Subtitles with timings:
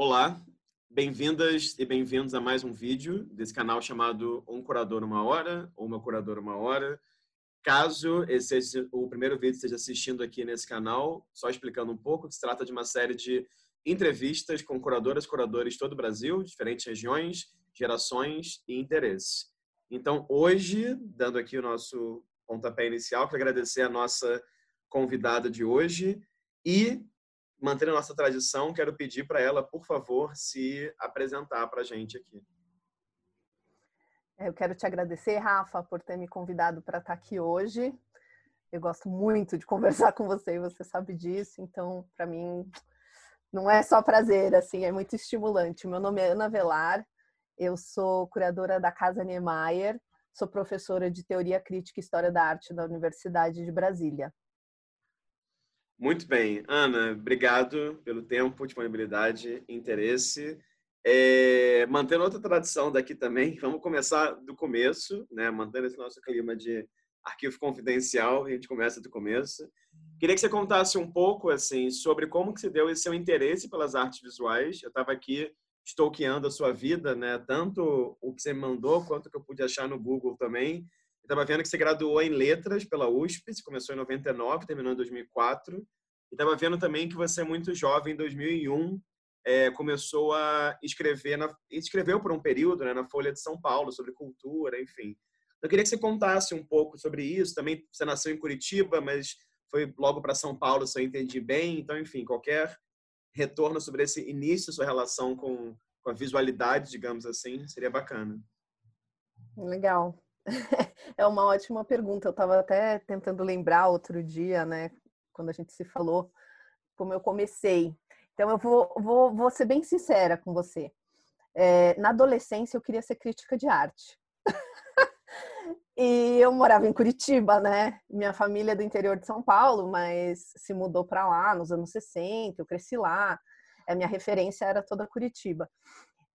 [0.00, 0.40] Olá,
[0.88, 5.86] bem-vindas e bem-vindos a mais um vídeo desse canal chamado Um Curador Uma Hora ou
[5.86, 7.00] Uma Curadora Uma Hora.
[7.64, 11.96] Caso esse seja o primeiro vídeo que esteja assistindo aqui nesse canal, só explicando um
[11.96, 13.44] pouco, se trata de uma série de
[13.84, 19.50] entrevistas com curadoras e curadores de todo o Brasil, diferentes regiões, gerações e interesses.
[19.90, 24.40] Então, hoje, dando aqui o nosso pontapé inicial, quero agradecer a nossa
[24.88, 26.22] convidada de hoje
[26.64, 27.04] e,
[27.60, 32.16] mantendo a nossa tradição, quero pedir para ela, por favor, se apresentar para a gente
[32.16, 32.42] aqui.
[34.38, 37.92] Eu quero te agradecer, Rafa, por ter me convidado para estar aqui hoje.
[38.70, 42.70] Eu gosto muito de conversar com você e você sabe disso, então, para mim,
[43.52, 45.88] não é só prazer, assim, é muito estimulante.
[45.88, 47.04] Meu nome é Ana Velar,
[47.56, 50.00] eu sou curadora da Casa Niemeyer,
[50.32, 54.32] sou professora de Teoria Crítica e História da Arte da Universidade de Brasília.
[55.98, 56.62] Muito bem.
[56.68, 60.56] Ana, obrigado pelo tempo, disponibilidade, interesse.
[61.04, 65.50] É, mantendo outra tradição daqui também, vamos começar do começo, né?
[65.50, 66.86] mantendo esse nosso clima de
[67.24, 69.68] arquivo confidencial, a gente começa do começo.
[70.20, 73.68] Queria que você contasse um pouco assim sobre como que se deu esse seu interesse
[73.68, 74.80] pelas artes visuais.
[74.82, 75.50] Eu estava aqui
[75.84, 77.38] stalkeando a sua vida, né?
[77.38, 80.86] Tanto o que você me mandou quanto o que eu pude achar no Google também.
[81.22, 84.96] Estava vendo que você graduou em letras pela USP, você começou em 99, terminou em
[84.96, 85.86] 2004.
[86.30, 89.00] E estava vendo também que você é muito jovem, em 2001,
[89.46, 93.90] é, começou a escrever, na, escreveu por um período né, na Folha de São Paulo
[93.90, 95.16] sobre cultura, enfim.
[95.62, 97.54] Eu queria que você contasse um pouco sobre isso.
[97.54, 99.36] Também você nasceu em Curitiba, mas
[99.70, 101.80] foi logo para São Paulo, se eu entendi bem.
[101.80, 102.76] Então, enfim, qualquer
[103.34, 108.38] retorno sobre esse início, sua relação com, com a visualidade, digamos assim, seria bacana.
[109.56, 110.22] Legal.
[111.16, 112.28] É uma ótima pergunta.
[112.28, 114.90] Eu estava até tentando lembrar outro dia, né,
[115.38, 116.32] quando a gente se falou,
[116.96, 117.96] como eu comecei.
[118.34, 120.90] Então, eu vou, vou, vou ser bem sincera com você.
[121.54, 124.18] É, na adolescência, eu queria ser crítica de arte.
[126.00, 127.98] E eu morava em Curitiba, né?
[128.08, 131.90] Minha família é do interior de São Paulo, mas se mudou para lá nos anos
[131.90, 133.36] 60, eu cresci lá.
[133.88, 135.68] A minha referência era toda Curitiba.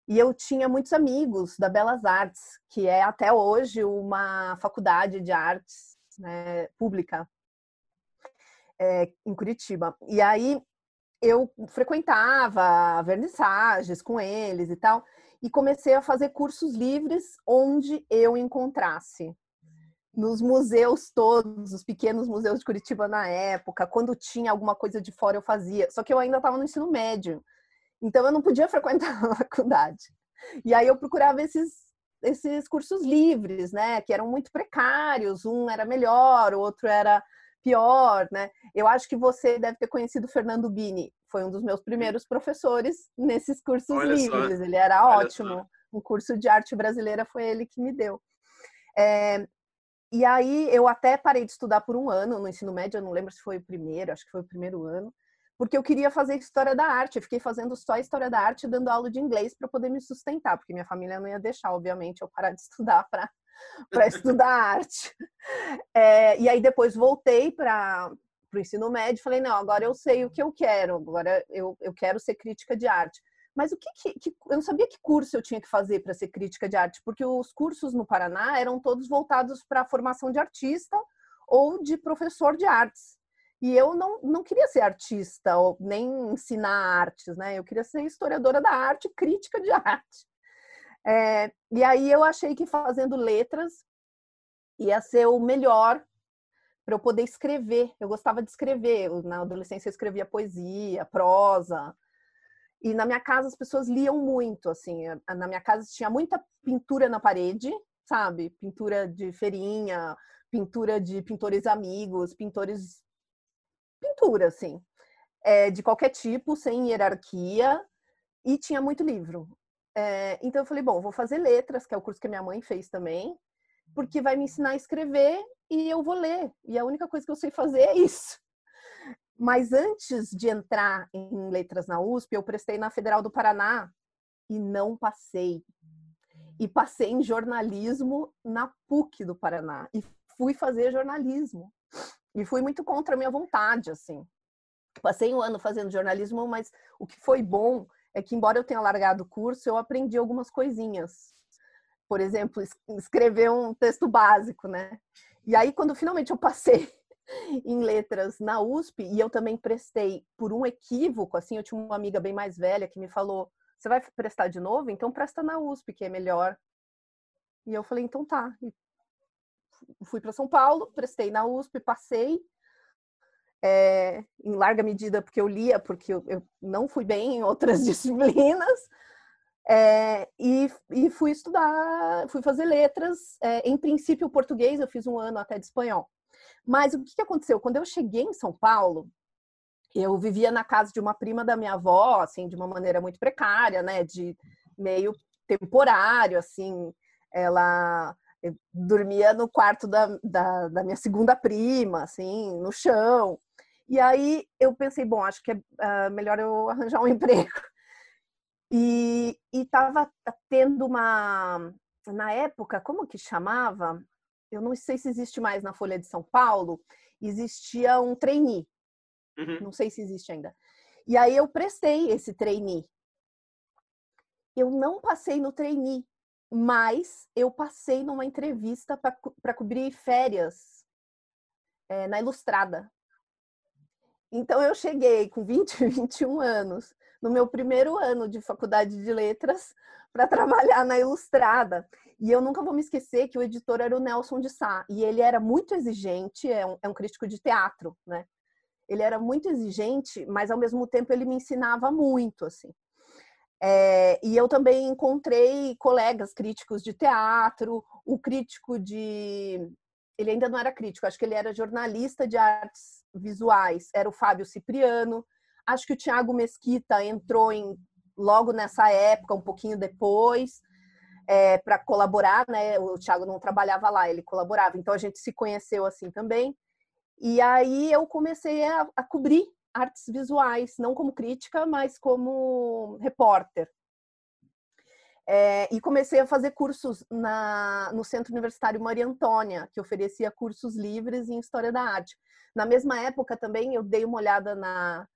[0.05, 5.31] E eu tinha muitos amigos da Belas Artes, que é até hoje uma faculdade de
[5.31, 7.25] artes né, pública
[8.79, 9.95] é, em Curitiba.
[10.07, 10.61] E aí
[11.21, 15.03] eu frequentava vernissagens com eles e tal,
[15.41, 19.35] e comecei a fazer cursos livres onde eu encontrasse
[20.15, 25.11] nos museus todos, os pequenos museus de Curitiba na época, quando tinha alguma coisa de
[25.11, 25.89] fora eu fazia.
[25.89, 27.43] Só que eu ainda estava no ensino médio,
[28.01, 30.13] então eu não podia frequentar a faculdade.
[30.63, 31.83] E aí eu procurava esses
[32.23, 35.45] esses cursos livres, né, que eram muito precários.
[35.45, 37.21] Um era melhor, o outro era
[37.63, 38.51] pior, né?
[38.75, 42.25] Eu acho que você deve ter conhecido o Fernando Bini, foi um dos meus primeiros
[42.25, 44.57] professores nesses cursos Olha livres.
[44.59, 44.63] Só.
[44.63, 45.49] Ele era Olha ótimo.
[45.49, 45.65] Só.
[45.91, 48.21] Um curso de arte brasileira foi ele que me deu.
[48.97, 49.47] É,
[50.11, 53.11] e aí eu até parei de estudar por um ano no ensino médio, eu não
[53.11, 55.11] lembro se foi o primeiro, acho que foi o primeiro ano,
[55.57, 57.15] porque eu queria fazer história da arte.
[57.15, 60.57] Eu fiquei fazendo só história da arte, dando aula de inglês para poder me sustentar,
[60.57, 63.27] porque minha família não ia deixar, obviamente, eu parar de estudar para
[63.89, 65.15] para estudar arte.
[65.93, 68.11] É, e aí depois voltei para
[68.53, 71.93] o ensino médio falei, não, agora eu sei o que eu quero, agora eu, eu
[71.93, 73.21] quero ser crítica de arte.
[73.55, 76.13] Mas o que, que, que, eu não sabia que curso eu tinha que fazer para
[76.13, 80.31] ser crítica de arte, porque os cursos no Paraná eram todos voltados para a formação
[80.31, 80.97] de artista
[81.47, 83.17] ou de professor de artes.
[83.61, 87.57] E eu não, não queria ser artista ou nem ensinar artes, né?
[87.57, 90.27] Eu queria ser historiadora da arte, crítica de arte.
[91.05, 93.85] É, e aí eu achei que fazendo letras
[94.79, 96.03] ia ser o melhor
[96.85, 97.91] para eu poder escrever.
[97.99, 99.09] Eu gostava de escrever.
[99.23, 101.95] Na adolescência eu escrevia poesia, prosa,
[102.83, 105.05] e na minha casa as pessoas liam muito, assim.
[105.29, 107.71] Na minha casa tinha muita pintura na parede,
[108.05, 108.49] sabe?
[108.59, 110.17] Pintura de feirinha,
[110.51, 113.01] pintura de pintores amigos, pintores.
[114.01, 114.83] Pintura, assim.
[115.41, 117.81] É, de qualquer tipo, sem hierarquia.
[118.45, 119.47] E tinha muito livro.
[119.95, 122.61] É, então eu falei, bom, vou fazer letras, que é o curso que minha mãe
[122.61, 123.37] fez também,
[123.93, 126.51] porque vai me ensinar a escrever e eu vou ler.
[126.65, 128.39] E a única coisa que eu sei fazer é isso.
[129.37, 133.91] Mas antes de entrar em letras na USP, eu prestei na Federal do Paraná
[134.49, 135.63] e não passei.
[136.59, 140.03] E passei em jornalismo na PUC do Paraná e
[140.37, 141.71] fui fazer jornalismo.
[142.35, 144.25] E fui muito contra a minha vontade, assim.
[145.01, 148.79] Passei um ano fazendo jornalismo, mas o que foi bom é que, embora eu tenha
[148.79, 151.33] largado o curso, eu aprendi algumas coisinhas.
[152.07, 152.61] Por exemplo,
[152.97, 154.99] escrever um texto básico, né?
[155.45, 156.91] E aí, quando finalmente eu passei
[157.65, 161.95] em letras na USP e eu também prestei por um equívoco, assim, eu tinha uma
[161.95, 164.91] amiga bem mais velha que me falou: "Você vai prestar de novo?
[164.91, 166.57] Então presta na USP, que é melhor".
[167.65, 168.55] E eu falei: "Então tá".
[168.61, 172.39] E fui para São Paulo, prestei na USP, passei
[173.63, 177.83] é, em larga medida porque eu lia, porque eu, eu não fui bem em outras
[177.85, 178.79] disciplinas.
[179.69, 185.17] É, e, e, fui estudar, fui fazer letras, é, em princípio português, eu fiz um
[185.17, 186.09] ano até de espanhol.
[186.67, 187.61] Mas o que, que aconteceu?
[187.61, 189.07] Quando eu cheguei em São Paulo,
[189.95, 193.17] eu vivia na casa de uma prima da minha avó, assim, de uma maneira muito
[193.17, 194.35] precária, né, de
[194.77, 195.13] meio
[195.47, 196.93] temporário, assim,
[197.31, 198.13] ela
[198.73, 203.39] dormia no quarto da, da, da, minha segunda prima, assim, no chão.
[203.87, 207.49] E aí eu pensei, bom, acho que é uh, melhor eu arranjar um emprego.
[208.71, 210.11] E estava
[210.49, 211.73] tendo uma,
[212.07, 214.03] na época, como que chamava?
[214.51, 216.81] Eu não sei se existe mais na Folha de São Paulo,
[217.21, 218.67] existia um trainee.
[219.37, 219.61] Uhum.
[219.61, 220.55] Não sei se existe ainda.
[221.07, 222.87] E aí eu prestei esse trainee.
[224.55, 226.05] Eu não passei no trainee,
[226.51, 230.85] mas eu passei numa entrevista para cobrir férias
[231.89, 232.91] é, na Ilustrada.
[234.35, 236.91] Então eu cheguei com 20, 21 anos,
[237.21, 239.75] no meu primeiro ano de faculdade de letras,
[240.11, 241.87] para trabalhar na Ilustrada.
[242.19, 245.03] E eu nunca vou me esquecer que o editor era o Nelson de Sá, e
[245.03, 248.25] ele era muito exigente, é um, é um crítico de teatro, né?
[248.89, 252.73] Ele era muito exigente, mas ao mesmo tempo ele me ensinava muito, assim.
[253.61, 259.71] É, e eu também encontrei colegas críticos de teatro, o crítico de.
[260.17, 264.13] Ele ainda não era crítico, acho que ele era jornalista de artes visuais, era o
[264.13, 265.25] Fábio Cipriano.
[265.65, 267.75] Acho que o Tiago Mesquita entrou em,
[268.17, 270.61] logo nessa época, um pouquinho depois,
[271.27, 272.77] é, para colaborar, né?
[272.79, 276.55] O Tiago não trabalhava lá, ele colaborava, então a gente se conheceu assim também.
[277.19, 283.67] E aí eu comecei a, a cobrir artes visuais, não como crítica, mas como repórter.
[285.27, 290.75] É, e comecei a fazer cursos na, no Centro Universitário Maria Antônia, que oferecia cursos
[290.75, 292.17] livres em História da Arte.
[292.55, 295.07] Na mesma época também eu dei uma olhada na,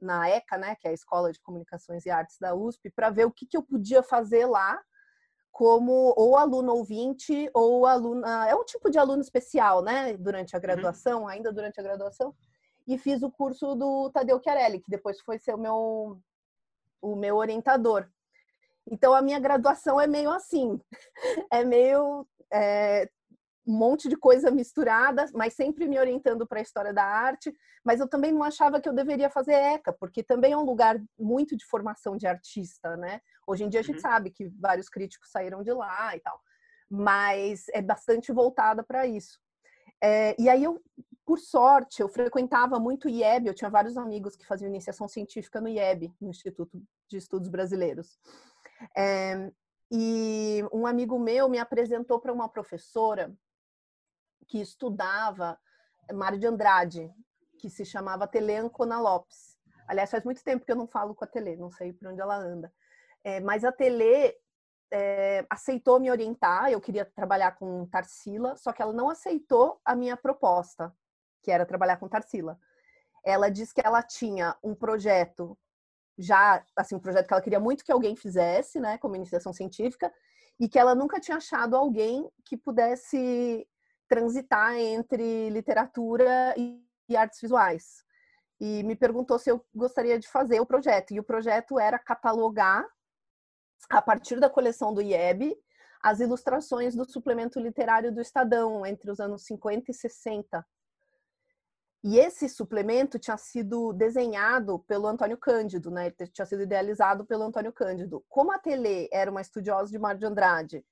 [0.00, 3.26] na ECA, né, que é a Escola de Comunicações e Artes da USP, para ver
[3.26, 4.80] o que, que eu podia fazer lá
[5.50, 8.48] como ou aluno ouvinte ou aluna.
[8.48, 10.62] É um tipo de aluno especial, né, durante a uhum.
[10.62, 11.28] graduação, uhum.
[11.28, 12.32] ainda durante a graduação
[12.88, 16.18] e fiz o curso do Tadeu Chiarelli, que depois foi ser o meu,
[17.02, 18.08] o meu orientador.
[18.90, 20.80] Então, a minha graduação é meio assim,
[21.52, 23.08] é meio é,
[23.66, 27.52] um monte de coisa misturada, mas sempre me orientando para a história da arte.
[27.84, 30.98] Mas eu também não achava que eu deveria fazer ECA, porque também é um lugar
[31.18, 33.20] muito de formação de artista, né?
[33.46, 34.02] Hoje em dia a gente uhum.
[34.02, 36.40] sabe que vários críticos saíram de lá e tal,
[36.90, 39.38] mas é bastante voltada para isso.
[40.02, 40.80] É, e aí eu
[41.28, 45.60] por sorte, eu frequentava muito o IEB, eu tinha vários amigos que faziam iniciação científica
[45.60, 48.18] no IEB, no Instituto de Estudos Brasileiros.
[48.96, 49.50] É,
[49.90, 53.34] e um amigo meu me apresentou para uma professora
[54.46, 55.58] que estudava
[56.12, 57.12] Mário de Andrade,
[57.58, 59.56] que se chamava Tele Ancona Lopes.
[59.86, 62.20] Aliás, faz muito tempo que eu não falo com a Tele, não sei por onde
[62.20, 62.72] ela anda.
[63.24, 64.34] É, mas a Tele
[64.90, 69.94] é, aceitou me orientar, eu queria trabalhar com Tarsila, só que ela não aceitou a
[69.94, 70.94] minha proposta
[71.42, 72.58] que era trabalhar com Tarsila.
[73.24, 75.58] Ela disse que ela tinha um projeto
[76.18, 80.12] já, assim, um projeto que ela queria muito que alguém fizesse, né, como iniciação científica,
[80.58, 83.66] e que ela nunca tinha achado alguém que pudesse
[84.08, 88.04] transitar entre literatura e, e artes visuais.
[88.60, 91.12] E me perguntou se eu gostaria de fazer o projeto.
[91.12, 92.84] E o projeto era catalogar,
[93.88, 95.56] a partir da coleção do IEB,
[96.02, 100.66] as ilustrações do suplemento literário do Estadão entre os anos 50 e 60.
[102.02, 106.06] E esse suplemento tinha sido desenhado pelo Antônio Cândido, né?
[106.06, 108.24] Ele tinha sido idealizado pelo Antônio Cândido.
[108.28, 110.84] Como a Tele era uma estudiosa de Mar de Andrade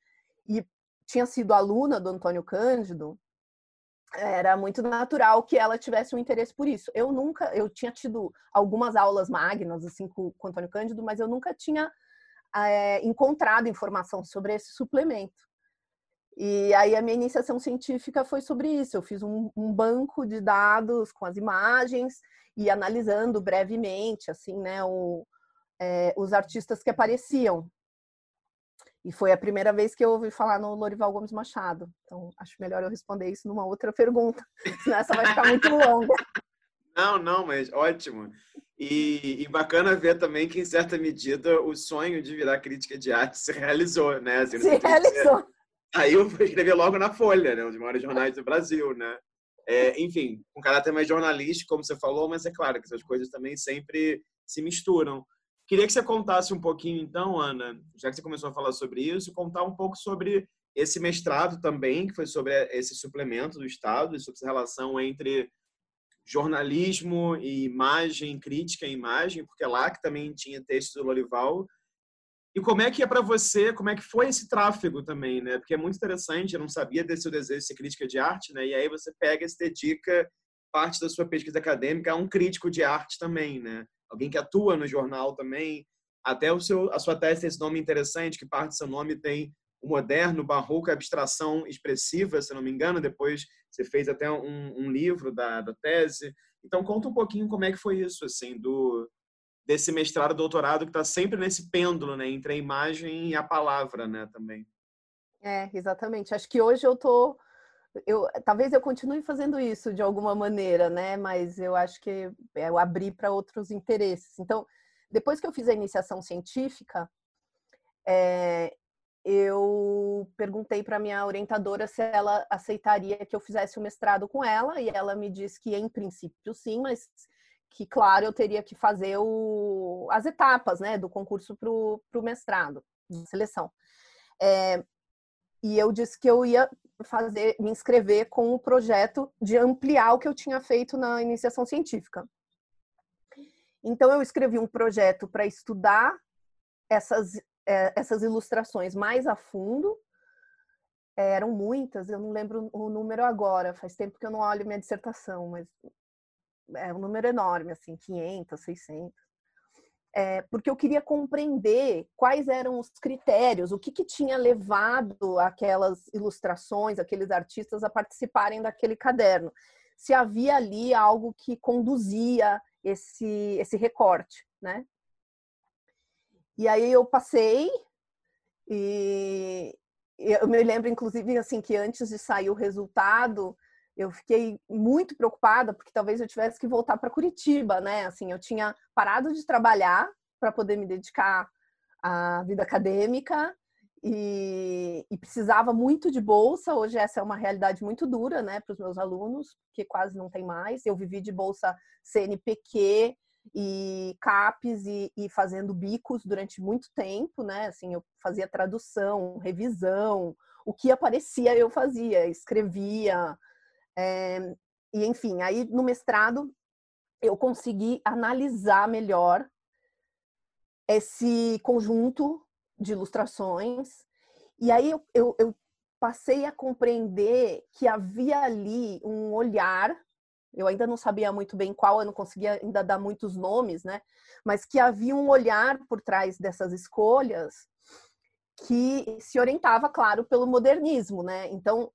[0.49, 0.67] e
[1.07, 3.17] tinha sido aluna do Antônio Cândido,
[4.15, 6.91] era muito natural que ela tivesse um interesse por isso.
[6.95, 11.21] Eu nunca, eu tinha tido algumas aulas magnas assim com, com o Antônio Cândido, mas
[11.21, 11.91] eu nunca tinha
[12.55, 15.46] é, encontrado informação sobre esse suplemento.
[16.37, 18.97] E aí a minha iniciação científica foi sobre isso.
[18.97, 22.21] Eu fiz um, um, banco de dados com as imagens
[22.57, 25.27] e analisando brevemente, assim, né, o,
[25.81, 27.67] é, os artistas que apareciam.
[29.03, 31.89] E foi a primeira vez que eu ouvi falar no Lorival Gomes Machado.
[32.05, 34.45] Então, acho melhor eu responder isso numa outra pergunta,
[34.85, 36.15] senão essa vai ficar muito longa.
[36.95, 38.31] Não, não, mas ótimo.
[38.79, 43.11] E, e, bacana ver também que, em certa medida, o sonho de virar crítica de
[43.11, 44.39] arte se realizou, né?
[44.39, 45.47] Assim, se realizou.
[45.97, 47.65] Aí eu fui escrever logo na Folha, né?
[47.65, 49.19] Um dos maiores jornais do Brasil, né?
[49.67, 53.29] É, enfim, um caráter mais jornalístico, como você falou, mas é claro que essas coisas
[53.29, 55.25] também sempre se misturam.
[55.67, 59.01] Queria que você contasse um pouquinho, então, Ana, já que você começou a falar sobre
[59.01, 64.21] isso, contar um pouco sobre esse mestrado também, que foi sobre esse suplemento do Estado,
[64.21, 65.51] sobre essa relação entre
[66.25, 71.67] jornalismo e imagem, crítica e imagem, porque lá que também tinha texto do Lorival.
[72.57, 75.59] E como é que é para você, como é que foi esse tráfego também, né?
[75.59, 78.67] Porque é muito interessante, eu não sabia desse desejo de ser crítica de arte, né?
[78.67, 80.29] E aí você pega e se dedica
[80.73, 83.87] parte da sua pesquisa acadêmica a um crítico de arte também, né?
[84.11, 85.87] alguém que atua no jornal também.
[86.25, 89.17] Até o seu, a sua tese tem esse nome interessante, que parte do seu nome
[89.17, 93.01] tem o moderno, barroco, abstração expressiva, se não me engano.
[93.01, 96.35] Depois você fez até um, um livro da, da tese.
[96.65, 99.09] Então conta um pouquinho como é que foi isso, assim, do
[99.67, 104.07] desse mestrado, doutorado que está sempre nesse pêndulo, né, entre a imagem e a palavra,
[104.07, 104.67] né, também.
[105.43, 106.35] É, exatamente.
[106.35, 107.39] Acho que hoje eu tô
[108.07, 111.17] eu talvez eu continue fazendo isso de alguma maneira, né?
[111.17, 114.39] Mas eu acho que eu abri para outros interesses.
[114.39, 114.67] Então,
[115.11, 117.09] depois que eu fiz a iniciação científica,
[118.07, 118.77] é,
[119.25, 124.81] eu perguntei para minha orientadora se ela aceitaria que eu fizesse o mestrado com ela
[124.81, 127.09] e ela me disse que em princípio sim, mas
[127.71, 132.85] que claro eu teria que fazer o, as etapas, né, do concurso para o mestrado,
[133.09, 133.71] de seleção.
[134.41, 134.83] É,
[135.63, 136.69] e eu disse que eu ia
[137.05, 141.67] fazer, me inscrever com o projeto de ampliar o que eu tinha feito na iniciação
[141.67, 142.27] científica.
[143.85, 146.17] Então eu escrevi um projeto para estudar
[146.89, 147.33] essas
[147.67, 149.99] é, essas ilustrações mais a fundo.
[151.17, 154.67] É, eram muitas, eu não lembro o número agora, faz tempo que eu não olho
[154.67, 155.67] minha dissertação, mas
[156.75, 159.27] é um número enorme, assim, 500, 600
[160.17, 166.09] é, porque eu queria compreender quais eram os critérios, o que, que tinha levado aquelas
[166.15, 169.53] ilustrações, aqueles artistas a participarem daquele caderno.
[169.95, 174.87] Se havia ali algo que conduzia esse, esse recorte, né?
[176.57, 177.71] E aí eu passei
[178.67, 179.79] e
[180.19, 183.55] eu me lembro, inclusive, assim, que antes de sair o resultado,
[183.97, 188.07] eu fiquei muito preocupada porque talvez eu tivesse que voltar para Curitiba, né?
[188.07, 191.49] Assim, eu tinha parado de trabalhar para poder me dedicar
[192.03, 193.55] à vida acadêmica
[194.05, 196.75] e, e, precisava muito de bolsa.
[196.75, 200.31] Hoje essa é uma realidade muito dura, né, para os meus alunos, que quase não
[200.31, 200.85] tem mais.
[200.85, 201.75] Eu vivi de bolsa
[202.05, 203.17] CNPq
[203.55, 207.69] e CAPES e, e fazendo bicos durante muito tempo, né?
[207.69, 213.39] Assim, eu fazia tradução, revisão, o que aparecia eu fazia, escrevia,
[213.97, 214.55] é,
[214.93, 216.53] e enfim, aí no mestrado
[217.21, 219.49] eu consegui analisar melhor
[220.89, 222.45] esse conjunto
[222.79, 224.05] de ilustrações.
[224.59, 225.55] E aí eu, eu, eu,
[225.99, 229.97] passei a compreender que havia ali um olhar,
[230.53, 234.03] eu ainda não sabia muito bem qual, eu não conseguia ainda dar muitos nomes, né?
[234.45, 237.67] Mas que havia um olhar por trás dessas escolhas
[238.67, 241.49] que se orientava, claro, pelo modernismo, né?
[241.49, 241.91] Então,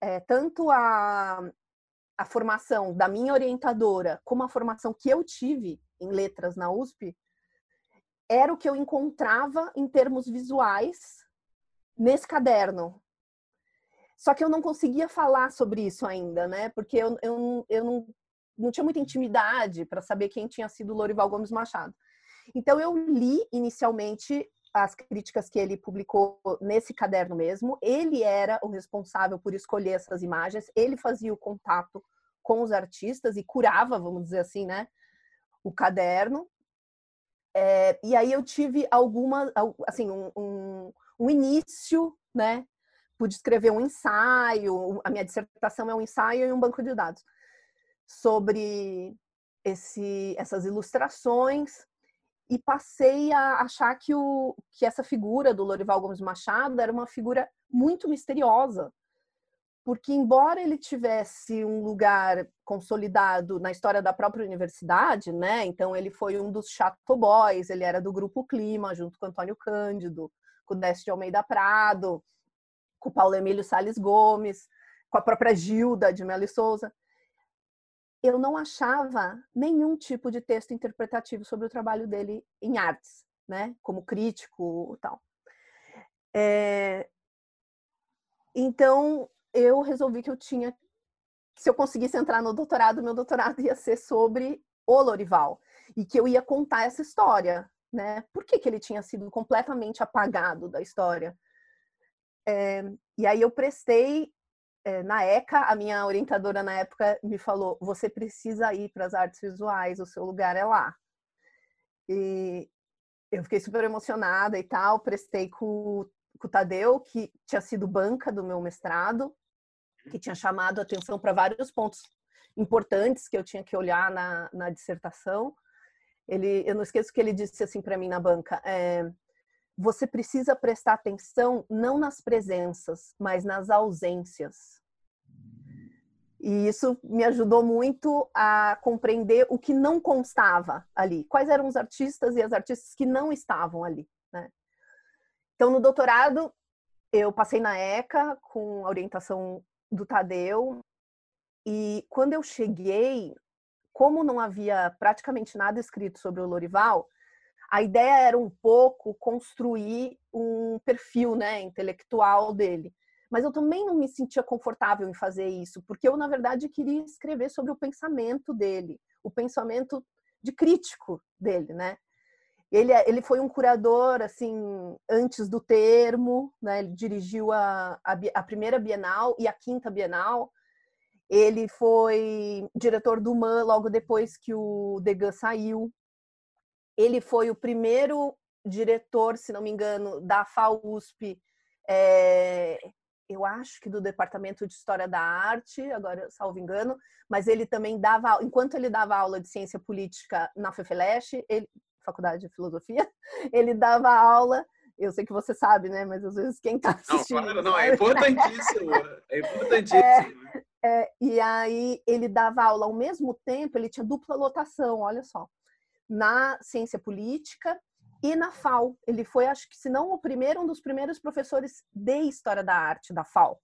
[0.00, 1.40] é, tanto a,
[2.16, 7.16] a formação da minha orientadora como a formação que eu tive em letras na USP
[8.28, 11.24] era o que eu encontrava em termos visuais
[11.98, 13.02] nesse caderno.
[14.16, 16.68] Só que eu não conseguia falar sobre isso ainda, né?
[16.70, 18.06] Porque eu, eu, eu não,
[18.56, 21.94] não tinha muita intimidade para saber quem tinha sido Lorival Gomes Machado.
[22.54, 27.78] Então eu li inicialmente as críticas que ele publicou nesse caderno mesmo.
[27.82, 32.02] Ele era o responsável por escolher essas imagens, ele fazia o contato
[32.42, 34.88] com os artistas e curava, vamos dizer assim, né,
[35.62, 36.48] o caderno.
[37.54, 39.52] É, e aí eu tive alguma,
[39.86, 42.64] assim, um, um, um início, né,
[43.18, 47.24] pude escrever um ensaio, a minha dissertação é um ensaio e um banco de dados
[48.06, 49.14] sobre
[49.64, 51.86] esse, essas ilustrações
[52.50, 57.06] e passei a achar que, o, que essa figura do Lorival Gomes Machado era uma
[57.06, 58.92] figura muito misteriosa,
[59.84, 65.64] porque embora ele tivesse um lugar consolidado na história da própria universidade, né?
[65.64, 69.54] Então ele foi um dos Chateau Boys, ele era do grupo Clima, junto com Antônio
[69.54, 70.30] Cândido,
[70.66, 72.20] com Décio Almeida Prado,
[72.98, 74.68] com Paulo Emílio Sales Gomes,
[75.08, 76.92] com a própria Gilda de Melo e Souza
[78.22, 83.74] eu não achava nenhum tipo de texto interpretativo sobre o trabalho dele em artes, né?
[83.82, 85.22] Como crítico tal.
[86.34, 87.08] É...
[88.54, 90.76] Então, eu resolvi que eu tinha...
[91.56, 95.60] Se eu conseguisse entrar no doutorado, meu doutorado ia ser sobre o Lorival.
[95.96, 98.22] E que eu ia contar essa história, né?
[98.32, 101.36] Por que, que ele tinha sido completamente apagado da história?
[102.46, 102.82] É...
[103.16, 104.30] E aí eu prestei
[104.84, 109.14] é, na ECA, a minha orientadora na época me falou: você precisa ir para as
[109.14, 110.94] artes visuais, o seu lugar é lá.
[112.08, 112.68] E
[113.30, 116.08] eu fiquei super emocionada e tal, prestei com,
[116.38, 119.34] com o Tadeu, que tinha sido banca do meu mestrado,
[120.10, 122.02] que tinha chamado atenção para vários pontos
[122.56, 125.54] importantes que eu tinha que olhar na, na dissertação.
[126.26, 129.10] Ele, eu não esqueço que ele disse assim para mim na banca: é,
[129.80, 134.78] você precisa prestar atenção não nas presenças, mas nas ausências.
[136.38, 141.76] E isso me ajudou muito a compreender o que não constava ali, quais eram os
[141.76, 144.06] artistas e as artistas que não estavam ali.
[144.30, 144.50] Né?
[145.54, 146.52] Então, no doutorado,
[147.10, 150.84] eu passei na ECA com a orientação do Tadeu,
[151.66, 153.34] e quando eu cheguei,
[153.92, 157.08] como não havia praticamente nada escrito sobre o Lorival,
[157.70, 162.92] a ideia era um pouco construir um perfil né, intelectual dele.
[163.30, 167.04] Mas eu também não me sentia confortável em fazer isso, porque eu, na verdade, queria
[167.04, 170.04] escrever sobre o pensamento dele, o pensamento
[170.42, 171.96] de crítico dele, né?
[172.72, 174.54] Ele, é, ele foi um curador, assim,
[175.08, 176.80] antes do termo, né?
[176.80, 180.52] Ele dirigiu a, a, a primeira Bienal e a quinta Bienal.
[181.28, 185.92] Ele foi diretor do MAN logo depois que o Degas saiu.
[187.00, 191.40] Ele foi o primeiro diretor, se não me engano, da FAUSP,
[191.88, 192.78] é,
[193.28, 196.96] eu acho que do Departamento de História da Arte, agora salvo engano,
[197.28, 201.68] mas ele também dava, enquanto ele dava aula de ciência política na FEFELESH, ele,
[202.04, 203.08] Faculdade de Filosofia,
[203.52, 204.64] ele dava aula
[205.00, 206.04] eu sei que você sabe, né?
[206.04, 207.54] Mas às vezes quem está assistindo.
[207.54, 208.90] Não, não, é importantíssimo.
[209.30, 210.02] É importantíssimo.
[210.84, 215.22] É, é, e aí ele dava aula ao mesmo tempo, ele tinha dupla lotação, olha
[215.22, 215.48] só,
[216.10, 217.80] na ciência política
[218.20, 218.98] e na FAO.
[219.06, 222.74] Ele foi, acho que, se não o primeiro, um dos primeiros professores de História da
[222.74, 223.60] Arte da FAO.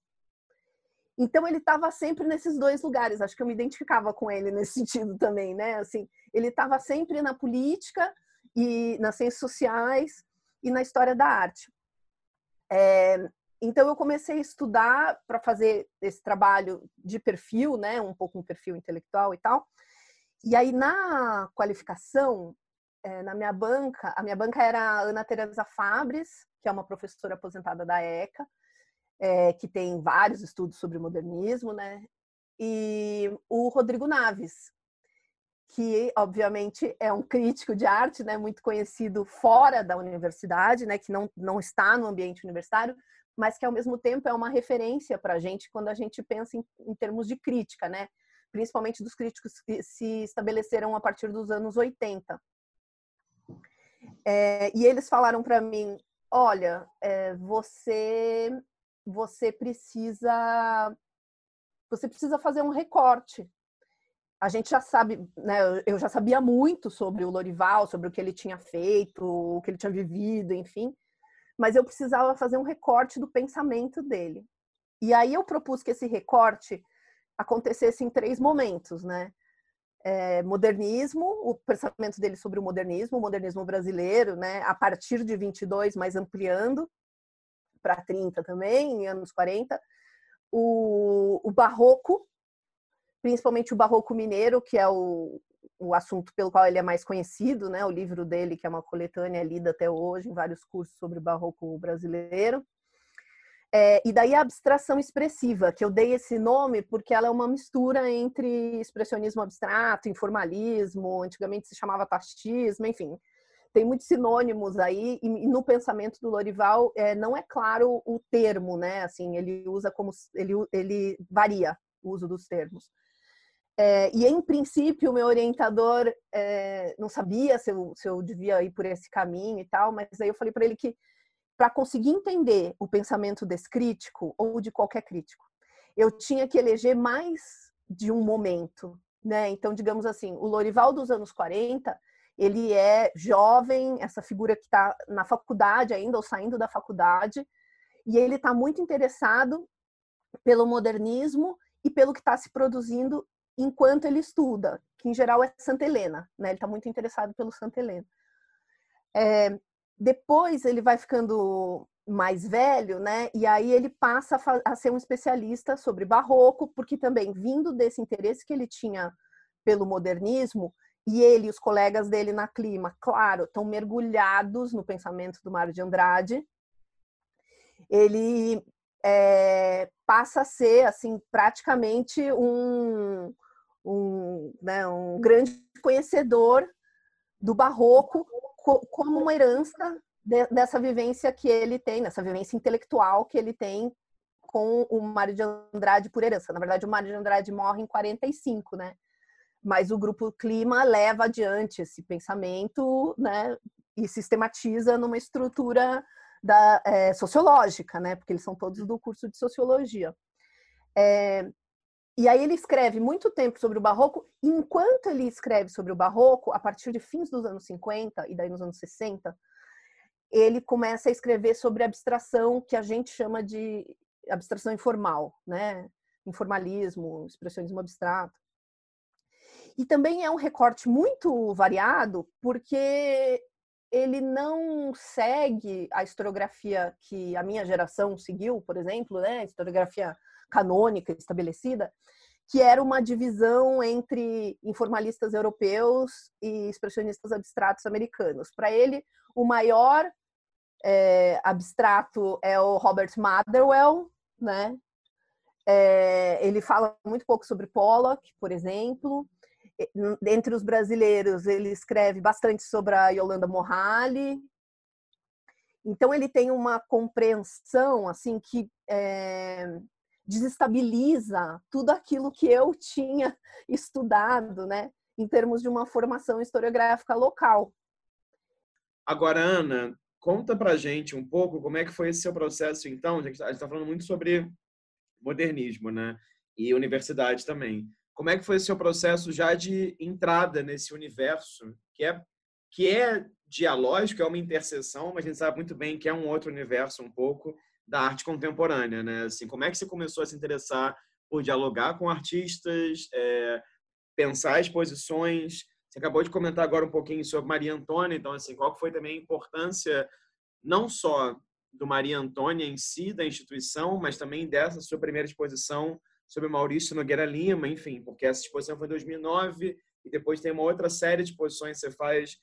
[1.19, 3.21] Então ele estava sempre nesses dois lugares.
[3.21, 5.75] Acho que eu me identificava com ele nesse sentido também, né?
[5.75, 8.15] Assim, ele estava sempre na política
[8.55, 10.25] e nas ciências sociais
[10.63, 11.73] e na história da arte.
[12.71, 13.29] É,
[13.61, 18.01] então eu comecei a estudar para fazer esse trabalho de perfil, né?
[18.01, 19.67] Um pouco um perfil intelectual e tal.
[20.45, 22.55] E aí na qualificação
[23.03, 26.85] é, na minha banca, a minha banca era a Ana Teresa Fabres, que é uma
[26.85, 28.47] professora aposentada da ECA,
[29.21, 32.05] é, que tem vários estudos sobre modernismo, né?
[32.59, 34.73] E o Rodrigo Naves,
[35.69, 41.13] que obviamente é um crítico de arte, né, muito conhecido fora da universidade, né, que
[41.13, 42.97] não, não está no ambiente universitário,
[43.37, 46.57] mas que ao mesmo tempo é uma referência para a gente quando a gente pensa
[46.57, 48.09] em, em, termos de crítica, né,
[48.57, 52.41] principalmente dos críticos que se estabeleceram a partir dos anos 80.
[54.25, 55.99] É, e eles falaram para mim:
[56.31, 58.51] olha, é, você
[59.05, 60.97] você precisa
[61.91, 63.49] você precisa fazer um recorte.
[64.41, 68.21] A gente já sabe, né, eu já sabia muito sobre o Lorival, sobre o que
[68.21, 70.95] ele tinha feito, o que ele tinha vivido, enfim,
[71.59, 74.47] mas eu precisava fazer um recorte do pensamento dele.
[75.01, 76.83] E aí eu propus que esse recorte
[77.39, 79.33] acontecesse em três momentos, né?
[80.07, 85.37] é, modernismo, o pensamento dele sobre o modernismo, o modernismo brasileiro, né, a partir de
[85.37, 86.89] 22, mas ampliando
[87.83, 89.81] para 30 também, anos 40,
[90.53, 92.25] o, o barroco,
[93.21, 95.41] principalmente o barroco mineiro, que é o,
[95.77, 98.85] o assunto pelo qual ele é mais conhecido, né, o livro dele, que é uma
[98.85, 102.65] coletânea lida até hoje em vários cursos sobre o barroco brasileiro.
[103.79, 107.47] É, e daí a abstração expressiva, que eu dei esse nome porque ela é uma
[107.47, 113.19] mistura entre expressionismo abstrato, informalismo, antigamente se chamava taxismo, enfim.
[113.75, 118.79] Tem muitos sinônimos aí, e, no pensamento do Lorival é, não é claro o termo,
[118.79, 119.03] né?
[119.03, 120.11] Assim, ele usa como.
[120.35, 122.91] Ele, ele varia o uso dos termos.
[123.77, 128.63] É, e em princípio, o meu orientador é, não sabia se eu, se eu devia
[128.63, 130.97] ir por esse caminho e tal, mas aí eu falei para ele que
[131.57, 135.45] para conseguir entender o pensamento desse crítico ou de qualquer crítico,
[135.97, 139.49] eu tinha que eleger mais de um momento, né?
[139.49, 141.99] Então, digamos assim, o Lorival dos anos 40,
[142.37, 147.47] ele é jovem, essa figura que está na faculdade ainda ou saindo da faculdade,
[148.07, 149.67] e ele está muito interessado
[150.45, 155.53] pelo modernismo e pelo que está se produzindo enquanto ele estuda, que em geral é
[155.57, 156.51] Santa Helena, né?
[156.51, 158.07] Ele está muito interessado pelo Santa Helena.
[159.15, 159.59] É,
[159.99, 163.31] depois ele vai ficando mais velho, né?
[163.35, 168.01] E aí ele passa a, a, ser um especialista sobre barroco, porque também vindo desse
[168.01, 169.13] interesse que ele tinha
[169.65, 170.73] pelo modernismo,
[171.07, 175.73] e ele e os colegas dele na Clima, claro, estão mergulhados no pensamento do Mário
[175.73, 176.45] de Andrade.
[177.89, 178.65] Ele
[179.05, 183.33] é, passa a ser assim praticamente um,
[183.85, 186.69] um, né, um grande conhecedor
[187.41, 188.27] do barroco
[188.91, 193.93] como uma herança de, dessa vivência que ele tem, dessa vivência intelectual que ele tem
[194.43, 196.53] com o Mário de Andrade por herança.
[196.53, 198.95] Na verdade, o Mário de Andrade morre em 45, né?
[199.63, 203.57] Mas o grupo Clima leva adiante esse pensamento, né?
[203.97, 206.05] E sistematiza numa estrutura
[206.43, 208.17] da, é, sociológica, né?
[208.17, 210.15] Porque eles são todos do curso de sociologia.
[210.97, 211.49] É,
[212.19, 214.27] e aí ele escreve muito tempo sobre o barroco.
[214.43, 218.35] E enquanto ele escreve sobre o barroco, a partir de fins dos anos 50 e
[218.35, 219.37] daí nos anos 60,
[220.33, 223.87] ele começa a escrever sobre abstração que a gente chama de
[224.31, 225.91] abstração informal, né?
[226.27, 228.39] Informalismo, expressionismo abstrato.
[229.77, 233.43] E também é um recorte muito variado, porque
[233.93, 239.45] ele não segue a historiografia que a minha geração seguiu, por exemplo, né?
[239.45, 240.17] Historiografia
[240.51, 241.93] canônica estabelecida,
[242.49, 248.51] que era uma divisão entre informalistas europeus e expressionistas abstratos americanos.
[248.55, 249.05] Para ele,
[249.35, 250.11] o maior
[250.85, 254.77] é, abstrato é o Robert Motherwell, né?
[255.69, 259.27] É, ele fala muito pouco sobre Pollock, por exemplo.
[260.25, 264.41] Entre os brasileiros, ele escreve bastante sobre a Yolanda Morali.
[265.85, 269.67] Então, ele tem uma compreensão assim que é,
[270.27, 273.37] desestabiliza tudo aquilo que eu tinha
[273.69, 277.73] estudado, né, em termos de uma formação historiográfica local.
[279.07, 283.21] Agora, Ana, conta pra gente um pouco como é que foi esse seu processo, então,
[283.21, 284.51] a gente está tá falando muito sobre
[285.21, 286.19] modernismo, né,
[286.57, 287.89] e universidade também.
[288.15, 292.21] Como é que foi esse seu processo já de entrada nesse universo, que é,
[292.71, 296.27] que é dialógico, é uma interseção, mas a gente sabe muito bem que é um
[296.27, 299.25] outro universo um pouco, da arte contemporânea, né?
[299.25, 300.97] Assim, como é que você começou a se interessar
[301.31, 303.63] por dialogar com artistas, é,
[304.17, 305.65] pensar exposições?
[305.89, 309.19] Você acabou de comentar agora um pouquinho sobre Maria Antônia, então assim, qual foi também
[309.19, 310.09] a importância
[310.63, 311.37] não só
[311.73, 316.97] do Maria Antônia em si da instituição, mas também dessa sua primeira exposição sobre Maurício
[316.97, 321.23] Nogueira Lima, enfim, porque essa exposição foi em 2009 e depois tem uma outra série
[321.23, 322.37] de exposições que você faz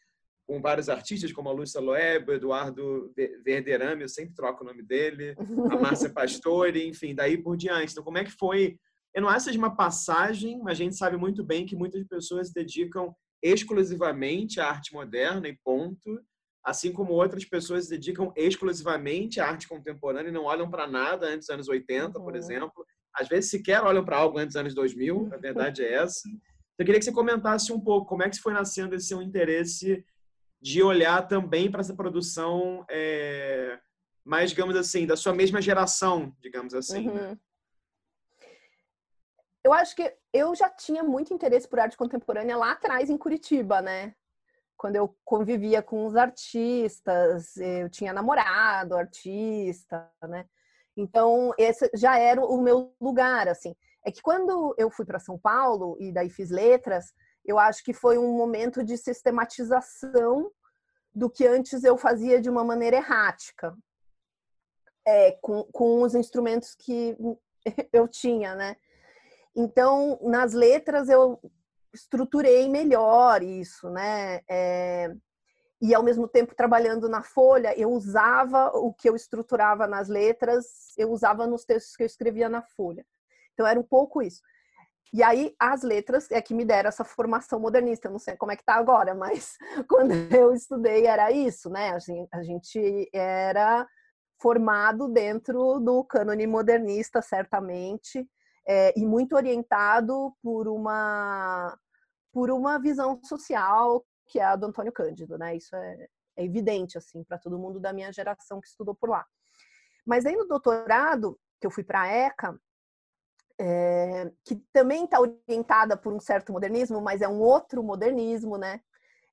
[0.46, 4.84] com vários artistas, como a Lúcia Loeb, o Eduardo Verderame, eu sempre troco o nome
[4.84, 5.36] dele,
[5.72, 7.92] a Márcia Pastore, enfim, daí por diante.
[7.92, 8.78] Então, como é que foi?
[9.14, 12.48] Eu não acho de uma passagem, mas a gente sabe muito bem que muitas pessoas
[12.48, 16.20] se dedicam exclusivamente à arte moderna e ponto,
[16.64, 21.28] assim como outras pessoas se dedicam exclusivamente à arte contemporânea e não olham para nada
[21.28, 22.26] antes dos anos 80, uhum.
[22.26, 22.86] por exemplo.
[23.14, 26.22] Às vezes sequer olham para algo antes dos anos 2000, a verdade é essa.
[26.28, 26.40] Então,
[26.80, 30.04] eu queria que você comentasse um pouco como é que foi nascendo esse seu interesse
[30.64, 33.78] de olhar também para essa produção é,
[34.24, 37.08] mais, digamos assim, da sua mesma geração, digamos assim.
[37.08, 37.12] Né?
[37.12, 37.30] Uhum.
[37.32, 37.38] Né?
[39.62, 43.82] Eu acho que eu já tinha muito interesse por arte contemporânea lá atrás em Curitiba,
[43.82, 44.16] né?
[44.78, 50.46] Quando eu convivia com os artistas, eu tinha namorado, artista, né?
[50.96, 53.76] Então, esse já era o meu lugar, assim.
[54.06, 57.14] É que quando eu fui para São Paulo e daí fiz letras,
[57.46, 60.52] eu acho que foi um momento de sistematização
[61.14, 63.76] do que antes eu fazia de uma maneira errática,
[65.06, 67.16] é, com, com os instrumentos que
[67.92, 68.76] eu tinha, né?
[69.56, 71.40] Então, nas letras eu
[71.94, 74.42] estruturei melhor isso, né?
[74.50, 75.14] É,
[75.80, 80.94] e ao mesmo tempo trabalhando na folha, eu usava o que eu estruturava nas letras,
[80.98, 83.06] eu usava nos textos que eu escrevia na folha.
[83.54, 84.42] Então era um pouco isso.
[85.14, 88.08] E aí, as letras é que me deram essa formação modernista.
[88.08, 91.92] Eu não sei como é que tá agora, mas quando eu estudei era isso, né?
[91.92, 93.88] Assim, a gente era
[94.42, 98.28] formado dentro do cânone modernista, certamente,
[98.68, 101.78] é, e muito orientado por uma,
[102.32, 105.56] por uma visão social que é a do Antônio Cândido, né?
[105.56, 109.24] Isso é, é evidente, assim, para todo mundo da minha geração que estudou por lá.
[110.06, 112.60] Mas aí no doutorado, que eu fui para a ECA,
[113.60, 118.82] é, que também está orientada por um certo modernismo, mas é um outro modernismo, né?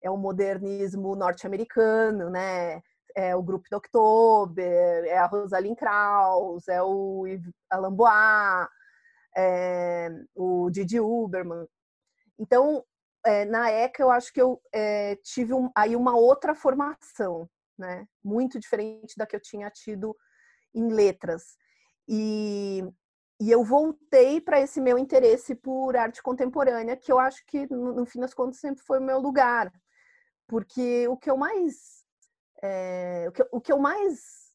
[0.02, 2.82] É o um modernismo norte-americano, né?
[3.14, 7.24] É o grupo de Oktober, é a Rosalind Krauss, é o
[7.68, 8.68] Alain Bois,
[9.36, 11.66] é o Didi Uberman.
[12.38, 12.84] Então,
[13.24, 18.06] é, na ECA, eu acho que eu é, tive um, aí uma outra formação, né?
[18.24, 20.16] Muito diferente da que eu tinha tido
[20.74, 21.56] em letras.
[22.08, 22.84] E
[23.40, 27.94] e eu voltei para esse meu interesse por arte contemporânea, que eu acho que, no,
[27.94, 29.72] no, fim das contas, sempre foi o meu lugar.
[30.46, 32.04] Porque o que eu mais.
[32.62, 34.50] É, o, que, o que eu mais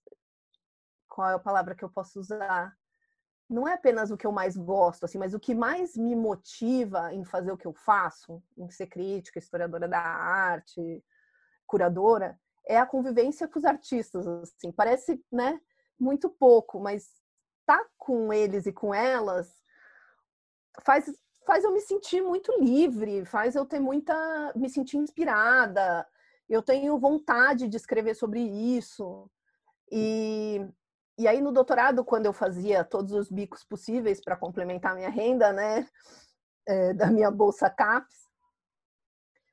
[1.16, 2.76] qual é a palavra que eu posso usar?
[3.50, 7.14] Não é apenas o que eu mais gosto, assim, mas o que mais me motiva
[7.14, 11.02] em fazer o que eu faço, em ser crítica, historiadora da arte,
[11.66, 14.74] curadora, é a convivência com os artistas, assim.
[14.74, 15.58] Parece, né,
[15.98, 17.10] muito pouco, mas
[17.66, 19.66] tá com eles e com elas
[20.84, 21.06] faz
[21.46, 26.06] faz eu me sentir muito livre, faz eu ter muita me sentir inspirada.
[26.50, 29.30] Eu tenho vontade de escrever sobre isso.
[29.92, 30.68] E
[31.18, 35.10] e aí no doutorado, quando eu fazia todos os bicos possíveis para complementar a minha
[35.10, 35.88] renda, né,
[36.68, 38.26] é, da minha bolsa CAPES,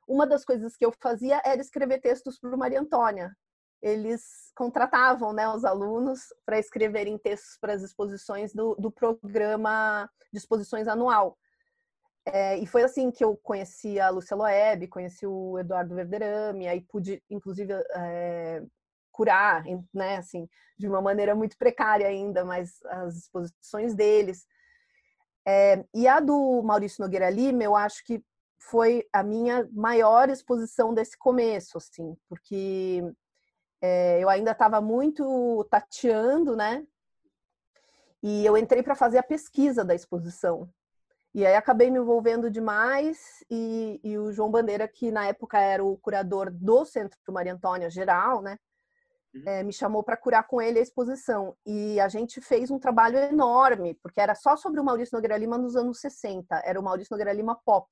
[0.09, 3.37] uma das coisas que eu fazia era escrever textos para Maria Antônia.
[3.83, 10.39] Eles contratavam né, os alunos para escreverem textos para as exposições do, do programa de
[10.39, 11.37] exposições anual.
[12.25, 16.81] É, e foi assim que eu conheci a Lúcia Loeb, conheci o Eduardo Verderame, aí
[16.81, 18.63] pude, inclusive, é,
[19.11, 24.47] curar, né, assim, de uma maneira muito precária ainda, mas as exposições deles.
[25.47, 28.23] É, e a do Maurício Nogueira Lima, eu acho que
[28.59, 33.03] foi a minha maior exposição desse começo, assim, porque
[33.83, 36.87] é, eu ainda estava muito tateando, né?
[38.23, 40.73] E eu entrei para fazer a pesquisa da exposição.
[41.35, 45.85] E aí acabei me envolvendo demais e, e, o João Bandeira, que na época era
[45.85, 48.59] o curador do Centro Maria Antônia Geral, né?
[49.47, 51.57] é, me chamou para curar com ele a exposição.
[51.65, 55.57] E a gente fez um trabalho enorme, porque era só sobre o Maurício Nogueira Lima
[55.57, 56.63] nos anos 60.
[56.65, 57.89] Era o Maurício Nogueira Lima Pop.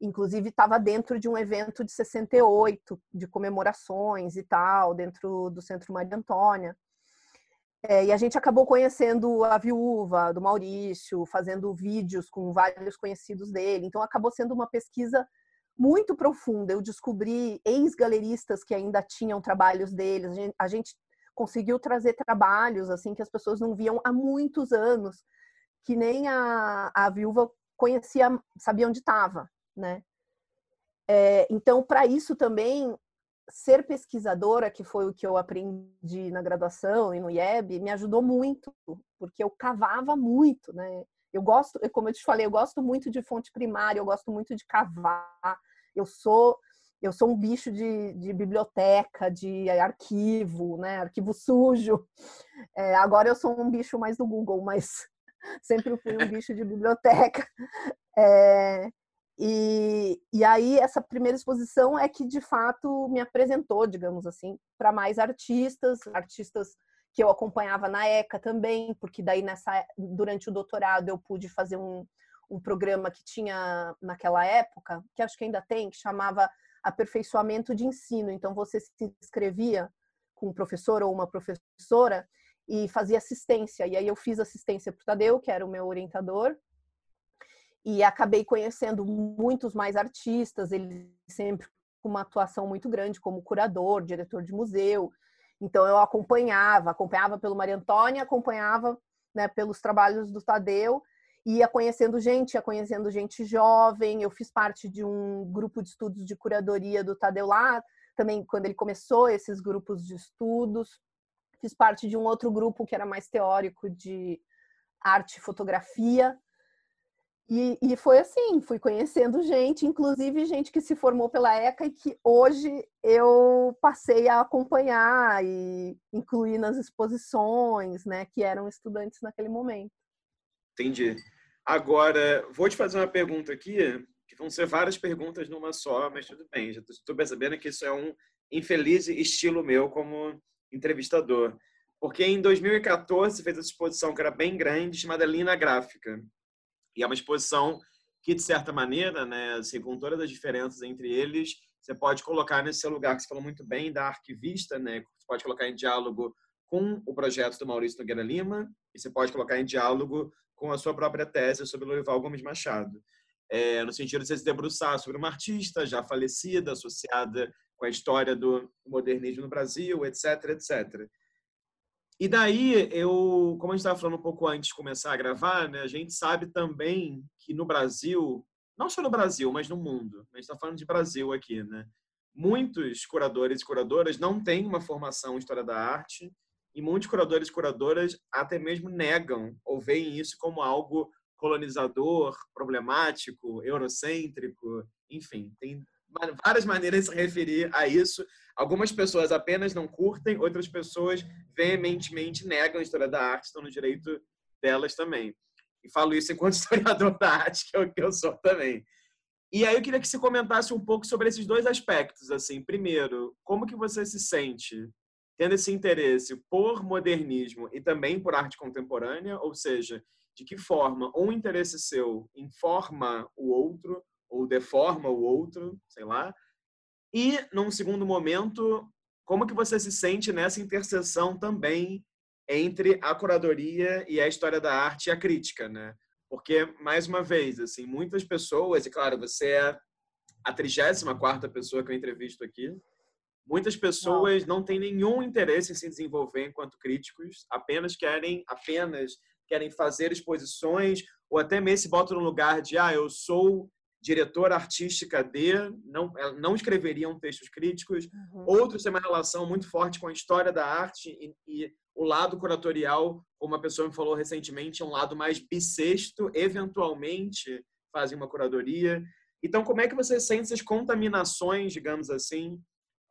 [0.00, 5.92] Inclusive, estava dentro de um evento de 68, de comemorações e tal, dentro do Centro
[5.92, 6.76] Maria Antônia.
[7.82, 13.50] É, e a gente acabou conhecendo a viúva do Maurício, fazendo vídeos com vários conhecidos
[13.50, 13.86] dele.
[13.86, 15.26] Então, acabou sendo uma pesquisa
[15.78, 16.72] muito profunda.
[16.72, 20.30] Eu descobri ex-galeristas que ainda tinham trabalhos deles.
[20.30, 20.96] A gente, a gente,
[21.36, 25.22] conseguiu trazer trabalhos assim que as pessoas não viam há muitos anos,
[25.84, 30.02] que nem a, a viúva conhecia, sabia onde estava, né?
[31.08, 32.96] É, então, para isso também,
[33.48, 38.22] ser pesquisadora, que foi o que eu aprendi na graduação e no IEB, me ajudou
[38.22, 38.74] muito,
[39.18, 41.04] porque eu cavava muito, né?
[41.32, 44.56] Eu gosto, como eu te falei, eu gosto muito de fonte primária, eu gosto muito
[44.56, 45.58] de cavar.
[45.94, 46.58] Eu sou
[47.02, 50.98] eu sou um bicho de, de biblioteca, de arquivo, né?
[50.98, 52.06] Arquivo sujo.
[52.76, 55.06] É, agora eu sou um bicho mais do Google, mas
[55.62, 57.46] sempre fui um bicho de biblioteca.
[58.18, 58.90] É,
[59.38, 64.90] e, e aí essa primeira exposição é que de fato me apresentou, digamos assim, para
[64.90, 66.76] mais artistas, artistas
[67.12, 71.76] que eu acompanhava na ECA também, porque daí nessa durante o doutorado eu pude fazer
[71.76, 72.06] um,
[72.50, 76.48] um programa que tinha naquela época, que acho que ainda tem, que chamava
[76.82, 78.30] aperfeiçoamento de ensino.
[78.30, 79.90] Então você se inscrevia
[80.34, 82.26] com um professor ou uma professora
[82.68, 83.86] e fazia assistência.
[83.86, 86.56] E aí eu fiz assistência para o Tadeu, que era o meu orientador,
[87.86, 91.68] e acabei conhecendo muitos mais artistas, ele sempre
[92.02, 95.12] com uma atuação muito grande como curador, diretor de museu.
[95.60, 98.98] Então eu acompanhava, acompanhava pelo Maria Antônia, acompanhava
[99.32, 101.00] né, pelos trabalhos do Tadeu,
[101.44, 104.20] ia conhecendo gente, ia conhecendo gente jovem.
[104.20, 107.80] Eu fiz parte de um grupo de estudos de curadoria do Tadeu lá,
[108.16, 111.00] também quando ele começou esses grupos de estudos.
[111.60, 114.40] Fiz parte de um outro grupo que era mais teórico de
[115.00, 116.36] arte e fotografia.
[117.48, 121.92] E, e, foi assim, fui conhecendo gente, inclusive gente que se formou pela ECA e
[121.92, 122.68] que hoje
[123.04, 129.92] eu passei a acompanhar e incluir nas exposições, né, que eram estudantes naquele momento.
[130.72, 131.14] Entendi.
[131.64, 133.76] Agora, vou te fazer uma pergunta aqui,
[134.26, 137.86] que vão ser várias perguntas numa só, mas tudo bem, já estou percebendo que isso
[137.86, 138.12] é um
[138.50, 141.56] infeliz estilo meu como entrevistador.
[142.00, 146.20] Porque em 2014 fez essa exposição que era bem grande, chamada Lina Gráfica
[146.96, 147.78] e é uma exposição
[148.22, 152.62] que, de certa maneira, né, assim, com todas as diferenças entre eles, você pode colocar
[152.62, 155.04] nesse lugar que você falou muito bem, da arquivista, né?
[155.16, 156.34] Você pode colocar em diálogo
[156.66, 160.78] com o projeto do Maurício Nogueira Lima e você pode colocar em diálogo com a
[160.78, 163.00] sua própria tese sobre Lourival Gomes Machado.
[163.48, 167.88] É, no sentido de você se debruçar sobre uma artista já falecida, associada com a
[167.88, 171.08] história do modernismo no Brasil, etc, etc.
[172.18, 175.68] E daí, eu, como a gente estava falando um pouco antes de começar a gravar,
[175.68, 180.26] né, a gente sabe também que no Brasil, não só no Brasil, mas no mundo,
[180.32, 181.86] a gente está falando de Brasil aqui, né?
[182.34, 186.32] Muitos curadores e curadoras não têm uma formação em história da arte
[186.74, 193.62] e muitos curadores e curadoras até mesmo negam ou veem isso como algo colonizador, problemático,
[193.62, 195.84] eurocêntrico, enfim, tem
[196.44, 198.24] várias maneiras de se referir a isso.
[198.56, 201.24] Algumas pessoas apenas não curtem, outras pessoas
[201.56, 204.20] veementemente negam a história da arte, estão no direito
[204.62, 205.34] delas também.
[205.84, 208.84] E falo isso enquanto historiador da arte, que é o que eu sou também.
[209.52, 212.62] E aí eu queria que você comentasse um pouco sobre esses dois aspectos, assim.
[212.62, 214.90] Primeiro, como que você se sente
[215.38, 220.02] tendo esse interesse por modernismo e também por arte contemporânea, ou seja,
[220.34, 226.34] de que forma um interesse seu informa o outro ou deforma o outro, sei lá.
[227.14, 228.88] E num segundo momento,
[229.24, 232.04] como que você se sente nessa interseção também
[232.48, 235.94] entre a curadoria e a história da arte e a crítica, né?
[236.28, 239.78] Porque mais uma vez, assim, muitas pessoas, e claro, você é
[240.44, 242.72] a 34ª pessoa que eu entrevisto aqui,
[243.46, 244.56] Muitas pessoas não.
[244.56, 249.12] não têm nenhum interesse em se desenvolver enquanto críticos, apenas querem apenas
[249.46, 253.70] querem fazer exposições ou até mesmo se botam no lugar de ah, eu sou
[254.06, 255.52] diretora artística de,
[255.84, 258.06] não não escreveriam textos críticos.
[258.32, 258.44] Uhum.
[258.46, 262.38] Outros têm uma relação muito forte com a história da arte e, e o lado
[262.38, 268.28] curatorial, como uma pessoa me falou recentemente, é um lado mais bissexto, eventualmente fazem uma
[268.28, 269.02] curadoria.
[269.42, 272.60] Então, como é que você sente essas contaminações, digamos assim,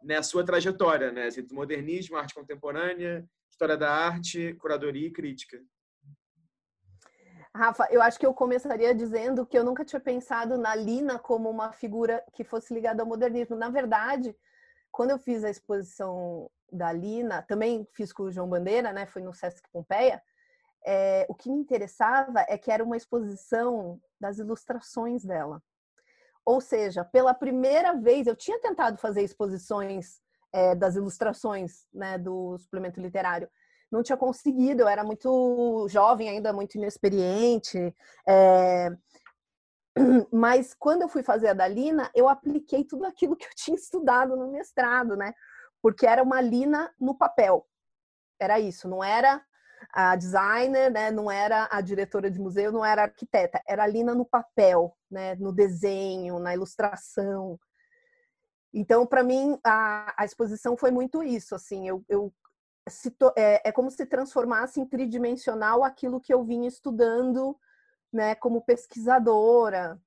[0.01, 1.27] na sua trajetória, né?
[1.27, 5.59] Assim, modernismo, arte contemporânea, história da arte, curadoria e crítica.
[7.55, 11.49] Rafa, eu acho que eu começaria dizendo que eu nunca tinha pensado na Lina como
[11.49, 13.55] uma figura que fosse ligada ao modernismo.
[13.55, 14.35] Na verdade,
[14.91, 19.05] quando eu fiz a exposição da Lina, também fiz com o João Bandeira, né?
[19.05, 20.21] Foi no Sesc Pompeia.
[20.85, 25.63] É, o que me interessava é que era uma exposição das ilustrações dela.
[26.45, 30.19] Ou seja, pela primeira vez, eu tinha tentado fazer exposições
[30.51, 33.49] é, das ilustrações né, do suplemento literário.
[33.95, 37.95] Não tinha conseguido, eu era muito jovem ainda, muito inexperiente.
[38.27, 38.89] É...
[40.31, 44.35] Mas quando eu fui fazer a Dalina, eu apliquei tudo aquilo que eu tinha estudado
[44.35, 45.33] no mestrado, né?
[45.81, 47.65] Porque era uma lina no papel.
[48.37, 49.41] Era isso, não era
[49.93, 54.13] a designer, né, não era a diretora de museu, não era arquiteta, era a Lina
[54.13, 57.59] no papel, né, no desenho, na ilustração.
[58.73, 62.33] Então, para mim, a, a, exposição foi muito isso, assim, eu, eu
[63.17, 67.57] to, é, é, como se transformasse em tridimensional aquilo que eu vinha estudando,
[68.11, 69.99] né, como pesquisadora.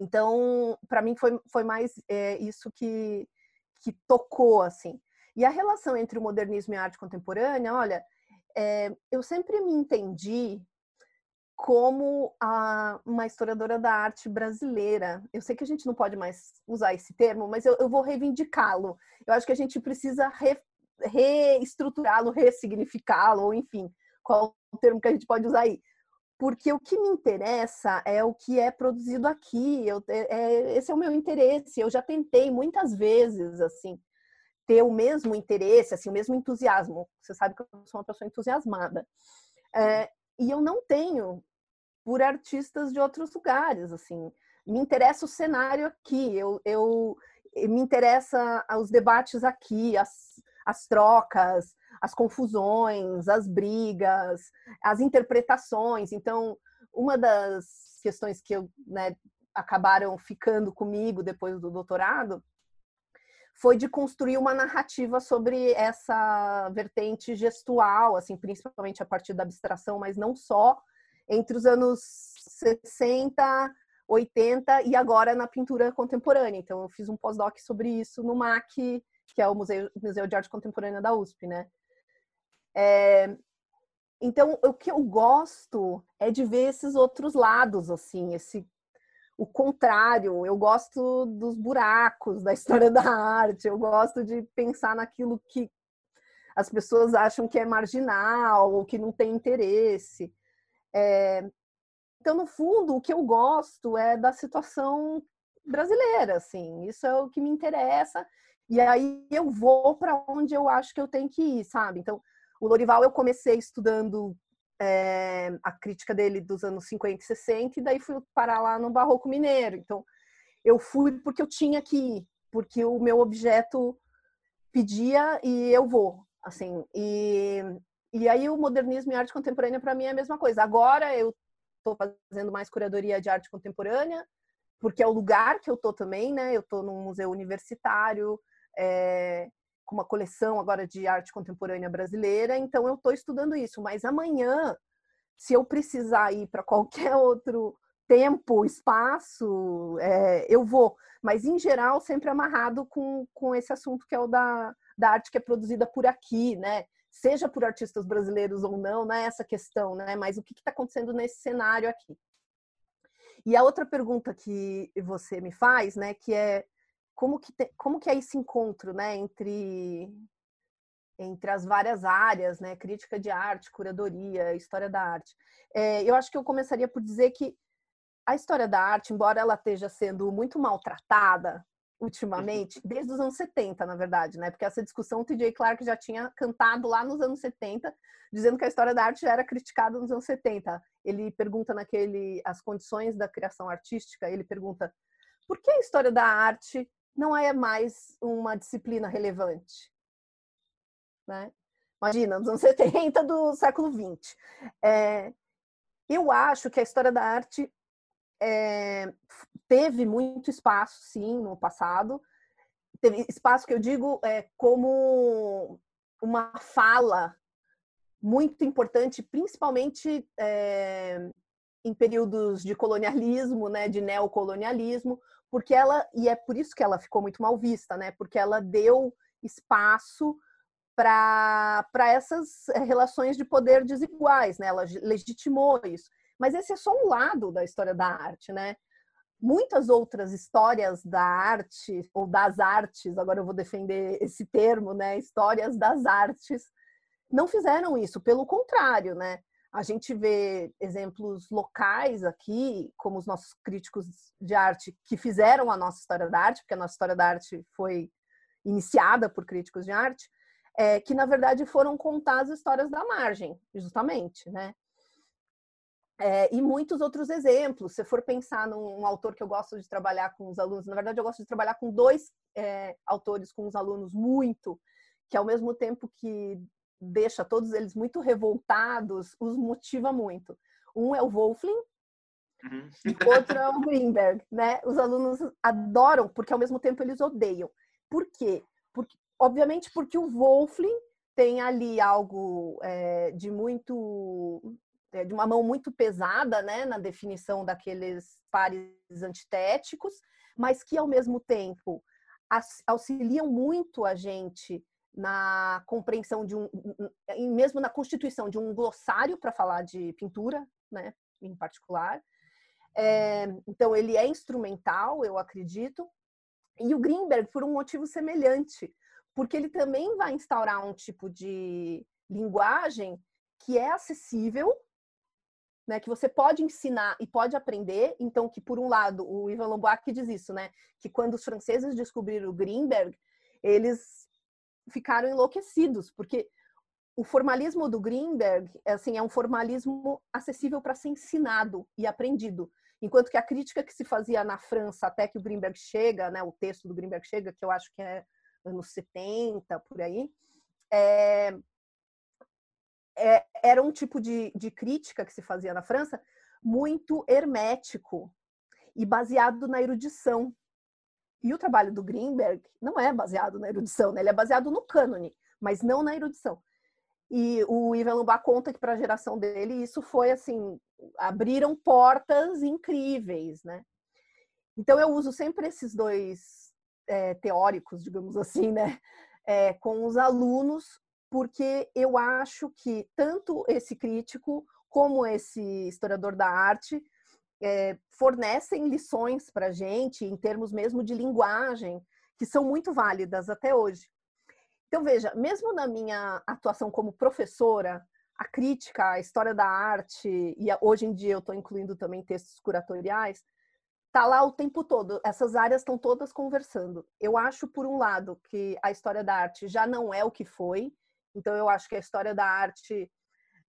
[0.00, 3.28] Então, para mim foi, foi mais é, isso que,
[3.80, 5.00] que tocou, assim.
[5.34, 8.04] E a relação entre o modernismo e a arte contemporânea, olha,
[8.56, 10.62] é, eu sempre me entendi
[11.54, 15.22] como a, uma historiadora da arte brasileira.
[15.32, 18.02] Eu sei que a gente não pode mais usar esse termo, mas eu, eu vou
[18.02, 18.98] reivindicá-lo.
[19.26, 20.58] Eu acho que a gente precisa re,
[21.00, 23.90] reestruturá-lo, ressignificá-lo, ou enfim,
[24.22, 25.80] qual o termo que a gente pode usar aí.
[26.38, 29.86] Porque o que me interessa é o que é produzido aqui.
[29.86, 31.80] Eu, é, é esse é o meu interesse.
[31.80, 33.98] Eu já tentei muitas vezes, assim,
[34.66, 37.08] ter o mesmo interesse, assim, o mesmo entusiasmo.
[37.22, 39.06] Você sabe que eu sou uma pessoa entusiasmada.
[39.74, 41.42] É, e eu não tenho
[42.04, 44.30] por artistas de outros lugares, assim.
[44.66, 47.16] Me interessa o cenário aqui, eu, eu
[47.56, 54.50] me interessa os debates aqui, as, as trocas, as confusões, as brigas,
[54.82, 56.12] as interpretações.
[56.12, 56.58] Então,
[56.92, 59.16] uma das questões que eu, né,
[59.54, 62.42] acabaram ficando comigo depois do doutorado
[63.54, 69.98] foi de construir uma narrativa sobre essa vertente gestual, assim, principalmente a partir da abstração,
[69.98, 70.78] mas não só,
[71.26, 72.00] entre os anos
[72.60, 73.74] 60,
[74.06, 76.58] 80 e agora na pintura contemporânea.
[76.58, 79.02] Então, eu fiz um pós-doc sobre isso no MAC,
[79.34, 81.68] que é o Museu, Museu de Arte Contemporânea da USP, né?
[82.74, 83.36] É,
[84.20, 88.66] então, o que eu gosto é de ver esses outros lados, assim, esse
[89.38, 95.38] o contrário, eu gosto dos buracos da história da arte, eu gosto de pensar naquilo
[95.48, 95.70] que
[96.54, 100.32] as pessoas acham que é marginal ou que não tem interesse.
[100.94, 101.50] É...
[102.20, 105.22] Então, no fundo, o que eu gosto é da situação
[105.64, 108.26] brasileira, assim, isso é o que me interessa.
[108.68, 112.00] E aí eu vou para onde eu acho que eu tenho que ir, sabe?
[112.00, 112.20] Então,
[112.60, 114.36] o Lorival eu comecei estudando
[114.80, 118.90] é, a crítica dele dos anos 50 e 60, e daí fui parar lá no
[118.90, 119.76] Barroco Mineiro.
[119.76, 120.04] Então,
[120.64, 123.96] eu fui porque eu tinha que ir, porque o meu objeto
[124.72, 126.84] pedia e eu vou, assim.
[126.94, 127.62] E,
[128.12, 130.62] e aí o modernismo e arte contemporânea para mim é a mesma coisa.
[130.62, 131.34] Agora eu
[131.78, 134.26] estou fazendo mais curadoria de arte contemporânea,
[134.80, 136.52] porque é o lugar que eu tô também, né?
[136.52, 138.38] Eu tô num museu universitário,
[138.76, 139.48] é,
[139.84, 143.80] com uma coleção agora de arte contemporânea brasileira, então eu estou estudando isso.
[143.80, 144.76] Mas amanhã,
[145.36, 150.96] se eu precisar ir para qualquer outro tempo, espaço, é, eu vou.
[151.22, 155.30] Mas, em geral, sempre amarrado com, com esse assunto que é o da, da arte
[155.30, 156.84] que é produzida por aqui, né?
[157.10, 160.14] Seja por artistas brasileiros ou não, não é essa questão, né?
[160.16, 162.16] Mas o que está acontecendo nesse cenário aqui?
[163.44, 166.66] E a outra pergunta que você me faz, né, que é
[167.16, 170.12] como que, te, como que é esse encontro, né, entre
[171.18, 175.34] entre as várias áreas, né, crítica de arte, curadoria, história da arte.
[175.74, 177.56] É, eu acho que eu começaria por dizer que
[178.26, 181.64] a história da arte, embora ela esteja sendo muito maltratada
[181.98, 184.50] ultimamente, desde os anos 70, na verdade, né?
[184.50, 187.94] Porque essa discussão o TJ Clark já tinha cantado lá nos anos 70,
[188.30, 190.82] dizendo que a história da arte já era criticada nos anos 70.
[191.02, 194.92] Ele pergunta naquele as condições da criação artística, ele pergunta:
[195.48, 196.86] "Por que a história da arte
[197.16, 199.92] não é mais uma disciplina relevante?"
[201.26, 201.52] Né?
[202.00, 204.36] Imagina, nos anos 70 do século 20.
[204.82, 205.32] É,
[206.08, 207.72] eu acho que a história da arte
[208.40, 209.12] é,
[209.68, 212.20] teve muito espaço, sim, no passado.
[213.00, 215.80] Teve espaço que eu digo é, como
[216.22, 217.36] uma fala
[218.22, 221.30] muito importante, principalmente é,
[221.84, 226.98] em períodos de colonialismo, né, de neocolonialismo, porque ela e é por isso que ela
[226.98, 230.36] ficou muito mal vista, né, porque ela deu espaço
[230.96, 236.08] para essas relações de poder desiguais, né, ela legitimou isso.
[236.38, 238.76] Mas esse é só um lado da história da arte, né?
[239.40, 245.18] Muitas outras histórias da arte ou das artes, agora eu vou defender esse termo, né?
[245.18, 246.64] Histórias das artes,
[247.30, 249.40] não fizeram isso, pelo contrário, né?
[249.76, 254.06] A gente vê exemplos locais aqui, como os nossos críticos
[254.40, 257.62] de arte que fizeram a nossa história da arte, porque a nossa história da arte
[257.76, 258.10] foi
[258.64, 260.30] iniciada por críticos de arte,
[260.78, 264.74] é, que na verdade foram contar as histórias da margem, justamente, né?
[266.18, 267.94] É, e muitos outros exemplos.
[267.94, 270.94] Se for pensar num um autor que eu gosto de trabalhar com os alunos, na
[270.94, 274.80] verdade, eu gosto de trabalhar com dois é, autores com os alunos muito,
[275.28, 276.58] que ao mesmo tempo que
[277.00, 280.58] deixa todos eles muito revoltados, os motiva muito.
[280.94, 281.82] Um é o Wolfling,
[282.64, 282.90] uhum.
[283.26, 284.80] outro é o Greenberg, né?
[284.84, 287.70] Os alunos adoram, porque ao mesmo tempo eles odeiam.
[288.08, 288.62] Por quê?
[288.92, 290.98] Porque, obviamente, porque o Wolfling
[291.34, 294.62] tem ali algo é, de muito
[295.12, 300.14] é, de uma mão muito pesada né, na definição daqueles pares antitéticos,
[300.56, 302.02] mas que, ao mesmo tempo,
[302.86, 304.84] auxiliam muito a gente
[305.16, 306.68] na compreensão de um,
[307.54, 312.22] mesmo na constituição de um glossário para falar de pintura, né, em particular.
[312.96, 316.08] É, então, ele é instrumental, eu acredito.
[316.78, 318.94] E o Greenberg, por um motivo semelhante,
[319.34, 323.22] porque ele também vai instaurar um tipo de linguagem
[323.58, 324.74] que é acessível
[325.86, 328.16] né, que você pode ensinar e pode aprender.
[328.18, 331.94] Então, que por um lado, o Ivan Lombardi diz isso, né, que quando os franceses
[331.94, 333.16] descobriram o Greenberg,
[333.62, 334.25] eles
[334.90, 336.48] ficaram enlouquecidos, porque
[337.16, 342.70] o formalismo do Greenberg, assim, é um formalismo acessível para ser ensinado e aprendido.
[343.00, 346.42] Enquanto que a crítica que se fazia na França até que o Greenberg chega, né,
[346.42, 348.24] o texto do Greenberg chega, que eu acho que é
[348.64, 350.30] anos 70, por aí,
[350.92, 351.56] é,
[353.16, 356.20] é, era um tipo de, de crítica que se fazia na França
[356.62, 358.32] muito hermético
[358.94, 360.54] e baseado na erudição.
[361.42, 364.20] E o trabalho do Greenberg não é baseado na erudição, né?
[364.20, 366.60] ele é baseado no cânone, mas não na erudição.
[367.30, 370.78] E o Ivan Lubach conta que para a geração dele isso foi assim,
[371.18, 373.84] abriram portas incríveis, né?
[374.76, 376.72] Então eu uso sempre esses dois
[377.08, 378.98] é, teóricos, digamos assim, né,
[379.46, 386.48] é, com os alunos porque eu acho que tanto esse crítico como esse historiador da
[386.48, 387.02] arte
[387.62, 392.04] é, fornecem lições para a gente, em termos mesmo de linguagem,
[392.38, 394.10] que são muito válidas até hoje.
[394.88, 398.04] Então, veja, mesmo na minha atuação como professora,
[398.38, 402.60] a crítica, a história da arte, e hoje em dia eu estou incluindo também textos
[402.60, 403.42] curatoriais,
[404.06, 405.20] está lá o tempo todo.
[405.24, 407.06] Essas áreas estão todas conversando.
[407.20, 410.44] Eu acho, por um lado, que a história da arte já não é o que
[410.44, 410.92] foi,
[411.36, 413.10] então, eu acho que a história da arte,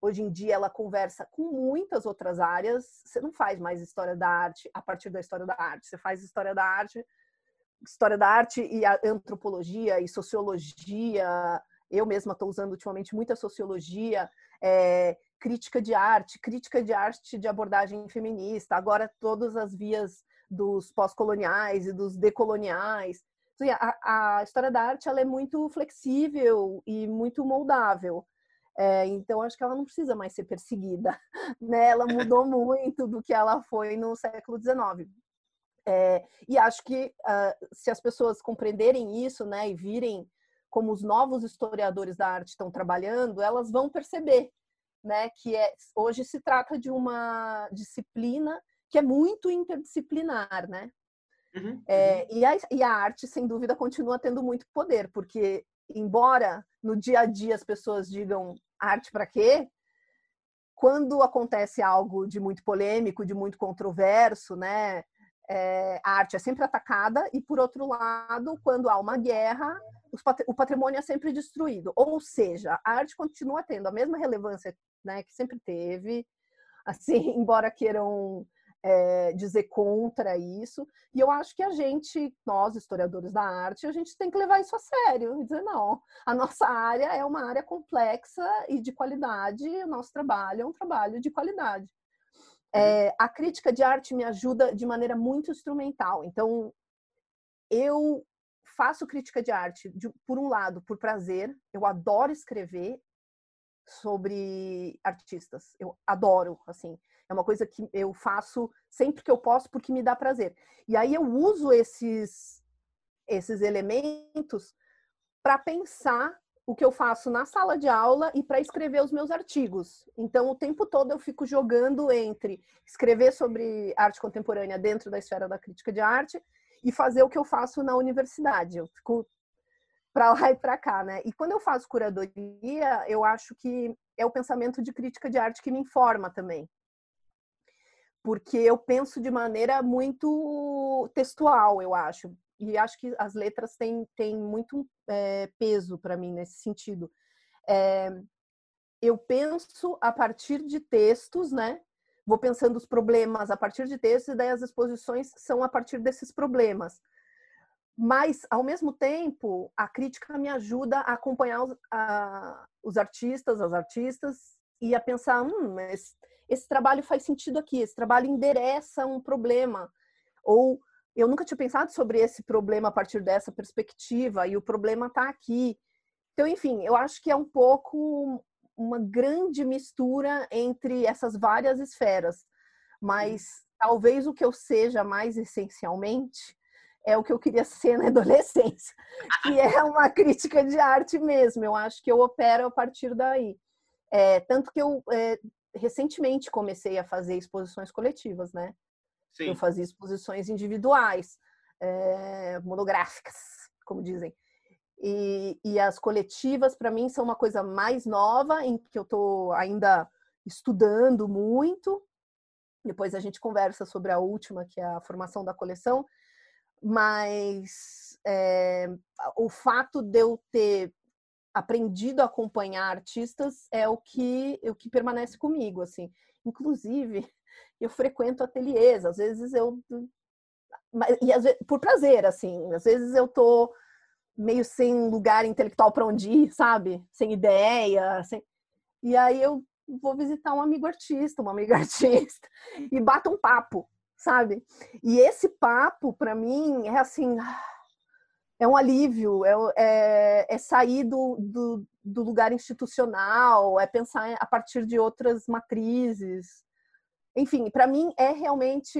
[0.02, 3.02] hoje em dia, ela conversa com muitas outras áreas.
[3.06, 5.88] Você não faz mais história da arte a partir da história da arte.
[5.88, 7.06] Você faz história da arte,
[7.82, 11.62] história da arte e antropologia e sociologia.
[11.89, 14.30] Eu mesma estou usando ultimamente muita sociologia,
[14.62, 18.76] é, crítica de arte, crítica de arte de abordagem feminista.
[18.76, 23.24] Agora, todas as vias dos pós-coloniais e dos decoloniais
[23.66, 28.26] a, a, história da arte ela é muito flexível e muito moldável.
[28.78, 31.19] É, então, acho que ela não precisa mais ser perseguida.
[31.61, 31.89] Né?
[31.89, 35.09] Ela mudou muito do que ela foi no século XIX.
[35.88, 40.30] É, e acho que uh, se as pessoas compreenderem isso né, e virem
[40.69, 44.51] como os novos historiadores da arte estão trabalhando, elas vão perceber
[45.01, 50.91] né, que é, hoje se trata de uma disciplina que é muito interdisciplinar, né?
[51.55, 52.38] Uhum, é, uhum.
[52.38, 57.21] e, a, e a arte, sem dúvida, continua tendo muito poder, porque embora no dia
[57.21, 59.69] a dia as pessoas digam arte para quê?
[60.75, 65.03] Quando acontece algo de muito polêmico, de muito controverso, né?
[65.49, 69.80] É, a arte é sempre atacada e, por outro lado, quando há uma guerra,
[70.45, 71.93] o patrimônio é sempre destruído.
[71.95, 76.28] Ou seja, a arte continua tendo a mesma relevância né, que sempre teve,
[76.86, 78.45] assim, embora queiram
[78.84, 80.88] é, dizer contra isso.
[81.13, 84.59] E eu acho que a gente, nós historiadores da arte, a gente tem que levar
[84.59, 88.91] isso a sério e dizer não, a nossa área é uma área complexa e de
[88.91, 89.67] qualidade.
[89.67, 91.89] O nosso trabalho é um trabalho de qualidade.
[92.73, 96.23] É, a crítica de arte me ajuda de maneira muito instrumental.
[96.23, 96.73] Então,
[97.69, 98.25] eu
[98.75, 101.55] faço crítica de arte, de, por um lado, por prazer.
[101.73, 103.01] Eu adoro escrever
[103.88, 105.75] sobre artistas.
[105.80, 106.99] Eu adoro, assim.
[107.30, 110.55] É uma coisa que eu faço sempre que eu posso porque me dá prazer.
[110.88, 112.63] E aí eu uso esses
[113.28, 114.73] esses elementos
[115.43, 119.32] para pensar o que eu faço na sala de aula e para escrever os meus
[119.32, 120.09] artigos.
[120.17, 125.47] Então, o tempo todo eu fico jogando entre escrever sobre arte contemporânea dentro da esfera
[125.47, 126.41] da crítica de arte
[126.84, 128.78] e fazer o que eu faço na universidade.
[128.78, 129.25] Eu fico
[130.13, 131.21] para lá e para cá, né?
[131.23, 135.61] E quando eu faço curadoria, eu acho que é o pensamento de crítica de arte
[135.61, 136.69] que me informa também
[138.28, 142.36] porque eu penso de maneira muito textual, eu acho.
[142.59, 147.09] E acho que as letras têm, têm muito é, peso para mim nesse sentido.
[147.65, 148.09] É,
[149.01, 151.80] eu penso a partir de textos, né?
[152.25, 155.97] Vou pensando os problemas a partir de textos, e daí as exposições são a partir
[155.97, 156.99] desses problemas.
[157.97, 163.71] Mas, ao mesmo tempo, a crítica me ajuda a acompanhar os, a, os artistas, as
[163.71, 166.13] artistas, e a pensar, hum, mas
[166.50, 169.91] esse trabalho faz sentido aqui, esse trabalho endereça um problema.
[170.43, 170.80] Ou
[171.16, 175.28] eu nunca tinha pensado sobre esse problema a partir dessa perspectiva, e o problema está
[175.30, 175.78] aqui.
[176.34, 178.43] Então, enfim, eu acho que é um pouco
[178.78, 182.45] uma grande mistura entre essas várias esferas.
[183.02, 183.48] Mas
[183.80, 186.56] talvez o que eu seja mais essencialmente
[187.06, 188.93] é o que eu queria ser na adolescência,
[189.43, 191.64] que é uma crítica de arte mesmo.
[191.64, 193.58] Eu acho que eu opero a partir daí.
[194.12, 195.39] É, tanto que eu é,
[195.76, 198.74] recentemente comecei a fazer exposições coletivas, né?
[199.34, 199.49] Sim.
[199.49, 201.38] Eu fazia exposições individuais,
[201.80, 203.36] é, monográficas,
[203.86, 204.34] como dizem.
[204.99, 209.53] E, e as coletivas, para mim, são uma coisa mais nova, em que eu estou
[209.53, 210.09] ainda
[210.45, 212.03] estudando muito.
[212.84, 216.05] Depois a gente conversa sobre a última, que é a formação da coleção.
[216.82, 218.88] Mas é,
[219.36, 220.93] o fato de eu ter
[221.58, 226.12] aprendido a acompanhar artistas é o que o que permanece comigo assim.
[226.45, 227.28] Inclusive
[227.80, 229.80] eu frequento ateliês às vezes eu
[231.22, 233.74] e às vezes, por prazer assim às vezes eu tô
[234.38, 237.03] meio sem lugar intelectual para onde ir sabe?
[237.12, 238.41] Sem ideia sem...
[239.03, 239.64] e aí eu
[240.01, 242.47] vou visitar um amigo artista uma amiga artista
[242.91, 244.64] e bato um papo sabe?
[245.03, 247.38] E esse papo para mim é assim
[248.60, 254.45] é um alívio, é, é, é sair do, do, do, lugar institucional, é pensar a
[254.45, 256.66] partir de outras matrizes.
[257.36, 258.99] Enfim, para mim é realmente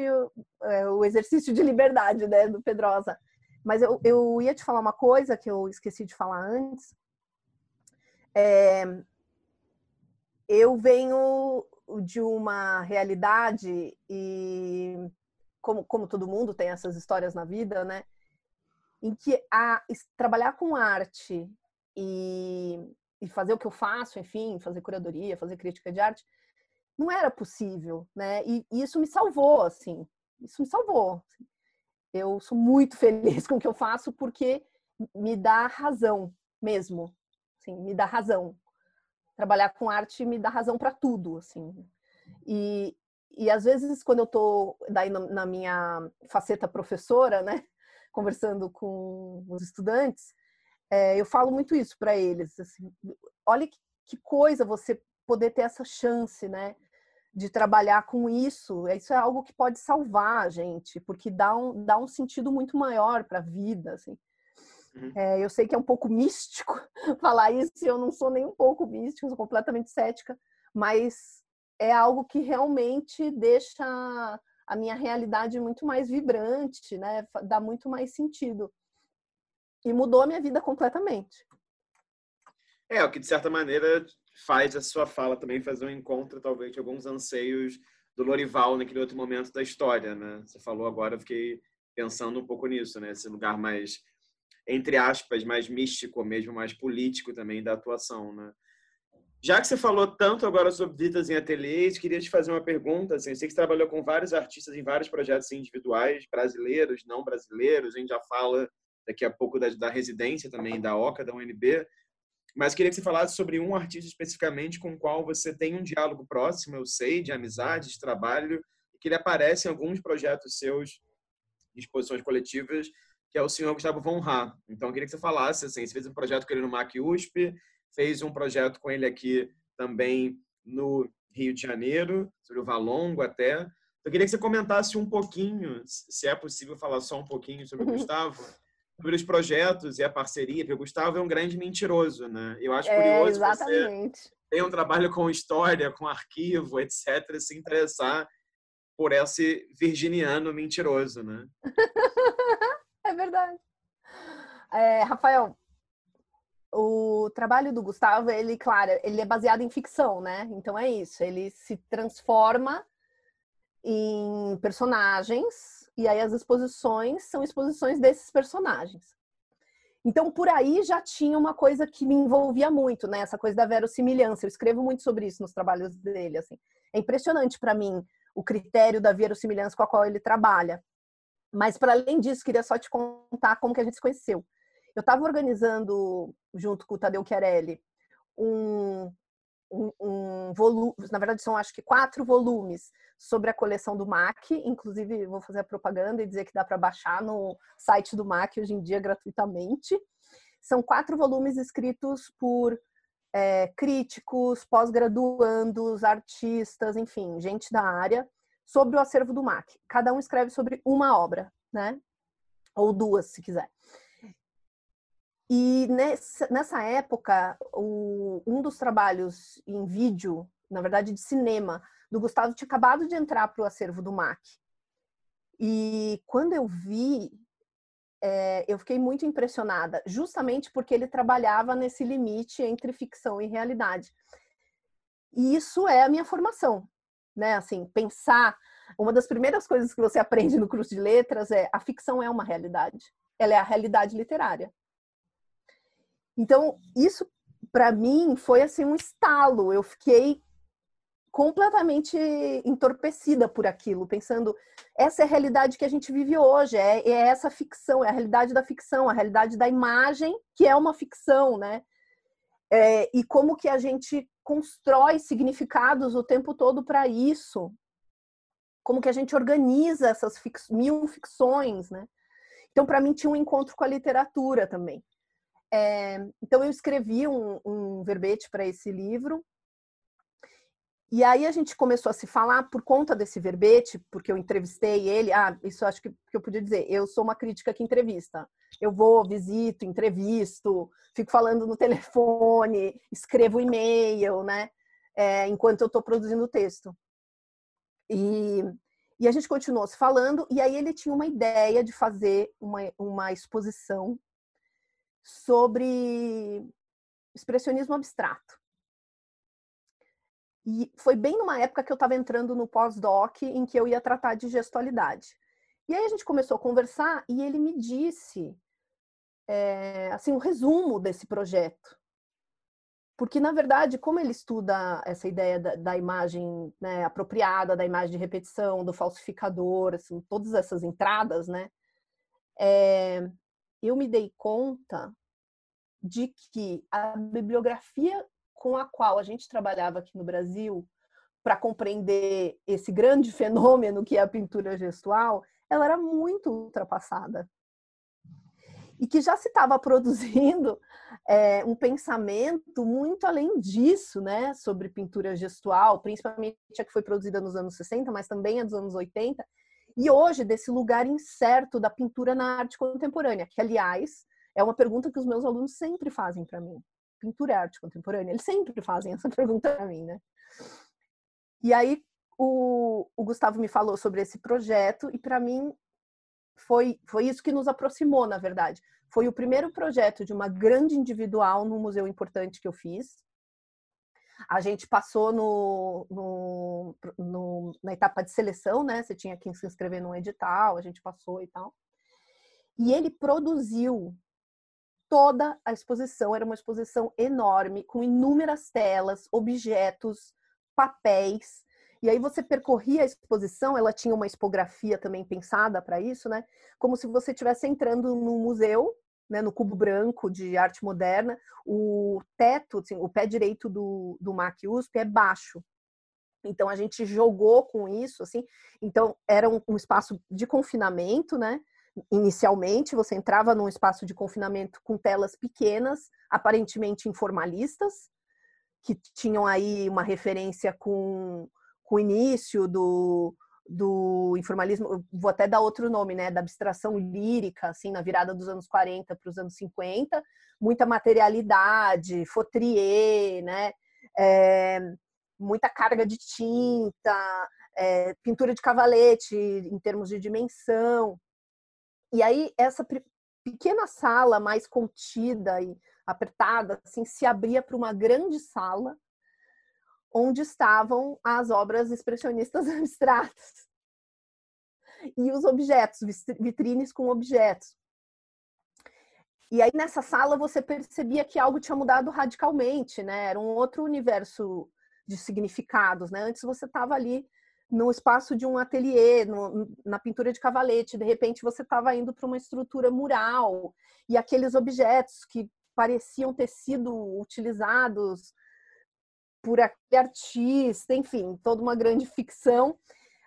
[0.62, 3.18] é, o exercício de liberdade né, do Pedrosa.
[3.64, 6.96] Mas eu, eu ia te falar uma coisa que eu esqueci de falar antes.
[8.36, 8.86] É,
[10.48, 11.66] eu venho
[12.04, 14.96] de uma realidade e
[15.60, 18.04] como, como todo mundo tem essas histórias na vida, né?
[19.02, 19.84] Em que a,
[20.16, 21.50] trabalhar com arte
[21.96, 22.80] e,
[23.22, 26.26] e fazer o que eu faço, enfim, fazer curadoria, fazer crítica de arte,
[26.98, 28.44] não era possível, né?
[28.46, 30.08] E, e isso me salvou, assim,
[30.42, 31.14] isso me salvou.
[31.14, 31.46] Assim.
[32.14, 34.66] Eu sou muito feliz com o que eu faço porque
[35.14, 37.16] me dá razão mesmo,
[37.60, 38.56] assim, me dá razão.
[39.36, 41.88] Trabalhar com arte me dá razão para tudo, assim.
[42.46, 42.98] E,
[43.38, 47.64] e às vezes quando eu tô daí na minha faceta professora, né?
[48.18, 50.34] Conversando com os estudantes,
[50.90, 52.60] é, eu falo muito isso para eles.
[52.60, 52.92] Assim,
[53.46, 56.76] olha que, que, coisa você poder ter essa chance, né?
[57.32, 58.88] De trabalhar com isso.
[58.88, 62.76] Isso é algo que pode salvar a gente, porque dá um, dá um sentido muito
[62.76, 63.94] maior para a vida.
[63.94, 64.18] Assim.
[64.96, 65.12] Uhum.
[65.16, 66.74] É, eu sei que é um pouco místico
[67.22, 70.36] falar isso, eu não sou nem um pouco místico, sou completamente cética,
[70.74, 71.44] mas
[71.78, 77.26] é algo que realmente deixa a minha realidade muito mais vibrante, né?
[77.44, 78.72] Dá muito mais sentido.
[79.86, 81.46] E mudou a minha vida completamente.
[82.90, 84.06] É, o que de certa maneira
[84.46, 87.80] faz a sua fala também fazer um encontro, talvez, de alguns anseios
[88.16, 90.42] do Lorival naquele outro momento da história, né?
[90.46, 91.62] Você falou agora, eu fiquei
[91.96, 93.12] pensando um pouco nisso, né?
[93.12, 94.00] Esse lugar mais,
[94.68, 98.52] entre aspas, mais místico, mesmo mais político também da atuação, né?
[99.42, 103.16] Já que você falou tanto agora sobre visitas em ateliês, queria te fazer uma pergunta.
[103.16, 107.24] Assim, eu sei que você trabalhou com vários artistas em vários projetos individuais, brasileiros, não
[107.24, 107.96] brasileiros.
[107.96, 108.68] A gente já fala
[109.08, 111.86] daqui a pouco da, da residência também da OCA, da UNB.
[112.56, 115.84] Mas queria que você falasse sobre um artista especificamente com o qual você tem um
[115.84, 118.60] diálogo próximo, eu sei, de amizade, de trabalho,
[118.94, 121.00] e que ele aparece em alguns projetos seus,
[121.76, 122.88] exposições coletivas,
[123.32, 124.52] que é o senhor Gustavo Von Ra.
[124.68, 127.54] Então, queria que você falasse, assim, você fez um projeto com ele no MAC USP,
[127.96, 133.68] fez um projeto com ele aqui também no Rio de Janeiro, sobre o Valongo até.
[134.04, 137.86] Eu queria que você comentasse um pouquinho, se é possível falar só um pouquinho sobre
[137.86, 137.96] o uhum.
[137.96, 138.42] Gustavo,
[138.96, 142.58] sobre os projetos e a parceria, porque o Gustavo é um grande mentiroso, né?
[142.60, 144.20] Eu acho é, curioso é, exatamente.
[144.20, 148.28] você tem um trabalho com história, com arquivo, etc., se interessar
[148.98, 151.46] por esse virginiano mentiroso, né?
[153.06, 153.58] é verdade.
[154.74, 155.56] É, Rafael,
[156.74, 160.48] o trabalho do Gustavo, ele, claro, ele é baseado em ficção, né?
[160.52, 162.86] Então é isso, ele se transforma
[163.84, 169.16] em personagens e aí as exposições são exposições desses personagens.
[170.04, 173.20] Então por aí já tinha uma coisa que me envolvia muito, né?
[173.20, 174.46] Essa coisa da verossimilhança.
[174.46, 176.58] Eu escrevo muito sobre isso nos trabalhos dele, assim.
[176.94, 178.06] É impressionante para mim
[178.36, 180.84] o critério da verossimilhança com a qual ele trabalha.
[181.52, 184.46] Mas para além disso, queria só te contar como que a gente se conheceu.
[184.98, 187.80] Eu estava organizando, junto com o Tadeu Chiarelli,
[188.36, 189.14] um,
[189.72, 194.56] um, um volume, na verdade são acho que quatro volumes sobre a coleção do MAC,
[194.66, 198.60] inclusive vou fazer a propaganda e dizer que dá para baixar no site do MAC
[198.60, 199.96] hoje em dia gratuitamente.
[200.60, 202.76] São quatro volumes escritos por
[203.32, 208.28] é, críticos, pós-graduandos, artistas, enfim, gente da área,
[208.66, 209.80] sobre o acervo do MAC.
[209.88, 212.02] Cada um escreve sobre uma obra, né?
[212.76, 213.70] Ou duas, se quiser.
[215.50, 221.82] E nessa, nessa época, o, um dos trabalhos em vídeo, na verdade de cinema,
[222.12, 224.40] do Gustavo tinha acabado de entrar para o acervo do MAC.
[225.60, 227.32] E quando eu vi,
[228.22, 234.14] é, eu fiquei muito impressionada, justamente porque ele trabalhava nesse limite entre ficção e realidade.
[235.34, 236.88] E isso é a minha formação,
[237.36, 237.56] né?
[237.56, 238.58] Assim, pensar.
[238.98, 242.30] Uma das primeiras coisas que você aprende no curso de letras é a ficção é
[242.30, 243.14] uma realidade.
[243.38, 244.74] Ela é a realidade literária.
[246.38, 247.28] Então, isso
[247.72, 249.74] para mim foi assim um estalo.
[249.74, 250.42] Eu fiquei
[251.32, 252.18] completamente
[252.66, 254.56] entorpecida por aquilo, pensando
[254.98, 258.12] essa é a realidade que a gente vive hoje, é, é, essa ficção, é a
[258.12, 261.84] realidade da ficção, a realidade da imagem que é uma ficção, né?
[262.72, 267.72] É, e como que a gente constrói significados o tempo todo para isso,
[268.84, 272.08] como que a gente organiza essas fix, mil ficções, né?
[272.72, 275.04] Então, para mim, tinha um encontro com a literatura também.
[275.72, 279.44] É, então eu escrevi um, um verbete para esse livro.
[281.10, 285.08] E aí a gente começou a se falar por conta desse verbete, porque eu entrevistei
[285.08, 285.32] ele.
[285.32, 286.86] Ah, isso acho que, que eu podia dizer.
[286.90, 288.48] Eu sou uma crítica que entrevista.
[288.82, 294.70] Eu vou, visito, entrevisto, fico falando no telefone, escrevo e-mail, né?
[295.16, 296.96] É, enquanto eu estou produzindo o texto.
[298.10, 298.62] E,
[299.20, 302.82] e a gente continuou se falando, e aí ele tinha uma ideia de fazer uma,
[302.98, 304.20] uma exposição
[305.28, 306.66] sobre
[307.36, 308.58] expressionismo abstrato.
[310.66, 314.00] E foi bem numa época que eu estava entrando no pós-doc em que eu ia
[314.00, 315.36] tratar de gestualidade.
[315.88, 318.58] E aí a gente começou a conversar e ele me disse
[319.48, 321.98] é, assim um resumo desse projeto.
[323.18, 328.12] Porque, na verdade, como ele estuda essa ideia da, da imagem né, apropriada, da imagem
[328.12, 331.70] de repetição, do falsificador, assim, todas essas entradas, né?
[332.60, 333.30] É,
[333.82, 335.14] eu me dei conta
[336.02, 340.88] de que a bibliografia com a qual a gente trabalhava aqui no Brasil
[341.44, 347.50] para compreender esse grande fenômeno que é a pintura gestual, ela era muito ultrapassada.
[349.00, 350.80] E que já se estava produzindo
[351.28, 357.40] é, um pensamento muito além disso, né, sobre pintura gestual, principalmente a que foi produzida
[357.40, 359.46] nos anos 60, mas também a dos anos 80,
[359.98, 365.12] e hoje desse lugar incerto da pintura na arte contemporânea, que aliás é uma pergunta
[365.12, 366.80] que os meus alunos sempre fazem para mim.
[367.20, 368.32] Pintura é arte contemporânea?
[368.32, 370.22] Eles sempre fazem essa pergunta para mim, né?
[371.64, 372.04] E aí
[372.38, 375.74] o, o Gustavo me falou sobre esse projeto e para mim
[376.56, 378.82] foi, foi isso que nos aproximou, na verdade.
[379.10, 383.18] Foi o primeiro projeto de uma grande individual num museu importante que eu fiz.
[384.50, 389.04] A gente passou no, no, no, na etapa de seleção, né?
[389.04, 391.74] Você tinha que se inscrever num edital, a gente passou e tal.
[392.78, 394.16] E ele produziu
[395.10, 400.34] toda a exposição, era uma exposição enorme, com inúmeras telas, objetos,
[400.76, 401.66] papéis,
[402.02, 406.44] e aí você percorria a exposição, ela tinha uma expografia também pensada para isso, né?
[406.78, 408.94] Como se você estivesse entrando num museu,
[409.30, 414.34] né, no cubo branco de arte moderna, o teto, assim, o pé direito do, do
[414.34, 415.64] MAC USP é baixo.
[416.44, 418.46] Então a gente jogou com isso, assim.
[418.82, 421.60] Então era um, um espaço de confinamento, né?
[422.12, 428.10] Inicialmente você entrava num espaço de confinamento com telas pequenas, aparentemente informalistas,
[428.84, 431.50] que tinham aí uma referência com
[431.88, 433.34] com o início do,
[433.70, 438.48] do informalismo, vou até dar outro nome, né, da abstração lírica, assim, na virada dos
[438.48, 440.24] anos 40 para os anos 50,
[440.60, 443.72] muita materialidade, Fautrier, né,
[444.18, 444.80] é,
[445.40, 451.20] muita carga de tinta, é, pintura de cavalete em termos de dimensão.
[452.12, 452.86] E aí essa
[453.44, 458.96] pequena sala mais contida e apertada, assim, se abria para uma grande sala
[460.14, 463.68] onde estavam as obras expressionistas abstratas
[465.16, 466.00] e os objetos,
[466.40, 467.76] vitrines com objetos.
[469.50, 473.26] E aí nessa sala você percebia que algo tinha mudado radicalmente, né?
[473.28, 474.70] Era um outro universo
[475.08, 476.22] de significados, né?
[476.22, 477.26] Antes você estava ali
[477.70, 482.14] no espaço de um ateliê, no, na pintura de cavalete, de repente você estava indo
[482.14, 483.74] para uma estrutura mural
[484.08, 488.34] e aqueles objetos que pareciam ter sido utilizados
[489.42, 492.78] por aquele artista, enfim, toda uma grande ficção.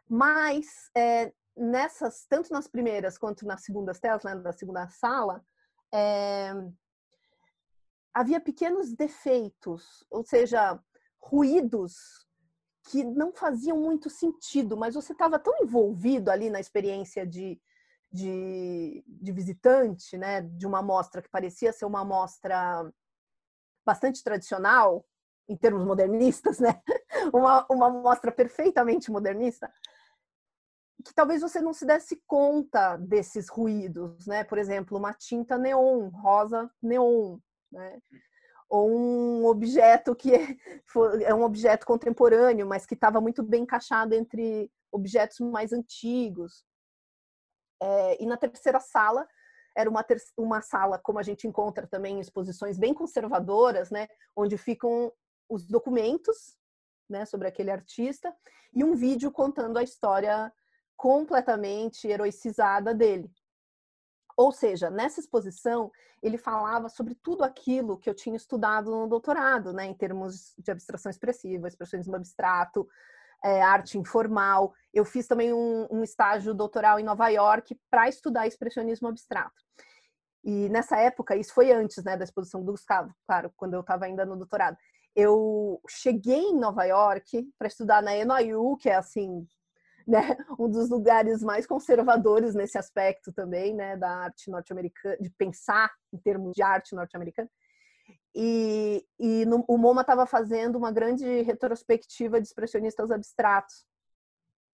[0.09, 5.45] Mas é, nessas, tanto nas primeiras quanto nas segundas telas, né, da segunda sala,
[5.93, 6.53] é,
[8.13, 10.79] havia pequenos defeitos, ou seja,
[11.21, 12.27] ruídos
[12.85, 17.61] que não faziam muito sentido, mas você estava tão envolvido ali na experiência de,
[18.11, 22.91] de, de visitante, né, de uma amostra que parecia ser uma amostra
[23.85, 25.05] bastante tradicional,
[25.51, 26.81] em termos modernistas, né?
[27.35, 29.71] Uma, uma mostra perfeitamente modernista,
[31.05, 34.45] que talvez você não se desse conta desses ruídos, né?
[34.45, 37.39] Por exemplo, uma tinta neon, rosa neon,
[37.71, 38.01] né?
[38.69, 40.31] Ou um objeto que
[41.27, 46.65] é, um objeto contemporâneo, mas que estava muito bem encaixado entre objetos mais antigos.
[47.83, 49.27] É, e na terceira sala
[49.77, 54.09] era uma, ter uma sala, como a gente encontra também em exposições bem conservadoras, né,
[54.37, 55.13] onde ficam
[55.51, 56.57] os documentos
[57.09, 58.35] né, sobre aquele artista
[58.73, 60.53] e um vídeo contando a história
[60.97, 63.31] completamente heroicizada dele.
[64.37, 65.91] Ou seja, nessa exposição,
[66.23, 70.71] ele falava sobre tudo aquilo que eu tinha estudado no doutorado, né, em termos de
[70.71, 72.89] abstração expressiva, expressionismo abstrato,
[73.45, 74.73] é, arte informal.
[74.95, 79.61] Eu fiz também um, um estágio doutoral em Nova York para estudar expressionismo abstrato.
[80.45, 84.07] E nessa época, isso foi antes né, da exposição do Gustavo, claro, quando eu estava
[84.07, 84.79] ainda no doutorado
[85.15, 89.47] eu cheguei em Nova York para estudar na NYU, que é assim,
[90.07, 95.93] né, um dos lugares mais conservadores nesse aspecto também, né, da arte norte-americana, de pensar
[96.13, 97.51] em termos de arte norte-americana.
[98.35, 103.85] E, e no, o MoMA estava fazendo uma grande retrospectiva de expressionistas abstratos.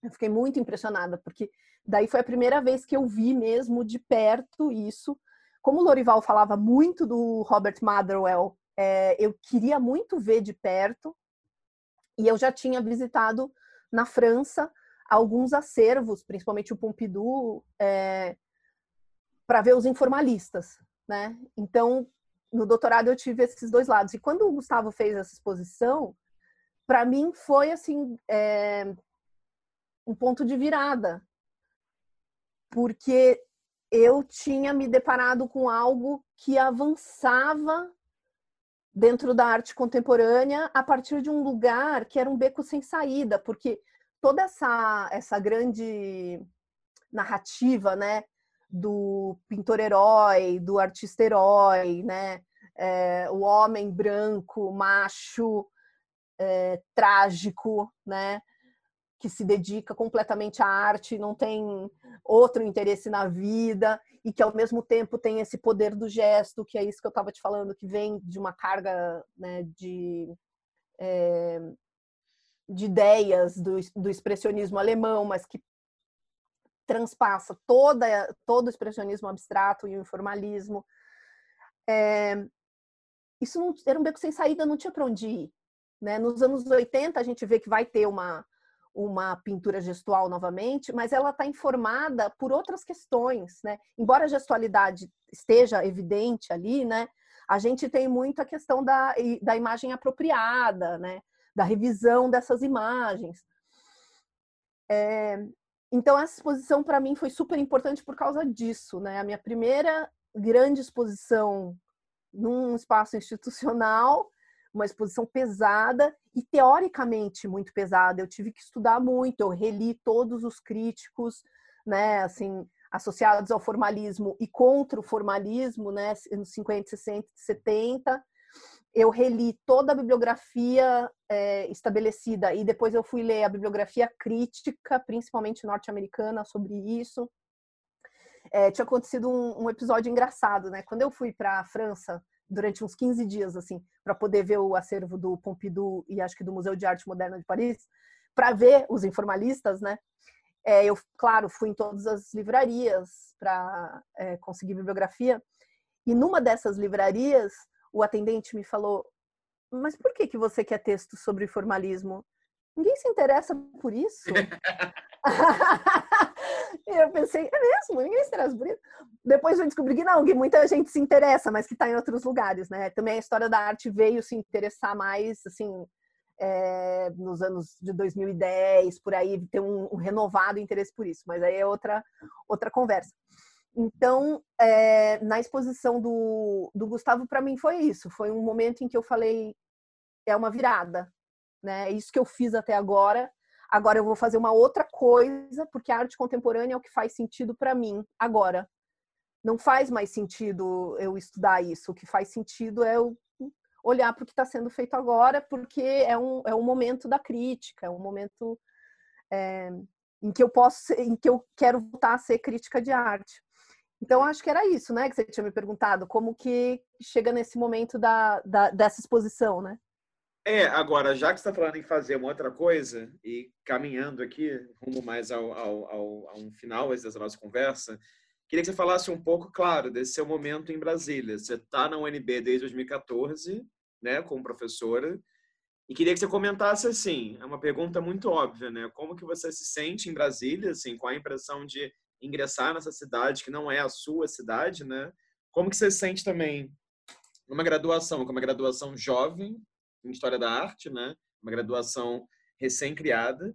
[0.02, 1.50] Eu fiquei muito impressionada, porque
[1.84, 5.18] daí foi a primeira vez que eu vi mesmo de perto isso.
[5.62, 11.16] Como o Lorival falava muito do Robert Motherwell é, eu queria muito ver de perto
[12.18, 13.52] e eu já tinha visitado
[13.90, 14.70] na França
[15.08, 18.36] alguns acervos, principalmente o Pompidou, é,
[19.46, 21.38] para ver os informalistas, né?
[21.56, 22.06] Então,
[22.52, 24.14] no doutorado eu tive esses dois lados.
[24.14, 26.16] E quando o Gustavo fez essa exposição,
[26.86, 28.94] para mim foi assim é,
[30.06, 31.22] um ponto de virada,
[32.70, 33.40] porque
[33.90, 37.92] eu tinha me deparado com algo que avançava
[38.96, 43.38] dentro da arte contemporânea a partir de um lugar que era um beco sem saída,
[43.38, 43.78] porque
[44.22, 46.40] toda essa, essa grande
[47.12, 48.24] narrativa, né,
[48.70, 52.40] do pintor-herói, do artista-herói, né,
[52.74, 55.66] é, o homem branco, macho,
[56.38, 58.40] é, trágico, né,
[59.18, 61.90] que que se dedica completamente à arte, não tem
[62.24, 66.76] outro interesse na vida e que ao mesmo tempo tem esse poder do gesto, que
[66.76, 70.36] é isso que eu estava te falando, que vem de uma carga né, de,
[70.98, 71.60] é,
[72.68, 75.62] de ideias do, do expressionismo alemão, mas que
[76.88, 80.84] transpassa toda, todo o expressionismo abstrato e o informalismo.
[81.88, 82.44] É,
[83.40, 85.52] isso não, era um beco sem saída, não tinha para onde ir.
[86.02, 86.18] Né?
[86.18, 88.44] Nos anos 80, a gente vê que vai ter uma,
[88.96, 93.78] uma pintura gestual novamente, mas ela está informada por outras questões, né?
[93.98, 97.06] Embora a gestualidade esteja evidente ali, né?
[97.46, 101.20] A gente tem muito a questão da, da imagem apropriada, né?
[101.54, 103.44] Da revisão dessas imagens.
[104.90, 105.44] É,
[105.92, 109.20] então essa exposição para mim foi super importante por causa disso, né?
[109.20, 111.76] A minha primeira grande exposição
[112.32, 114.32] num espaço institucional
[114.76, 118.20] uma exposição pesada e teoricamente muito pesada.
[118.20, 121.42] Eu tive que estudar muito, eu reli todos os críticos,
[121.86, 128.22] né, assim, associados ao formalismo e contra o formalismo, né, nos 50, 60, 70.
[128.94, 135.00] Eu reli toda a bibliografia é, estabelecida e depois eu fui ler a bibliografia crítica,
[135.00, 137.30] principalmente norte-americana, sobre isso.
[138.52, 140.82] É, tinha acontecido um, um episódio engraçado, né?
[140.82, 144.74] Quando eu fui para a França durante uns 15 dias, assim, para poder ver o
[144.74, 147.88] acervo do Pompidou e acho que do Museu de Arte Moderna de Paris,
[148.34, 149.98] para ver os informalistas, né?
[150.64, 155.42] É, eu, claro, fui em todas as livrarias para é, conseguir bibliografia.
[156.06, 157.52] E numa dessas livrarias,
[157.92, 159.04] o atendente me falou:
[159.70, 162.24] Mas por que, que você quer texto sobre formalismo?
[162.76, 164.28] Ninguém se interessa por isso?
[166.86, 168.02] e eu pensei, é mesmo?
[168.02, 168.80] Ninguém se interessa por isso?
[169.24, 172.24] Depois eu descobri que não, que muita gente se interessa, mas que está em outros
[172.24, 172.90] lugares, né?
[172.90, 175.86] Também a história da arte veio se interessar mais, assim,
[176.38, 181.42] é, nos anos de 2010, por aí, ter um, um, renovado interesse por isso, mas
[181.42, 182.04] aí é outra,
[182.48, 183.12] outra conversa.
[183.74, 188.88] Então, é, na exposição do, do Gustavo, para mim foi isso, foi um momento em
[188.88, 189.54] que eu falei,
[190.26, 191.12] é uma virada,
[191.62, 191.88] né?
[191.88, 193.30] É isso que eu fiz até agora,
[193.70, 197.14] Agora eu vou fazer uma outra coisa, porque a arte contemporânea é o que faz
[197.14, 198.68] sentido para mim agora.
[199.42, 201.92] Não faz mais sentido eu estudar isso.
[201.92, 203.16] O que faz sentido é eu
[203.82, 207.18] olhar para o que está sendo feito agora, porque é um, é um momento da
[207.18, 208.58] crítica, é um momento
[209.32, 209.70] é,
[210.20, 213.40] em que eu posso, em que eu quero voltar a ser crítica de arte.
[214.02, 217.56] Então acho que era isso, né, que você tinha me perguntado, como que chega nesse
[217.58, 219.78] momento da, da dessa exposição, né?
[220.48, 224.48] É, agora, já que você está falando em fazer uma outra coisa, e caminhando aqui,
[224.80, 227.98] rumo mais ao, ao, ao, a um final dessa nossa conversa,
[228.48, 231.36] queria que você falasse um pouco, claro, desse seu momento em Brasília.
[231.36, 233.66] Você está na UNB desde 2014,
[234.00, 235.20] né, como professora,
[235.88, 238.88] e queria que você comentasse assim, é uma pergunta muito óbvia, né?
[238.94, 241.92] Como que você se sente em Brasília, assim, com a impressão de
[242.22, 245.12] ingressar nessa cidade que não é a sua cidade, né?
[245.50, 246.72] Como que você se sente também
[247.48, 249.60] numa graduação, como uma graduação jovem,
[250.08, 251.14] em História da Arte, né?
[251.42, 252.26] Uma graduação
[252.60, 253.54] recém-criada.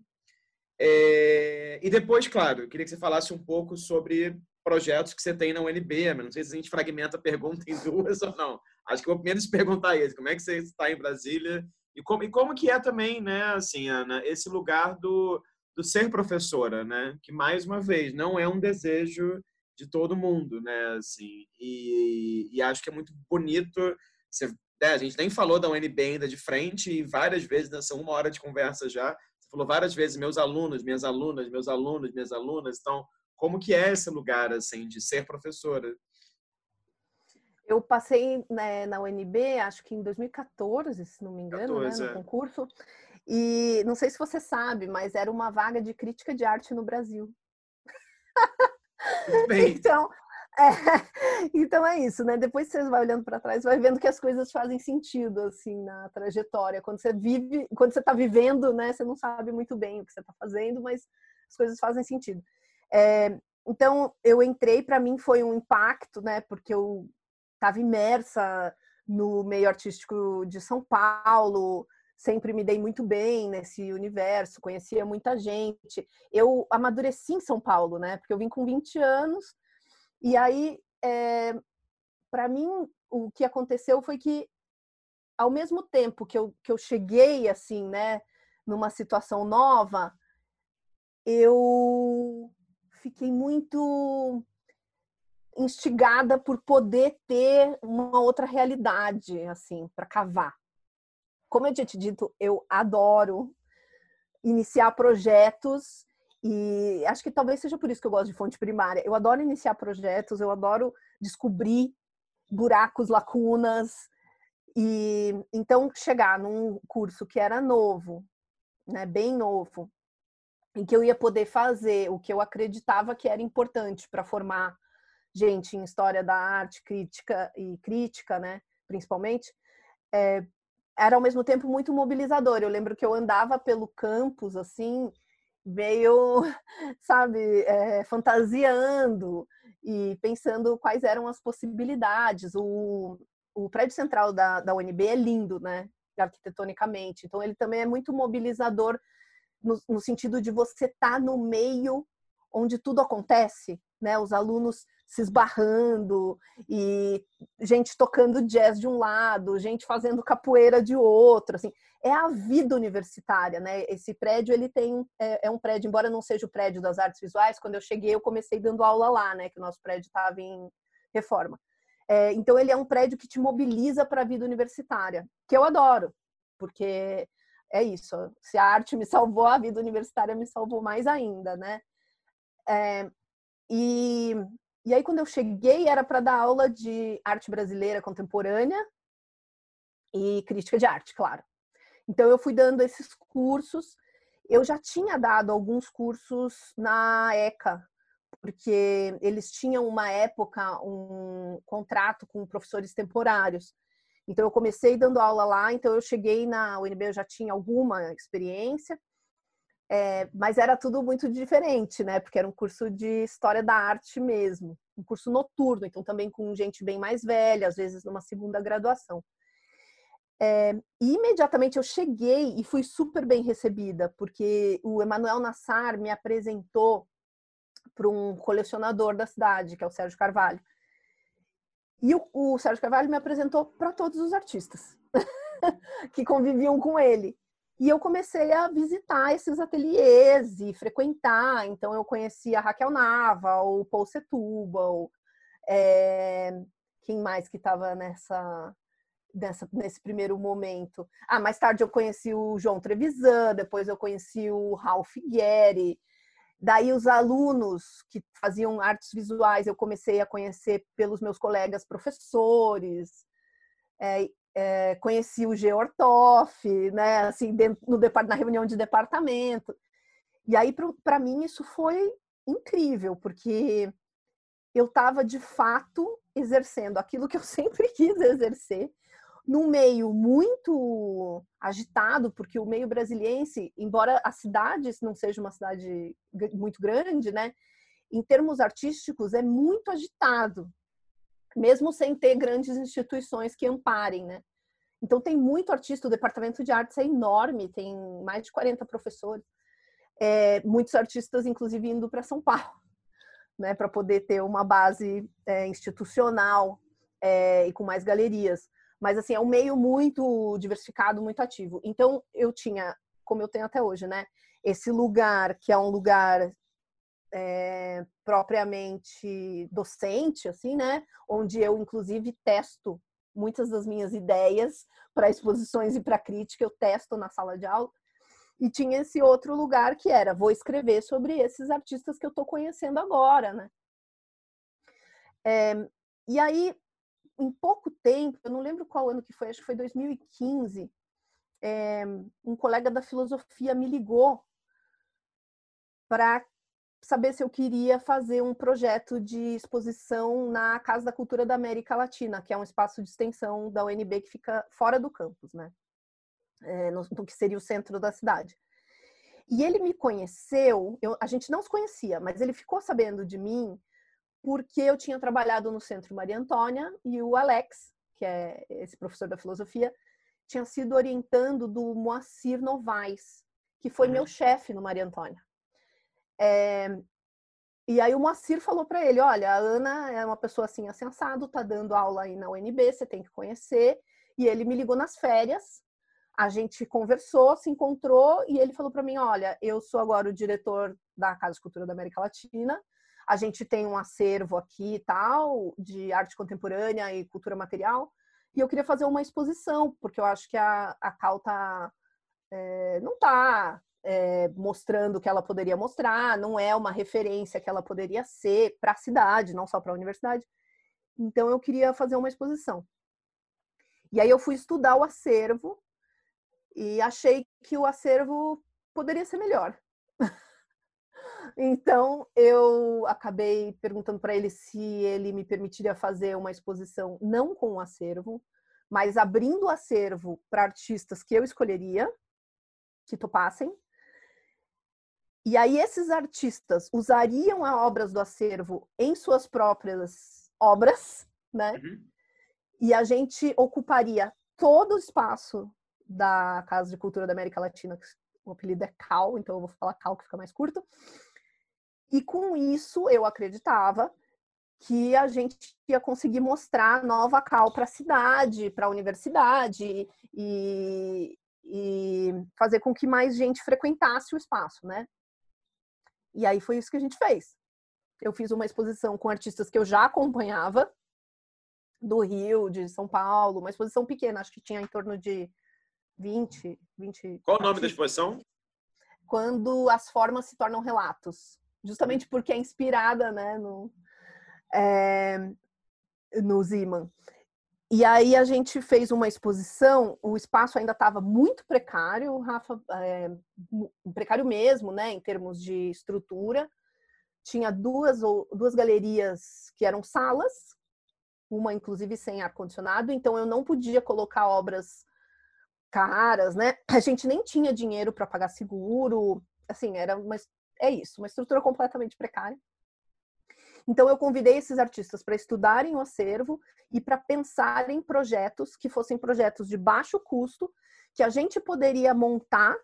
[0.80, 1.80] É...
[1.82, 5.54] E depois, claro, eu queria que você falasse um pouco sobre projetos que você tem
[5.54, 8.60] na UNB, mas não sei se a gente fragmenta a pergunta em duas ou não.
[8.88, 11.66] Acho que eu vou primeiro te perguntar isso, como é que você está em Brasília
[11.96, 15.42] e como, e como que é também, né, assim, Ana, esse lugar do,
[15.76, 19.42] do ser professora, né, que mais uma vez não é um desejo
[19.78, 23.96] de todo mundo, né, assim, e, e acho que é muito bonito
[24.30, 27.94] você né, a gente nem falou da UNB ainda de frente e várias vezes nessa
[27.94, 32.12] uma hora de conversa já, você falou várias vezes meus alunos, minhas alunas, meus alunos,
[32.12, 32.80] minhas alunas.
[32.80, 33.06] Então,
[33.36, 35.96] como que é esse lugar assim de ser professora?
[37.68, 42.08] Eu passei né, na UNB, acho que em 2014, se não me engano, 14, né,
[42.08, 42.16] no é.
[42.16, 42.68] concurso.
[43.28, 46.84] E não sei se você sabe, mas era uma vaga de crítica de arte no
[46.84, 47.32] Brasil.
[49.48, 49.74] Bem.
[49.78, 50.10] então,
[50.60, 50.62] é,
[51.54, 52.38] então é isso, né?
[52.38, 56.10] Depois você vai olhando para trás, vai vendo que as coisas fazem sentido assim na
[56.10, 56.82] trajetória.
[56.82, 58.92] Quando você vive, quando você está vivendo, né?
[58.94, 61.08] Você não sabe muito bem o que você está fazendo, mas
[61.50, 62.44] as coisas fazem sentido.
[62.94, 63.38] É,
[63.68, 66.42] então eu entrei, para mim foi um impacto, né?
[66.42, 67.10] Porque eu
[67.56, 68.76] estava imersa
[69.08, 71.88] no meio artístico de São Paulo,
[72.18, 76.06] sempre me dei muito bem nesse universo, conhecia muita gente.
[76.32, 78.18] Eu amadureci em São Paulo, né?
[78.18, 79.56] Porque eu vim com 20 anos
[80.22, 81.62] e aí, é, eh,
[82.30, 82.68] para mim,
[83.10, 84.50] o que aconteceu foi que,
[85.38, 88.22] ao mesmo tempo que eu, que eu cheguei, assim, né,
[88.66, 90.14] numa situação nova,
[91.26, 92.52] eu
[93.02, 94.44] fiquei muito
[95.58, 100.56] instigada por poder ter uma outra realidade, assim, para cavar.
[101.50, 103.54] Como eu tinha te dito, eu adoro
[104.44, 106.06] iniciar projetos
[106.44, 109.04] e acho que talvez seja por isso que eu gosto de fonte primária.
[109.06, 111.94] Eu adoro iniciar projetos, eu adoro descobrir
[112.50, 114.10] buracos, lacunas
[114.76, 118.26] e então chegar num curso que era novo,
[118.88, 119.92] né, bem novo,
[120.76, 124.76] em que eu ia poder fazer o que eu acreditava que era importante para formar
[125.34, 129.54] gente em história da arte, crítica e crítica, né, principalmente,
[130.14, 130.46] é,
[130.98, 132.60] era ao mesmo tempo muito mobilizador.
[132.62, 135.12] Eu lembro que eu andava pelo campus assim,
[135.66, 136.42] meio,
[137.02, 139.48] sabe, é, fantasiando
[139.84, 142.54] e pensando quais eram as possibilidades.
[142.56, 143.18] O,
[143.54, 147.26] o prédio central da, da UNB é lindo, né, arquitetonicamente.
[147.26, 149.00] Então ele também é muito mobilizador
[149.64, 152.06] no, no sentido de você estar tá no meio
[152.54, 154.20] onde tudo acontece, né?
[154.20, 156.40] Os alunos se esbarrando
[156.70, 157.22] e
[157.60, 161.70] gente tocando jazz de um lado, gente fazendo capoeira de outro, assim,
[162.02, 163.84] é a vida universitária, né?
[163.90, 167.20] Esse prédio ele tem é, é, um prédio, embora não seja o prédio das artes
[167.20, 169.50] visuais, quando eu cheguei eu comecei dando aula lá, né?
[169.50, 170.70] Que o nosso prédio estava em
[171.14, 171.60] reforma.
[172.08, 175.64] É, então ele é um prédio que te mobiliza para a vida universitária, que eu
[175.66, 176.16] adoro,
[176.58, 177.28] porque
[177.74, 178.16] é isso.
[178.42, 181.82] Se a arte me salvou, a vida universitária me salvou mais ainda, né?
[182.68, 183.12] É,
[183.70, 184.36] e,
[184.86, 188.84] e aí, quando eu cheguei, era para dar aula de arte brasileira contemporânea
[190.14, 191.44] e crítica de arte, claro.
[192.08, 193.96] Então, eu fui dando esses cursos.
[194.50, 197.82] Eu já tinha dado alguns cursos na ECA,
[198.42, 203.74] porque eles tinham uma época um contrato com professores temporários.
[204.28, 208.14] Então eu comecei dando aula lá, então eu cheguei na UNB, eu já tinha alguma
[208.14, 209.00] experiência,
[209.94, 212.22] é, mas era tudo muito diferente, né?
[212.22, 216.56] Porque era um curso de história da arte mesmo, um curso noturno, então também com
[216.56, 219.22] gente bem mais velha, às vezes numa segunda graduação.
[220.42, 226.10] É, e imediatamente eu cheguei e fui super bem recebida, porque o Emanuel Nassar me
[226.10, 227.06] apresentou
[227.94, 230.62] para um colecionador da cidade, que é o Sérgio Carvalho.
[232.02, 234.98] E o, o Sérgio Carvalho me apresentou para todos os artistas
[236.16, 237.38] que conviviam com ele.
[237.82, 241.66] E eu comecei a visitar esses ateliês e frequentar.
[241.66, 245.12] Então, eu conheci a Raquel Nava, o Paul Setúbal,
[245.68, 246.52] é...
[247.02, 248.76] quem mais que estava nessa,
[249.34, 251.10] nessa, nesse primeiro momento?
[251.28, 256.00] Ah, mais tarde eu conheci o João Trevisan, depois eu conheci o Ralph Guerri.
[256.60, 263.26] Daí os alunos que faziam artes visuais eu comecei a conhecer pelos meus colegas professores,
[264.00, 267.56] é, é, conheci o Geortoff, né, assim,
[267.88, 267.98] no,
[268.28, 269.76] na reunião de departamento.
[270.48, 272.12] E aí, para mim, isso foi
[272.48, 273.92] incrível, porque
[274.74, 278.92] eu estava, de fato, exercendo aquilo que eu sempre quis exercer,
[279.48, 286.16] num meio muito agitado, porque o meio brasiliense, embora a cidade não seja uma cidade
[286.54, 287.54] muito grande, né,
[288.12, 290.70] em termos artísticos é muito agitado,
[291.56, 294.42] mesmo sem ter grandes instituições que amparem, né?
[295.02, 299.44] Então tem muito artista, o departamento de artes é enorme, tem mais de 40 professores,
[300.20, 302.72] é, muitos artistas inclusive indo para São Paulo,
[303.58, 306.80] né, para poder ter uma base é, institucional
[307.22, 308.70] é, e com mais galerias.
[309.02, 311.82] Mas, assim, é um meio muito diversificado, muito ativo.
[311.84, 312.96] Então, eu tinha,
[313.26, 314.28] como eu tenho até hoje, né?
[314.64, 316.54] Esse lugar que é um lugar
[317.34, 321.06] é, propriamente docente, assim, né?
[321.28, 323.02] Onde eu, inclusive, testo
[323.34, 327.90] muitas das minhas ideias para exposições e para crítica, eu testo na sala de aula.
[328.60, 332.46] E tinha esse outro lugar que era, vou escrever sobre esses artistas que eu estou
[332.46, 333.72] conhecendo agora, né?
[335.44, 335.90] É,
[336.28, 336.76] e aí,
[337.40, 340.92] em pouco tempo, eu não lembro qual ano que foi, acho que foi 2015,
[341.62, 342.04] é,
[342.44, 344.44] um colega da filosofia me ligou
[346.08, 346.46] para
[347.02, 351.96] saber se eu queria fazer um projeto de exposição na Casa da Cultura da América
[351.96, 355.72] Latina, que é um espaço de extensão da UNB que fica fora do campus, né?
[356.64, 358.56] É, no, no, que seria o centro da cidade.
[359.50, 363.38] E ele me conheceu, eu, a gente não se conhecia, mas ele ficou sabendo de
[363.38, 363.80] mim
[364.44, 369.28] porque eu tinha trabalhado no Centro Maria Antônia e o Alex, que é esse professor
[369.28, 369.94] da filosofia,
[370.48, 373.44] tinha sido orientando do Moacir Novaes,
[373.80, 374.14] que foi uhum.
[374.14, 375.42] meu chefe no Maria Antônia.
[376.42, 376.88] É,
[377.88, 381.48] e aí o Moacir falou para ele, olha, a Ana é uma pessoa assim, assado,
[381.48, 384.00] tá dando aula aí na UNB, você tem que conhecer.
[384.38, 385.84] E ele me ligou nas férias,
[386.36, 390.34] a gente conversou, se encontrou, e ele falou para mim, olha, eu sou agora o
[390.34, 392.82] diretor da Casa de Cultura da América Latina,
[393.28, 398.12] a gente tem um acervo aqui e tal, de arte contemporânea e cultura material,
[398.56, 401.92] e eu queria fazer uma exposição, porque eu acho que a, a Cal tá,
[402.50, 407.70] é, não tá é, mostrando o que ela poderia mostrar, não é uma referência que
[407.70, 410.46] ela poderia ser para a cidade, não só para a universidade.
[411.18, 412.86] Então eu queria fazer uma exposição.
[414.12, 415.82] E aí eu fui estudar o acervo
[416.76, 419.78] e achei que o acervo poderia ser melhor.
[421.56, 427.74] então eu acabei perguntando para ele se ele me permitiria fazer uma exposição não com
[427.74, 428.44] o acervo,
[428.90, 432.12] mas abrindo o acervo para artistas que eu escolheria,
[433.06, 433.74] que topassem.
[435.46, 441.74] E aí esses artistas usariam as obras do acervo em suas próprias obras, né?
[441.74, 442.06] Uhum.
[442.80, 445.70] E a gente ocuparia todo o espaço
[446.08, 448.06] da Casa de Cultura da América Latina, que
[448.46, 450.86] o apelido é CAL, então eu vou falar CAL que fica mais curto.
[452.12, 454.14] E com isso eu acreditava
[454.82, 461.38] que a gente ia conseguir mostrar nova cal para a cidade, para a universidade e,
[461.64, 465.08] e fazer com que mais gente frequentasse o espaço, né?
[466.34, 467.56] E aí foi isso que a gente fez.
[468.22, 470.92] Eu fiz uma exposição com artistas que eu já acompanhava,
[472.02, 475.50] do Rio, de São Paulo, uma exposição pequena, acho que tinha em torno de
[476.18, 477.42] 20, 20.
[477.46, 478.44] Qual o nome da exposição?
[479.28, 481.60] Quando as formas se tornam relatos.
[481.84, 483.92] Justamente porque é inspirada, né, no,
[484.74, 485.38] é,
[486.42, 487.12] no Ziman.
[487.94, 493.30] E aí a gente fez uma exposição, o espaço ainda estava muito precário, Rafa, é,
[494.14, 496.72] precário mesmo, né, em termos de estrutura.
[497.44, 498.22] Tinha duas,
[498.54, 500.54] duas galerias que eram salas,
[501.50, 505.04] uma inclusive sem ar-condicionado, então eu não podia colocar obras
[505.92, 506.78] caras, né?
[506.88, 510.38] A gente nem tinha dinheiro para pagar seguro, assim, era uma,
[510.80, 512.58] é isso, uma estrutura completamente precária.
[513.88, 516.60] Então eu convidei esses artistas para estudarem o acervo
[516.92, 520.72] e para pensar em projetos que fossem projetos de baixo custo,
[521.14, 522.78] que a gente poderia montar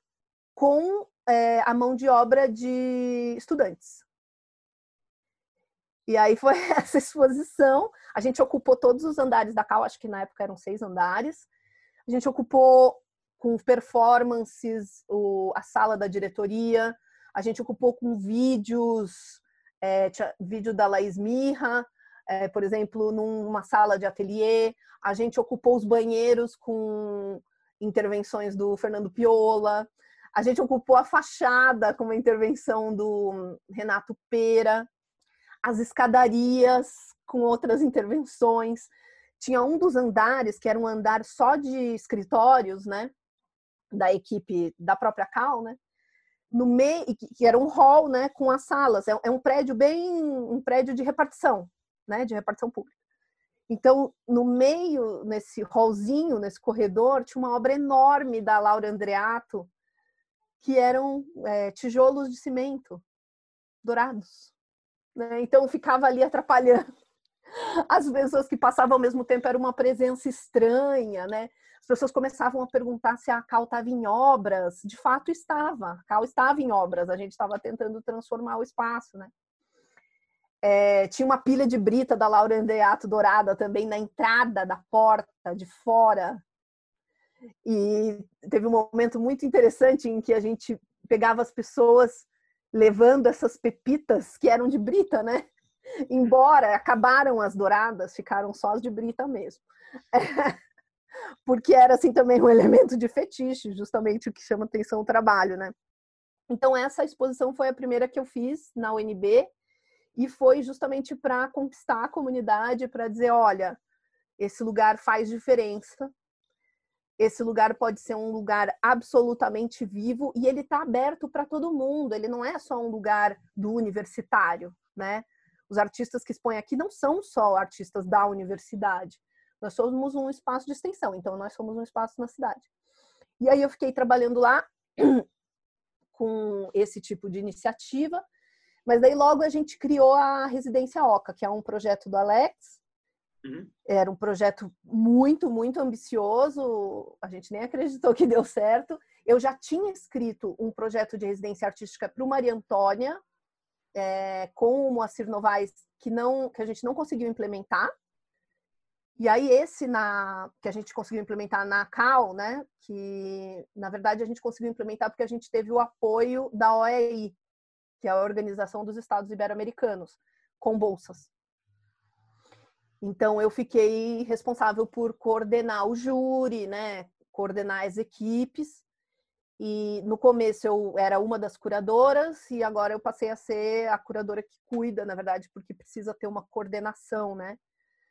[0.56, 4.06] com é, a mão de obra de estudantes.
[6.08, 7.92] E aí foi essa exposição.
[8.16, 11.48] A gente ocupou todos os andares da Cal, acho que na época eram seis andares.
[12.08, 12.96] A gente ocupou
[13.38, 16.96] com performances o, a sala da diretoria,
[17.34, 19.42] a gente ocupou com vídeos,
[19.82, 21.86] é, vídeo da Laís Mirra,
[22.28, 27.42] é, por exemplo, numa sala de ateliê, a gente ocupou os banheiros com
[27.80, 29.88] intervenções do Fernando Piola,
[30.34, 34.88] a gente ocupou a fachada com uma intervenção do Renato Pera,
[35.64, 38.88] as escadarias com outras intervenções.
[39.40, 43.10] Tinha um dos andares que era um andar só de escritórios, né,
[43.92, 45.78] da equipe da própria Cal, né,
[46.52, 49.08] no meio que era um hall, né, com as salas.
[49.08, 51.70] É, é um prédio bem um prédio de repartição,
[52.08, 52.98] né, de repartição pública.
[53.70, 59.70] Então, no meio, nesse hallzinho, nesse corredor, tinha uma obra enorme da Laura Andreato,
[60.62, 63.02] que eram é, tijolos de cimento
[63.84, 64.54] dourados.
[65.14, 65.42] Né?
[65.42, 66.96] Então, ficava ali atrapalhando
[67.90, 71.50] as pessoas que passavam ao mesmo tempo era uma presença estranha, né?
[71.80, 74.82] As pessoas começavam a perguntar se a Cal estava em obras.
[74.84, 75.92] De fato, estava.
[75.92, 77.10] A Cal estava em obras.
[77.10, 79.30] A gente estava tentando transformar o espaço, né?
[80.62, 85.56] É, tinha uma pilha de brita da Laura Andeato dourada também na entrada da porta
[85.56, 86.44] de fora.
[87.66, 92.26] E teve um momento muito interessante em que a gente pegava as pessoas
[92.74, 95.46] levando essas pepitas que eram de brita, né?
[96.10, 99.64] Embora acabaram as douradas, ficaram só as de brita mesmo.
[100.14, 100.20] É,
[101.46, 105.58] porque era assim também um elemento de fetiche, justamente o que chama atenção o trabalho,
[105.58, 105.74] né?
[106.50, 109.48] Então essa exposição foi a primeira que eu fiz na UNB
[110.16, 113.78] e foi justamente para conquistar a comunidade, para dizer, olha,
[114.40, 116.12] esse lugar faz diferença.
[117.20, 122.14] Esse lugar pode ser um lugar absolutamente vivo e ele está aberto para todo mundo.
[122.14, 125.26] Ele não é só um lugar do universitário, né?
[125.70, 129.20] Os artistas que expõem aqui não são só artistas da universidade.
[129.62, 132.70] Nós somos um espaço de extensão, então nós somos um espaço na cidade.
[133.40, 134.66] E aí eu fiquei trabalhando lá
[136.12, 138.24] com esse tipo de iniciativa,
[138.86, 142.80] mas daí logo a gente criou a Residência Oca, que é um projeto do Alex.
[143.44, 143.70] Uhum.
[143.88, 147.18] Era um projeto muito, muito ambicioso.
[147.22, 148.98] A gente nem acreditou que deu certo.
[149.26, 153.20] Eu já tinha escrito um projeto de residência artística para o Maria Antônia,
[153.98, 157.90] é, com o Moacir Novaes que não que a gente não conseguiu implementar.
[159.20, 164.22] E aí esse na que a gente conseguiu implementar na CAL, né, que na verdade
[164.22, 167.36] a gente conseguiu implementar porque a gente teve o apoio da OEI,
[168.00, 170.20] que é a Organização dos Estados Ibero-Americanos,
[170.60, 171.32] com bolsas.
[173.02, 178.84] Então eu fiquei responsável por coordenar o júri, né, coordenar as equipes
[179.60, 183.98] E no começo eu era uma das curadoras e agora eu passei a ser a
[183.98, 187.58] curadora que cuida, na verdade, porque precisa ter uma coordenação, né?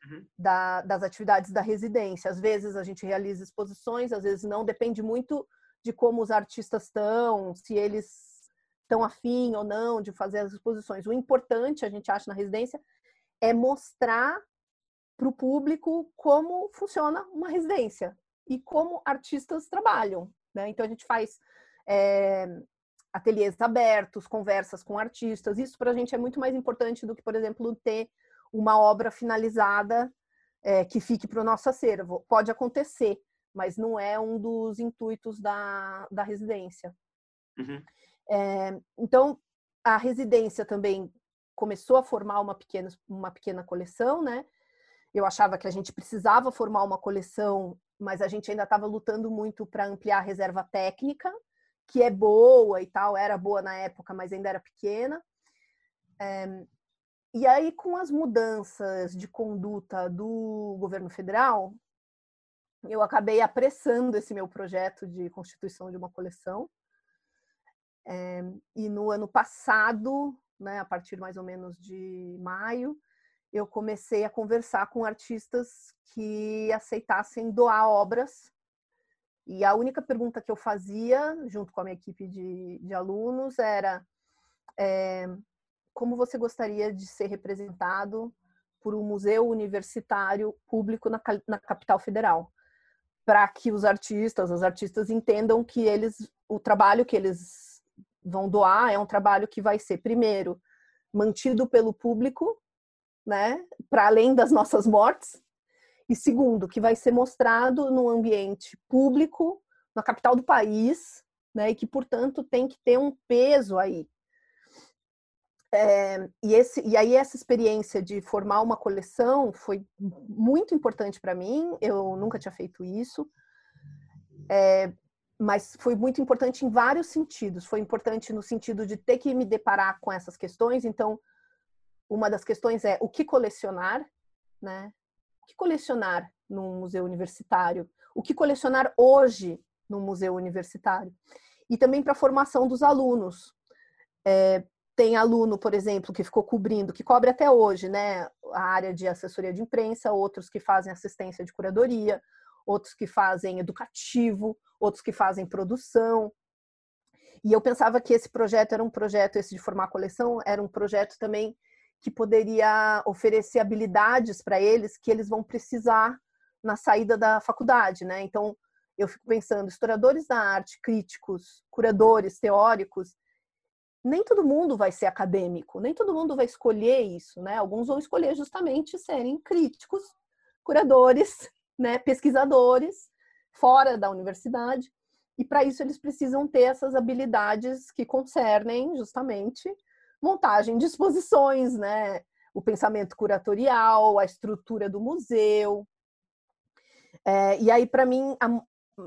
[0.05, 0.27] Uhum.
[0.37, 2.31] Da, das atividades da residência.
[2.31, 5.47] Às vezes a gente realiza exposições, às vezes não, depende muito
[5.85, 8.37] de como os artistas estão, se eles
[8.83, 11.07] estão afim ou não de fazer as exposições.
[11.07, 12.81] O importante, a gente acha na residência,
[13.41, 14.41] é mostrar
[15.17, 18.17] para o público como funciona uma residência
[18.49, 20.31] e como artistas trabalham.
[20.57, 20.71] Né?
[20.71, 21.39] Então a gente faz
[21.87, 22.47] é,
[23.13, 25.59] ateliês abertos, conversas com artistas.
[25.59, 28.09] Isso para a gente é muito mais importante do que, por exemplo, ter
[28.51, 30.11] uma obra finalizada
[30.65, 32.25] é, que fique para o nosso acervo.
[32.27, 33.21] Pode acontecer,
[33.55, 36.97] mas não é um dos intuitos da, da residência.
[37.59, 37.83] Uhum.
[38.31, 39.39] É, então,
[39.85, 41.13] a residência também
[41.55, 44.45] começou a formar uma pequena, uma pequena coleção, né?
[45.13, 49.31] Eu achava que a gente precisava formar uma coleção, mas a gente ainda estava lutando
[49.31, 51.33] muito para ampliar a reserva técnica,
[51.87, 55.23] que é boa e tal, era boa na época, mas ainda era pequena.
[56.21, 56.67] É,
[57.35, 61.75] e aí, com as mudanças de conduta do governo federal,
[62.89, 66.69] eu acabei apressando esse meu projeto de constituição de uma coleção.
[68.07, 68.43] É,
[68.75, 72.97] e no ano passado, né, a partir mais ou menos de maio,
[73.53, 78.51] eu comecei a conversar com artistas que aceitassem doar obras.
[79.47, 83.59] E a única pergunta que eu fazia, junto com a minha equipe de, de alunos,
[83.59, 84.05] era
[84.79, 85.29] é,
[85.95, 88.35] como você gostaria de ser representado
[88.81, 92.53] por um museu universitário público na, na capital federal?
[93.25, 97.83] Para que os artistas, os artistas entendam que eles, o trabalho que eles
[98.25, 100.61] vão doar é um trabalho que vai ser, primeiro,
[101.13, 102.61] mantido pelo público,
[103.27, 105.43] né, para além das nossas mortes,
[106.09, 109.61] e segundo, que vai ser mostrado no ambiente público,
[109.95, 111.25] na capital do país,
[111.55, 114.09] né, e que, portanto, tem que ter um peso aí.
[115.75, 121.35] É, e, esse, e aí essa experiência de formar uma coleção foi muito importante para
[121.35, 123.29] mim, eu nunca tinha feito isso.
[124.49, 124.93] É,
[125.39, 127.67] mas foi muito importante em vários sentidos.
[127.67, 130.85] Foi importante no sentido de ter que me deparar com essas questões.
[130.85, 131.21] Então,
[132.09, 134.05] uma das questões é o que colecionar,
[134.61, 134.93] né?
[135.43, 137.89] O que colecionar num museu universitário?
[138.15, 141.15] O que colecionar hoje num museu universitário?
[141.69, 143.55] E também para a formação dos alunos.
[144.25, 144.65] É,
[144.95, 148.29] tem aluno, por exemplo, que ficou cobrindo, que cobre até hoje, né?
[148.53, 152.23] A área de assessoria de imprensa, outros que fazem assistência de curadoria,
[152.65, 156.33] outros que fazem educativo, outros que fazem produção.
[157.45, 160.67] E eu pensava que esse projeto era um projeto, esse de formar coleção, era um
[160.67, 161.57] projeto também
[162.07, 166.17] que poderia oferecer habilidades para eles que eles vão precisar
[166.63, 168.23] na saída da faculdade, né?
[168.23, 168.57] Então,
[168.97, 173.17] eu fico pensando, historiadores da arte, críticos, curadores, teóricos,
[174.05, 177.57] nem todo mundo vai ser acadêmico, nem todo mundo vai escolher isso, né?
[177.57, 180.05] Alguns vão escolher justamente serem críticos,
[180.63, 183.11] curadores, né, pesquisadores
[183.51, 184.93] fora da universidade,
[185.37, 189.69] e para isso eles precisam ter essas habilidades que concernem justamente
[190.23, 192.21] montagem de exposições, né,
[192.55, 195.87] o pensamento curatorial, a estrutura do museu.
[197.25, 198.49] É, e aí, para mim, a,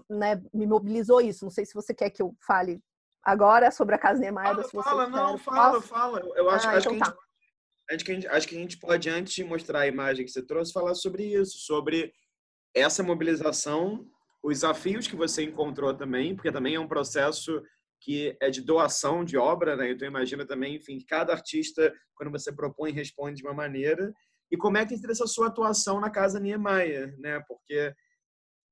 [0.09, 1.45] né, me mobilizou isso.
[1.45, 2.81] Não sei se você quer que eu fale
[3.23, 4.51] agora sobre a Casa Niemeyer.
[4.51, 6.19] Fala, se você fala não, fala, fala.
[6.35, 8.13] Eu acho, ah, acho, então que tá.
[8.13, 10.95] gente, acho que a gente pode, antes de mostrar a imagem que você trouxe, falar
[10.95, 12.13] sobre isso, sobre
[12.73, 14.05] essa mobilização,
[14.43, 17.61] os desafios que você encontrou também, porque também é um processo
[18.01, 19.91] que é de doação de obra, né?
[19.91, 24.13] Então imagina também, enfim, cada artista quando você propõe responde de uma maneira.
[24.51, 27.41] E como é que tem essa sua atuação na Casa Niemeyer, né?
[27.47, 27.93] Porque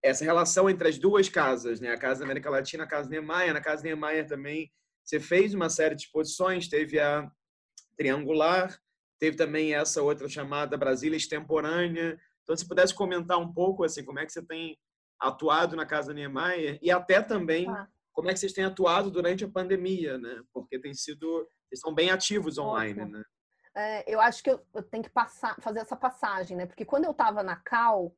[0.03, 1.91] essa relação entre as duas casas, né?
[1.91, 4.71] A Casa da América Latina, a Casa Niemeyer, na Casa Niemeyer também
[5.03, 7.29] você fez uma série de exposições, teve a
[7.97, 8.77] Triangular,
[9.17, 14.19] teve também essa outra chamada Brasília Extemporânea, então, se pudesse comentar um pouco, assim, como
[14.19, 14.79] é que você tem
[15.19, 17.85] atuado na Casa Niemeyer e até também ah.
[18.17, 20.41] Como é que vocês têm atuado durante a pandemia, né?
[20.51, 23.21] Porque tem sido, eles são bem ativos online, né?
[23.75, 26.65] É, eu acho que eu, eu, tenho que passar, fazer essa passagem, né?
[26.65, 28.11] Porque quando eu estava na Cal,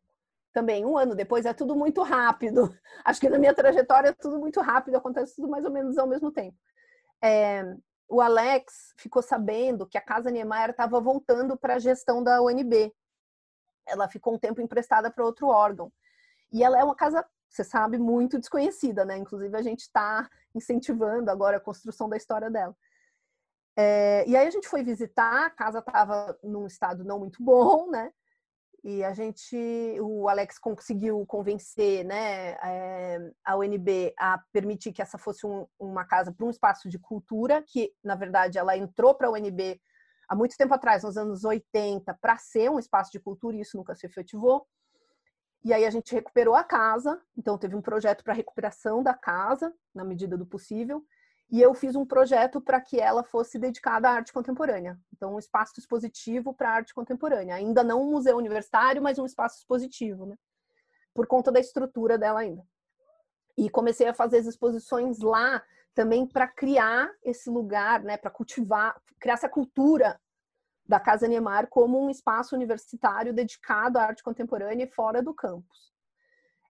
[0.54, 2.74] também um ano depois é tudo muito rápido.
[3.04, 6.08] Acho que na minha trajetória é tudo muito rápido, acontece tudo mais ou menos ao
[6.08, 6.58] mesmo tempo.
[7.22, 7.66] É,
[8.08, 12.90] o Alex ficou sabendo que a Casa Niemeyer estava voltando para a gestão da UNB,
[13.86, 15.92] ela ficou um tempo emprestada para outro órgão.
[16.54, 19.18] E ela é uma casa, você sabe, muito desconhecida, né?
[19.18, 22.76] Inclusive, a gente está incentivando agora a construção da história dela.
[23.78, 27.90] É, e aí a gente foi visitar, a casa estava num estado não muito bom,
[27.90, 28.12] né?
[28.84, 29.56] e a gente,
[30.02, 36.06] o Alex conseguiu convencer né, é, a UNB a permitir que essa fosse um, uma
[36.06, 39.80] casa para um espaço de cultura, que na verdade ela entrou para a UNB
[40.30, 43.76] há muito tempo atrás, nos anos 80, para ser um espaço de cultura e isso
[43.76, 44.66] nunca se efetivou.
[45.64, 49.74] E aí a gente recuperou a casa, então teve um projeto para recuperação da casa,
[49.94, 51.06] na medida do possível,
[51.52, 55.00] e eu fiz um projeto para que ela fosse dedicada à arte contemporânea.
[55.12, 57.56] Então, um espaço expositivo para arte contemporânea.
[57.56, 60.36] Ainda não um museu universitário, mas um espaço expositivo, né?
[61.12, 62.64] Por conta da estrutura dela ainda.
[63.58, 65.62] E comecei a fazer as exposições lá
[65.96, 68.16] também para criar esse lugar, né?
[68.16, 70.22] Para cultivar, criar essa cultura
[70.90, 75.94] da Casa Niemeyer como um espaço universitário dedicado à arte contemporânea e fora do campus.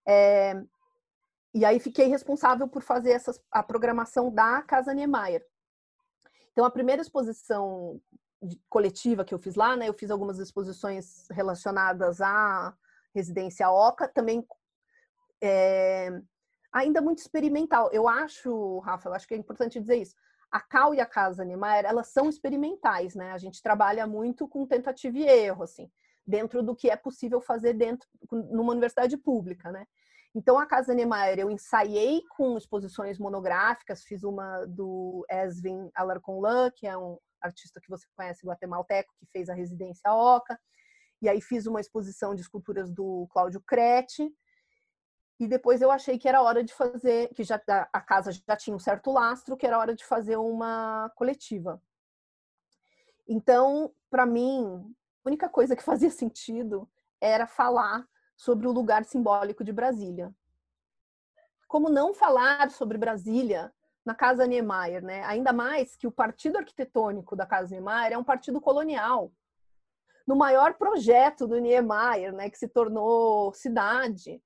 [0.06, 0.62] É,
[1.54, 5.42] e aí fiquei responsável por fazer essas, a programação da Casa Niemeyer.
[6.52, 8.02] Então, a primeira exposição
[8.70, 12.76] coletiva que eu fiz lá, né, eu fiz algumas exposições relacionadas à
[13.16, 14.46] residência Oca, também
[15.42, 16.10] é,
[16.74, 17.90] ainda muito experimental.
[17.94, 20.16] Eu acho, Rafa, eu acho que é importante dizer isso.
[20.52, 23.32] A Cal e a Casa Niemeyer, elas são experimentais, né?
[23.32, 25.92] A gente trabalha muito com tentativa e erro, assim,
[26.26, 29.86] dentro do que é possível fazer dentro numa universidade pública, né?
[30.36, 36.86] Então, a Casa Niemeyer, eu ensaiei com exposições monográficas, fiz uma do Esvin Alarcon-Lan, que
[36.86, 40.60] é um artista que você conhece, guatemalteco, que fez a residência Oca.
[41.22, 44.32] E aí fiz uma exposição de esculturas do Cláudio Crete.
[45.40, 47.62] E depois eu achei que era hora de fazer, que já
[47.94, 51.82] a casa já tinha um certo lastro, que era hora de fazer uma coletiva.
[53.28, 54.94] Então, para mim,
[55.24, 56.90] a única coisa que fazia sentido
[57.22, 58.06] era falar
[58.36, 60.34] sobre o lugar simbólico de Brasília.
[61.68, 63.72] Como não falar sobre Brasília
[64.06, 65.24] na Casa Niemeyer, né?
[65.26, 69.32] Ainda mais que o partido arquitetônico da Casa Niemeyer é um partido colonial.
[70.26, 74.42] No maior projeto do Niemeyer, né, que se tornou cidade.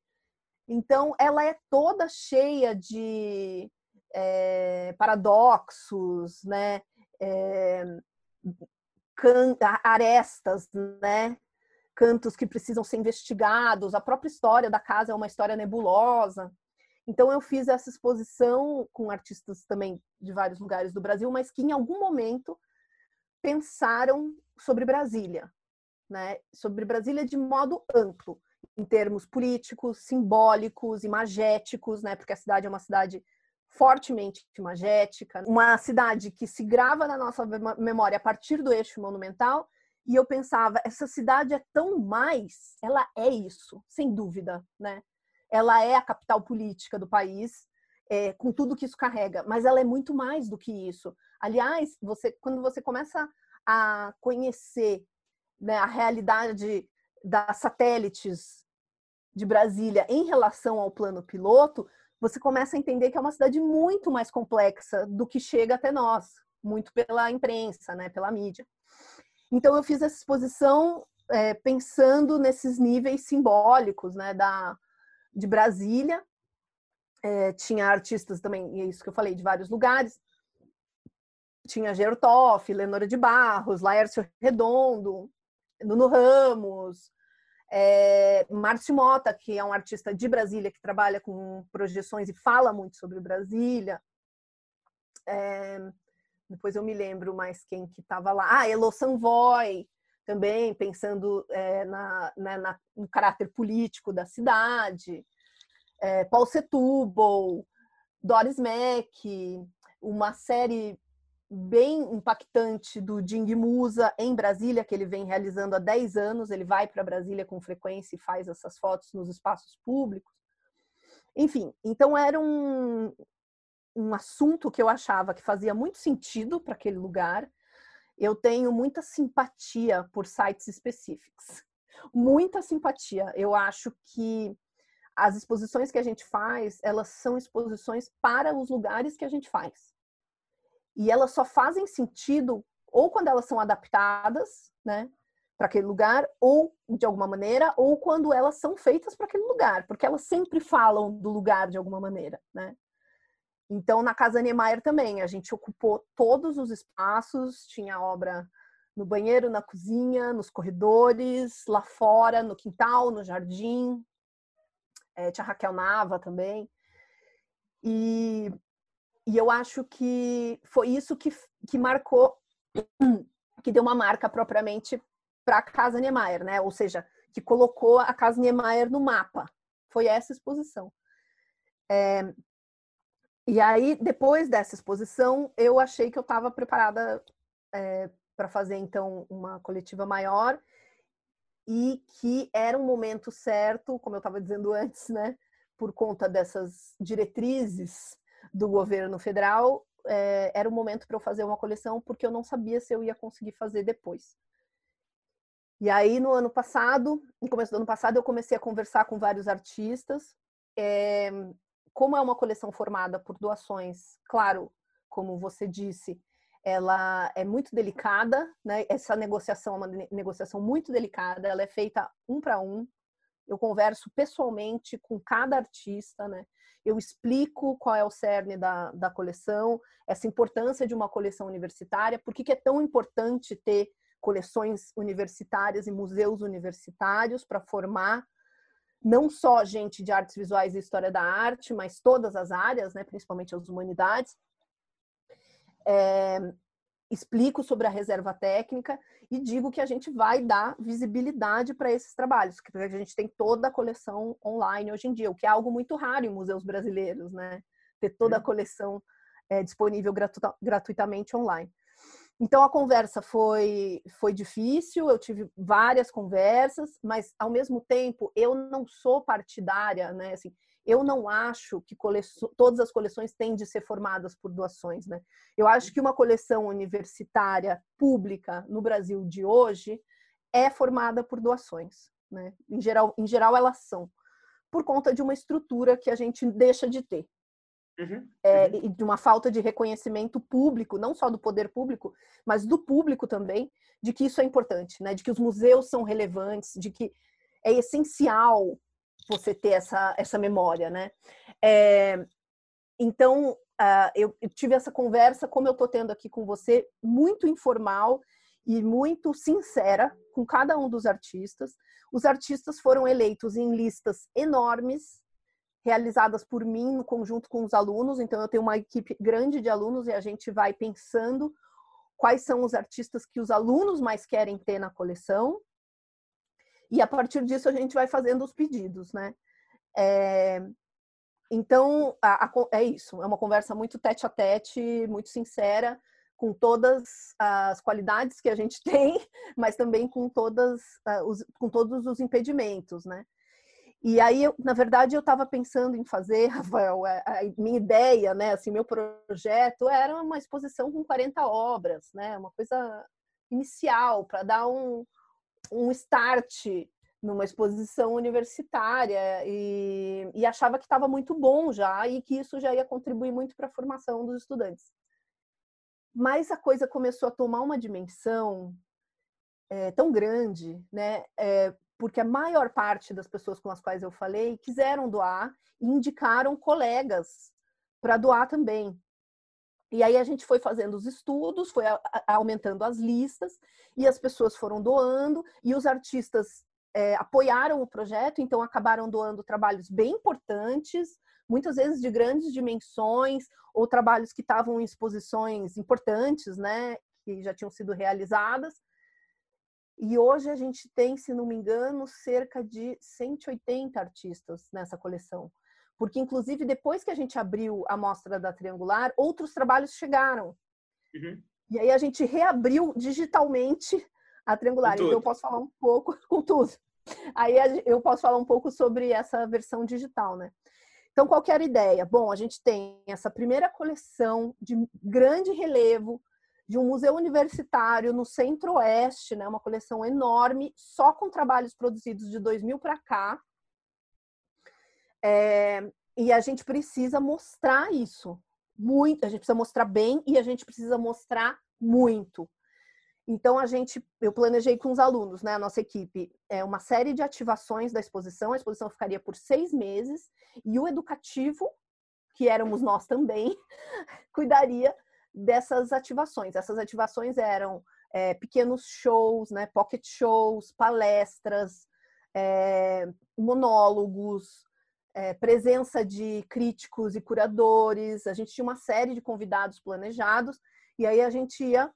[0.67, 3.71] Então, ela é toda cheia de
[4.13, 6.81] é, paradoxos, né?
[7.19, 7.85] É,
[9.83, 10.67] arestas,
[11.01, 11.37] né?
[11.95, 16.51] cantos que precisam ser investigados, a própria história da casa é uma história nebulosa.
[17.05, 21.61] Então eu fiz essa exposição com artistas também de vários lugares do Brasil, mas que
[21.61, 22.57] em algum momento
[23.41, 25.51] pensaram sobre Brasília,
[26.09, 26.37] né?
[26.53, 28.41] Sobre Brasília de modo amplo,
[28.77, 32.15] em termos políticos, simbólicos, imagéticos, né?
[32.15, 33.23] Porque a cidade é uma cidade
[33.67, 37.45] fortemente imagética, uma cidade que se grava na nossa
[37.77, 39.67] memória a partir do eixo monumental
[40.05, 45.01] e eu pensava, essa cidade é tão mais, ela é isso, sem dúvida, né?
[45.49, 47.67] Ela é a capital política do país,
[48.09, 51.15] é, com tudo que isso carrega, mas ela é muito mais do que isso.
[51.39, 53.29] Aliás, você, quando você começa
[53.65, 55.05] a conhecer
[55.59, 56.87] né, a realidade
[57.23, 58.63] das satélites
[59.35, 61.87] de Brasília em relação ao plano piloto,
[62.19, 65.91] você começa a entender que é uma cidade muito mais complexa do que chega até
[65.91, 68.65] nós, muito pela imprensa, né, pela mídia.
[69.51, 74.77] Então eu fiz essa exposição é, pensando nesses níveis simbólicos, né, da
[75.35, 76.23] de Brasília.
[77.23, 80.19] É, tinha artistas também, e é isso que eu falei, de vários lugares.
[81.67, 85.31] Tinha Gertoff, Lenora de Barros, Laércio Redondo,
[85.83, 87.11] Nuno Ramos,
[87.71, 92.71] é, Márcio Mota, que é um artista de Brasília que trabalha com projeções e fala
[92.71, 94.01] muito sobre Brasília.
[95.25, 95.79] É,
[96.49, 98.45] depois eu me lembro mais quem que estava lá.
[98.47, 99.87] Ah, Elo Sanvoy,
[100.25, 105.25] também pensando é, na, na, na, no caráter político da cidade.
[105.99, 107.65] É, Paul Setúbal,
[108.21, 109.65] Doris Mack,
[110.01, 110.99] uma série
[111.53, 116.49] bem impactante do Ding Musa em Brasília, que ele vem realizando há 10 anos.
[116.49, 120.33] Ele vai para Brasília com frequência e faz essas fotos nos espaços públicos.
[121.35, 123.13] Enfim, então era um,
[123.95, 127.49] um assunto que eu achava que fazia muito sentido para aquele lugar.
[128.17, 131.63] Eu tenho muita simpatia por sites específicos.
[132.13, 133.31] Muita simpatia.
[133.35, 134.57] Eu acho que
[135.15, 139.49] as exposições que a gente faz, elas são exposições para os lugares que a gente
[139.49, 139.92] faz.
[140.95, 145.09] E elas só fazem sentido ou quando elas são adaptadas, né,
[145.57, 149.87] para aquele lugar, ou de alguma maneira, ou quando elas são feitas para aquele lugar,
[149.87, 152.75] porque elas sempre falam do lugar de alguma maneira, né?
[153.69, 158.47] Então, na Casa Niemeyer também, a gente ocupou todos os espaços, tinha obra
[158.95, 164.03] no banheiro, na cozinha, nos corredores, lá fora, no quintal, no jardim.
[165.15, 166.69] É, tinha Raquel Nava também.
[167.81, 168.51] E,
[169.25, 171.33] e eu acho que foi isso que,
[171.67, 172.37] que marcou,
[173.63, 175.01] que deu uma marca propriamente
[175.45, 176.59] para a Casa Niemeyer, né?
[176.59, 179.49] Ou seja, que colocou a Casa Niemeyer no mapa.
[179.89, 180.91] Foi essa exposição.
[181.89, 182.33] É,
[183.47, 187.23] e aí, depois dessa exposição, eu achei que eu estava preparada
[187.73, 190.59] é, para fazer, então, uma coletiva maior
[191.67, 195.37] e que era um momento certo, como eu estava dizendo antes, né,
[195.77, 198.17] por conta dessas diretrizes
[198.53, 202.43] do governo federal, é, era o momento para eu fazer uma coleção, porque eu não
[202.43, 204.37] sabia se eu ia conseguir fazer depois.
[205.79, 209.17] E aí, no ano passado, no começo do ano passado, eu comecei a conversar com
[209.17, 210.35] vários artistas.
[210.77, 211.29] É,
[211.93, 214.71] como é uma coleção formada por doações, claro,
[215.09, 216.19] como você disse,
[216.63, 218.85] ela é muito delicada, né?
[218.89, 222.87] Essa negociação é uma negociação muito delicada, ela é feita um para um.
[223.47, 226.45] Eu converso pessoalmente com cada artista, né?
[226.85, 232.19] Eu explico qual é o cerne da, da coleção, essa importância de uma coleção universitária,
[232.19, 233.89] por que é tão importante ter
[234.19, 238.25] coleções universitárias e museus universitários para formar
[239.03, 243.03] não só gente de artes visuais e história da arte, mas todas as áreas, né,
[243.03, 244.37] principalmente as humanidades.
[245.85, 246.39] É,
[247.13, 248.99] explico sobre a reserva técnica
[249.29, 253.27] e digo que a gente vai dar visibilidade para esses trabalhos, que a gente tem
[253.27, 256.63] toda a coleção online hoje em dia, o que é algo muito raro em museus
[256.63, 257.61] brasileiros, né?
[257.99, 258.45] Ter toda a uhum.
[258.45, 259.03] coleção
[259.49, 261.71] é, disponível gratuita, gratuitamente online.
[262.39, 268.55] Então a conversa foi foi difícil, eu tive várias conversas, mas ao mesmo tempo eu
[268.55, 270.33] não sou partidária, né?
[270.33, 270.51] Assim,
[270.85, 271.95] eu não acho que
[272.57, 275.21] todas as coleções têm de ser formadas por doações, né?
[275.57, 280.01] Eu acho que uma coleção universitária pública no Brasil de hoje
[280.51, 282.53] é formada por doações, né?
[282.69, 284.11] Em geral, em geral elas são
[284.69, 287.27] por conta de uma estrutura que a gente deixa de ter.
[287.99, 288.85] Uhum, é, uhum.
[288.85, 292.11] e de uma falta de reconhecimento público, não só do poder público,
[292.43, 295.13] mas do público também, de que isso é importante, né?
[295.13, 297.13] De que os museus são relevantes, de que
[297.63, 298.79] é essencial
[299.27, 301.11] você ter essa, essa memória, né?
[301.63, 302.25] É,
[302.99, 307.47] então, uh, eu, eu, tive essa conversa, como eu estou tendo aqui com você, muito
[307.47, 308.21] informal
[308.65, 311.73] e muito sincera com cada um dos artistas.
[312.11, 315.21] Os artistas foram eleitos em listas enormes,
[315.85, 318.19] realizadas por mim no conjunto com os alunos.
[318.19, 321.53] Então, eu tenho uma equipe grande de alunos e a gente vai pensando
[322.15, 325.59] quais são os artistas que os alunos mais querem ter na coleção
[326.93, 329.33] e a partir disso a gente vai fazendo os pedidos, né?
[329.97, 330.61] É,
[331.49, 335.99] então, a, a, é isso, é uma conversa muito tete a tete, muito sincera,
[336.37, 339.19] com todas as qualidades que a gente tem,
[339.57, 343.25] mas também com, todas, uh, os, com todos os impedimentos, né?
[344.03, 346.45] E aí, eu, na verdade, eu estava pensando em fazer,
[346.77, 352.11] Rafael, a, a, minha ideia, né, assim, meu projeto era uma exposição com 40 obras,
[352.13, 353.03] né, uma coisa
[353.49, 355.03] inicial, para dar um,
[355.71, 356.65] um start
[357.21, 362.73] numa exposição universitária e, e achava que estava muito bom já e que isso já
[362.73, 364.91] ia contribuir muito para a formação dos estudantes.
[366.13, 368.75] Mas a coisa começou a tomar uma dimensão
[369.69, 371.23] é, tão grande, né?
[371.39, 375.87] É, porque a maior parte das pessoas com as quais eu falei quiseram doar e
[375.87, 377.51] indicaram colegas
[378.01, 379.01] para doar também.
[379.93, 381.85] E aí a gente foi fazendo os estudos, foi
[382.25, 383.59] aumentando as listas
[383.95, 386.65] e as pessoas foram doando e os artistas
[386.95, 393.43] é, apoiaram o projeto, então acabaram doando trabalhos bem importantes, muitas vezes de grandes dimensões
[393.71, 398.73] ou trabalhos que estavam em exposições importantes, né, que já tinham sido realizadas.
[399.99, 405.51] E hoje a gente tem, se não me engano, cerca de 180 artistas nessa coleção
[406.03, 410.53] porque inclusive depois que a gente abriu a mostra da Triangular, outros trabalhos chegaram.
[411.15, 411.41] Uhum.
[411.69, 414.05] E aí a gente reabriu digitalmente
[414.45, 414.95] a Triangular.
[414.95, 416.73] Então eu posso falar um pouco com tudo.
[417.33, 417.55] Aí
[417.85, 420.51] eu posso falar um pouco sobre essa versão digital, né?
[421.13, 422.05] Então, qual era a ideia?
[422.05, 426.21] Bom, a gente tem essa primeira coleção de grande relevo
[426.67, 429.47] de um museu universitário no centro-oeste, né?
[429.47, 433.39] Uma coleção enorme, só com trabalhos produzidos de 2000 para cá.
[435.23, 438.39] É, e a gente precisa mostrar isso
[438.77, 442.49] muito, a gente precisa mostrar bem e a gente precisa mostrar muito.
[443.27, 447.13] Então a gente, eu planejei com os alunos, né, a nossa equipe, é uma série
[447.13, 448.51] de ativações da exposição.
[448.51, 450.29] A exposição ficaria por seis meses
[450.65, 451.69] e o educativo,
[452.35, 453.55] que éramos nós também,
[454.33, 454.93] cuidaria
[455.33, 456.55] dessas ativações.
[456.55, 461.87] Essas ativações eram é, pequenos shows, né, pocket shows, palestras,
[462.35, 464.65] é, monólogos,
[465.13, 470.59] é, presença de críticos e curadores, a gente tinha uma série de convidados planejados,
[470.97, 471.93] e aí a gente ia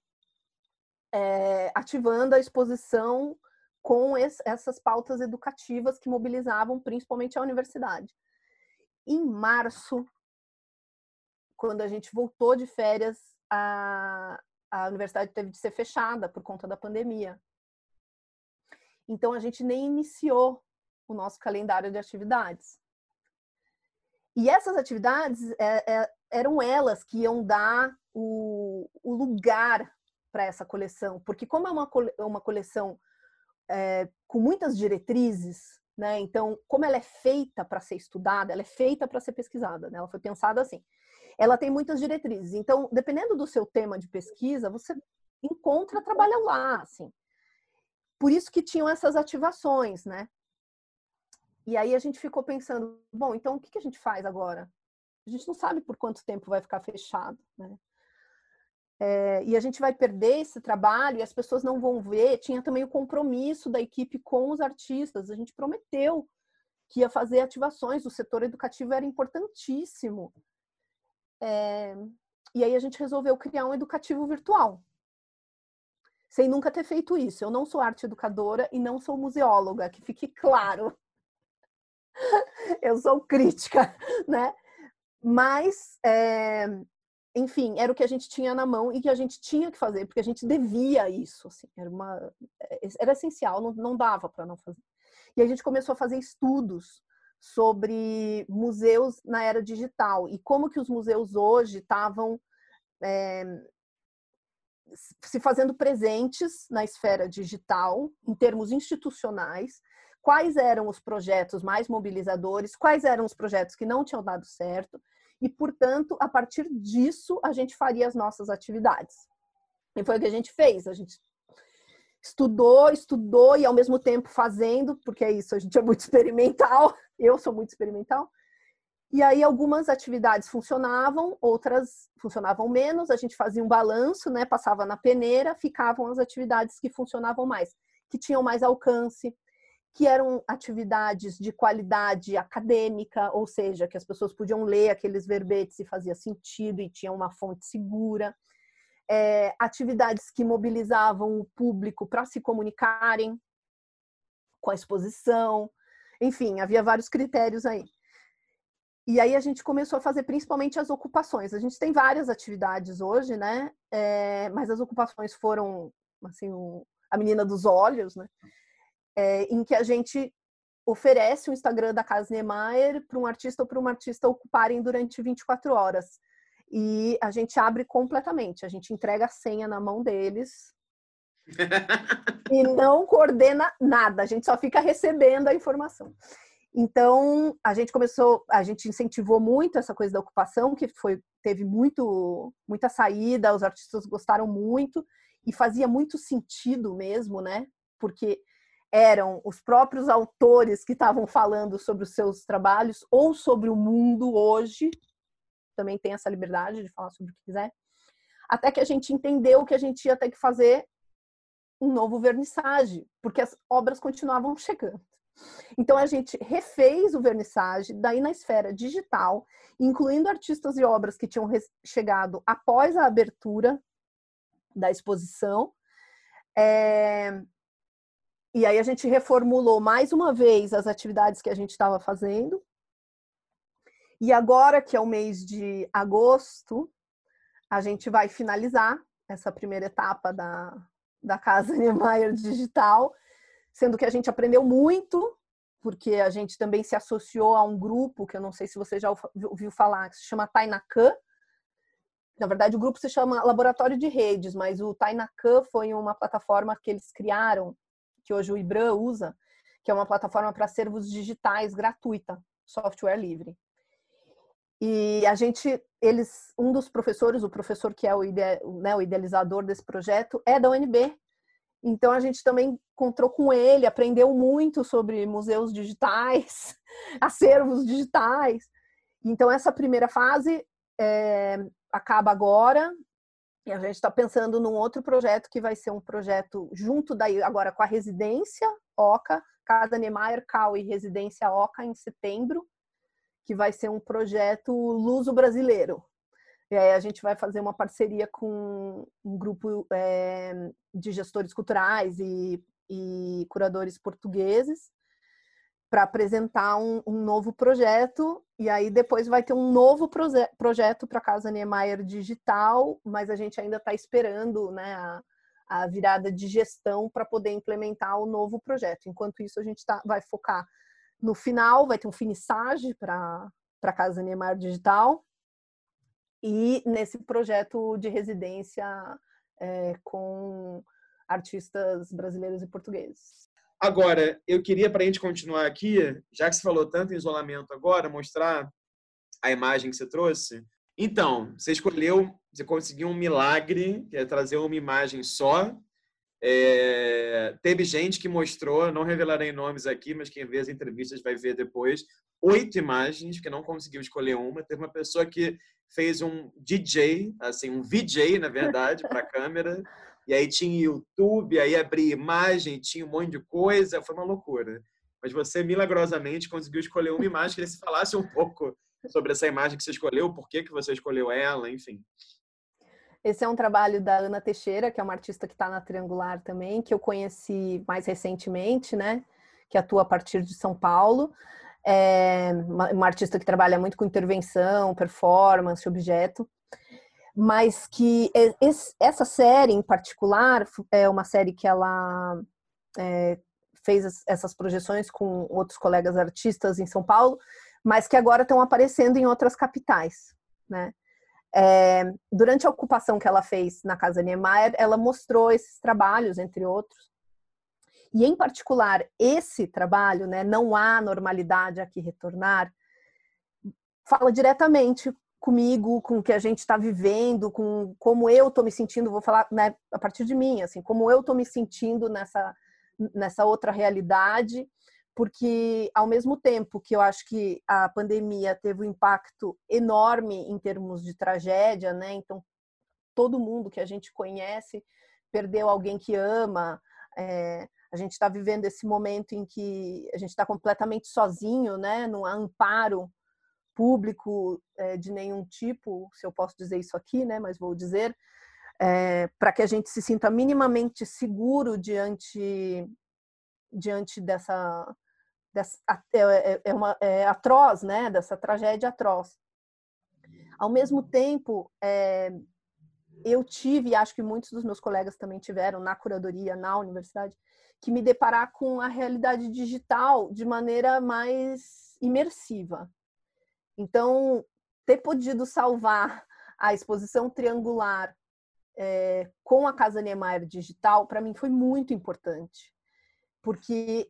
[1.11, 3.38] é, ativando a exposição
[3.81, 8.14] com esse, essas pautas educativas que mobilizavam principalmente a universidade.
[9.06, 10.06] Em março,
[11.56, 13.18] quando a gente voltou de férias,
[13.49, 14.39] a,
[14.69, 17.39] a universidade teve de ser fechada por conta da pandemia.
[19.07, 20.61] Então, a gente nem iniciou
[21.07, 22.77] o nosso calendário de atividades.
[24.38, 29.91] E essas atividades é, é, eram elas que iam dar o, o lugar
[30.31, 31.89] para essa coleção, porque como é uma,
[32.19, 32.99] uma coleção
[33.68, 36.19] é, com muitas diretrizes, né?
[36.19, 39.97] Então, como ela é feita para ser estudada, ela é feita para ser pesquisada, né?
[39.97, 40.84] Ela foi pensada assim.
[41.35, 42.53] Ela tem muitas diretrizes.
[42.53, 44.95] Então, dependendo do seu tema de pesquisa, você
[45.41, 47.11] encontra trabalho lá, assim.
[48.19, 50.30] Por isso que tinham essas ativações, né?
[51.68, 54.72] E aí a gente ficou pensando, bom, então o que, a gente faz agora?
[55.27, 57.77] A gente não sabe por quanto tempo vai ficar fechado, né?
[58.99, 62.38] É, e a gente vai perder esse trabalho e as pessoas não vão ver.
[62.38, 65.30] Tinha também o compromisso da equipe com os artistas.
[65.30, 66.27] A gente prometeu
[66.88, 68.06] que ia fazer ativações.
[68.06, 70.34] O setor educativo era importantíssimo.
[71.41, 71.95] É,
[72.56, 74.81] e aí a gente resolveu criar um educativo virtual.
[76.30, 77.44] Sem nunca ter feito isso.
[77.44, 80.98] Eu não sou arte educadora e não sou museóloga, que fique claro.
[82.81, 83.95] Eu sou crítica,
[84.27, 84.53] né?
[85.23, 86.68] Mas é,
[87.35, 89.77] enfim, era o que a gente tinha na mão e que a gente tinha que
[89.77, 94.27] fazer, porque a gente devia isso, assim, era uma é, era essencial, não, não dava
[94.27, 94.81] para não fazer.
[95.35, 97.03] E a gente começou a fazer estudos
[97.39, 102.39] sobre museus na era digital e como que os museus hoje estavam
[103.03, 103.45] é,
[105.23, 109.81] se fazendo presentes na esfera digital, em termos institucionais,
[110.22, 115.02] quais eram os projetos mais mobilizadores, quais eram os projetos que não tinham dado certo,
[115.41, 119.15] e, portanto, a partir disso, a gente faria as nossas atividades.
[119.95, 120.88] E foi o que a gente fez.
[120.88, 121.19] A gente
[122.22, 126.94] estudou, estudou e ao mesmo tempo fazendo, porque é isso, a gente é muito experimental,
[127.18, 128.30] eu sou muito experimental.
[129.11, 134.85] E aí algumas atividades funcionavam, outras funcionavam menos, a gente fazia um balanço, né, passava
[134.85, 137.73] na peneira, ficavam as atividades que funcionavam mais,
[138.10, 139.34] que tinham mais alcance,
[139.93, 145.80] que eram atividades de qualidade acadêmica, ou seja, que as pessoas podiam ler aqueles verbetes
[145.80, 148.35] e fazia sentido e tinha uma fonte segura.
[149.09, 153.39] É, atividades que mobilizavam o público para se comunicarem
[154.61, 155.69] com a exposição.
[156.22, 157.85] Enfim, havia vários critérios aí.
[159.07, 161.53] E aí a gente começou a fazer principalmente as ocupações.
[161.53, 163.72] A gente tem várias atividades hoje, né?
[163.89, 165.93] É, mas as ocupações foram,
[166.26, 168.27] assim, o, a menina dos olhos, né?
[169.18, 170.31] É, em que a gente
[170.85, 175.22] oferece o Instagram da Casa Niemeyer para um artista ou para uma artista ocuparem durante
[175.22, 176.19] 24 horas.
[176.72, 180.73] E a gente abre completamente, a gente entrega a senha na mão deles
[182.52, 186.14] e não coordena nada, a gente só fica recebendo a informação.
[186.76, 191.64] Então, a gente começou, a gente incentivou muito essa coisa da ocupação, que foi teve
[191.64, 195.06] muito muita saída, os artistas gostaram muito
[195.45, 197.65] e fazia muito sentido mesmo, né?
[197.98, 198.41] Porque
[198.97, 204.33] eram os próprios autores que estavam falando sobre os seus trabalhos ou sobre o mundo
[204.33, 204.89] hoje.
[205.75, 207.71] Também tem essa liberdade de falar sobre o que quiser.
[208.49, 210.83] Até que a gente entendeu que a gente ia ter que fazer
[211.79, 214.99] um novo vernissage, porque as obras continuavam chegando.
[215.77, 219.45] Então a gente refez o vernissage, daí na esfera digital,
[219.79, 221.47] incluindo artistas e obras que tinham
[221.85, 223.79] chegado após a abertura
[224.75, 225.71] da exposição.
[226.57, 227.43] É,
[228.53, 232.63] e aí a gente reformulou mais uma vez as atividades que a gente estava fazendo.
[234.19, 236.91] E agora, que é o mês de agosto,
[237.69, 238.97] a gente vai finalizar
[239.29, 240.75] essa primeira etapa da,
[241.21, 243.13] da Casa Niemeyer Digital,
[243.73, 245.37] sendo que a gente aprendeu muito,
[245.81, 248.99] porque a gente também se associou a um grupo, que eu não sei se você
[248.99, 249.13] já
[249.43, 251.13] ouviu falar, que se chama Tainacan.
[252.39, 256.75] Na verdade, o grupo se chama Laboratório de Redes, mas o Tainacan foi uma plataforma
[256.75, 257.75] que eles criaram
[258.27, 259.33] que hoje o IBRAM usa,
[259.85, 263.55] que é uma plataforma para servos digitais gratuita, software livre.
[264.81, 268.41] E a gente, eles, um dos professores, o professor que é o, ide,
[268.81, 271.17] né, o idealizador desse projeto, é da UNB.
[271.81, 276.77] Então a gente também encontrou com ele, aprendeu muito sobre museus digitais,
[277.21, 278.65] acervos digitais.
[279.23, 280.67] Então essa primeira fase
[280.99, 282.91] é, acaba agora
[283.68, 287.41] e a gente está pensando num outro projeto que vai ser um projeto junto daí
[287.44, 288.68] agora com a residência
[288.98, 292.65] Oca, Casa Niemeyer, Cal e Residência Oca em setembro,
[293.45, 296.03] que vai ser um projeto luso brasileiro.
[296.72, 300.53] E aí a gente vai fazer uma parceria com um grupo é,
[300.94, 304.91] de gestores culturais e e curadores portugueses
[305.89, 311.05] para apresentar um, um, novo projeto e aí depois vai ter um novo proje projeto
[311.05, 315.23] para a Casa Niemeyer Digital, mas a gente ainda está esperando né, a,
[315.69, 319.07] a, virada de gestão para poder implementar o novo projeto.
[319.07, 320.67] Enquanto isso, a gente tá, vai focar
[321.21, 323.47] no final, vai ter um finissage para
[323.84, 325.23] a Casa Niemeyer Digital
[326.41, 328.85] e nesse projeto de residência
[329.59, 330.84] é, com
[331.27, 333.46] artistas brasileiros e portugueses.
[333.79, 335.97] Agora, eu queria, para a gente continuar aqui,
[336.33, 338.67] já que você falou tanto em isolamento agora, mostrar
[339.41, 340.65] a imagem que você trouxe.
[340.97, 345.77] Então, você escolheu, você conseguiu um milagre, que é trazer uma imagem só.
[346.41, 351.35] É, teve gente que mostrou, não revelarei nomes aqui, mas quem vê as entrevistas vai
[351.35, 352.03] ver depois,
[352.41, 354.63] oito imagens, que não conseguiu escolher uma.
[354.63, 355.55] Teve uma pessoa que
[355.93, 359.83] fez um DJ, assim, um VJ, na verdade, para a câmera
[360.27, 364.83] e aí tinha YouTube, aí abria imagem, tinha um monte de coisa, foi uma loucura.
[365.23, 368.75] Mas você milagrosamente conseguiu escolher uma imagem, queria que você falasse um pouco
[369.07, 372.03] sobre essa imagem que você escolheu, por que, que você escolheu ela, enfim.
[373.23, 376.41] Esse é um trabalho da Ana Teixeira, que é uma artista que está na Triangular
[376.43, 379.23] também, que eu conheci mais recentemente, né?
[379.69, 381.31] Que atua a partir de São Paulo.
[381.85, 382.51] É
[382.91, 386.47] uma artista que trabalha muito com intervenção, performance, objeto
[387.39, 388.31] mas que
[388.99, 392.41] essa série em particular é uma série que ela
[392.97, 393.38] é,
[393.85, 397.38] fez essas projeções com outros colegas artistas em São Paulo,
[397.84, 400.34] mas que agora estão aparecendo em outras capitais,
[400.68, 400.91] né?
[401.55, 406.65] É, durante a ocupação que ela fez na Casa Niemeyer, ela mostrou esses trabalhos, entre
[406.65, 407.11] outros.
[408.14, 412.73] E, em particular, esse trabalho, né, Não Há Normalidade a que Retornar,
[414.03, 418.72] fala diretamente comigo, com o que a gente está vivendo, com como eu estou me
[418.72, 422.55] sentindo, vou falar né, a partir de mim, assim, como eu estou me sentindo nessa,
[423.14, 424.68] nessa outra realidade,
[425.15, 430.59] porque ao mesmo tempo que eu acho que a pandemia teve um impacto enorme em
[430.59, 432.14] termos de tragédia, né?
[432.14, 432.43] Então
[433.15, 434.84] todo mundo que a gente conhece
[435.31, 436.80] perdeu alguém que ama.
[437.18, 442.05] É, a gente está vivendo esse momento em que a gente está completamente sozinho, né?
[442.05, 443.11] No amparo
[443.77, 448.17] público é, de nenhum tipo, se eu posso dizer isso aqui, né, mas vou dizer,
[448.81, 452.89] é, para que a gente se sinta minimamente seguro diante
[453.71, 454.95] diante dessa,
[455.53, 455.77] dessa
[456.11, 459.37] é, é, é, uma, é atroz, né, dessa tragédia atroz.
[460.57, 462.31] Ao mesmo tempo, é,
[463.23, 467.35] eu tive, acho que muitos dos meus colegas também tiveram na curadoria, na universidade,
[467.79, 472.89] que me deparar com a realidade digital de maneira mais imersiva.
[473.77, 474.43] Então,
[474.85, 476.25] ter podido salvar
[476.57, 478.15] a exposição triangular
[478.77, 482.73] é, com a Casa Niemeyer digital, para mim foi muito importante,
[483.41, 484.09] porque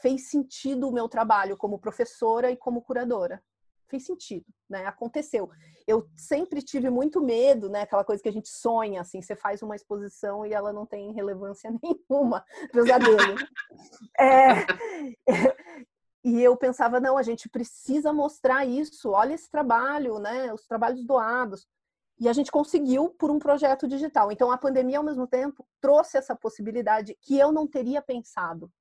[0.00, 3.42] fez sentido o meu trabalho como professora e como curadora.
[3.86, 4.86] Fez sentido, né?
[4.86, 5.50] Aconteceu.
[5.86, 7.82] Eu sempre tive muito medo, né?
[7.82, 11.12] Aquela coisa que a gente sonha, assim, você faz uma exposição e ela não tem
[11.12, 12.44] relevância nenhuma.
[12.72, 13.36] Pesadelo.
[14.18, 14.66] é,
[16.24, 20.52] e eu pensava, não, a gente precisa mostrar isso, olha esse trabalho, né?
[20.54, 21.68] Os trabalhos doados.
[22.18, 24.32] E a gente conseguiu por um projeto digital.
[24.32, 28.72] Então a pandemia, ao mesmo tempo, trouxe essa possibilidade que eu não teria pensado.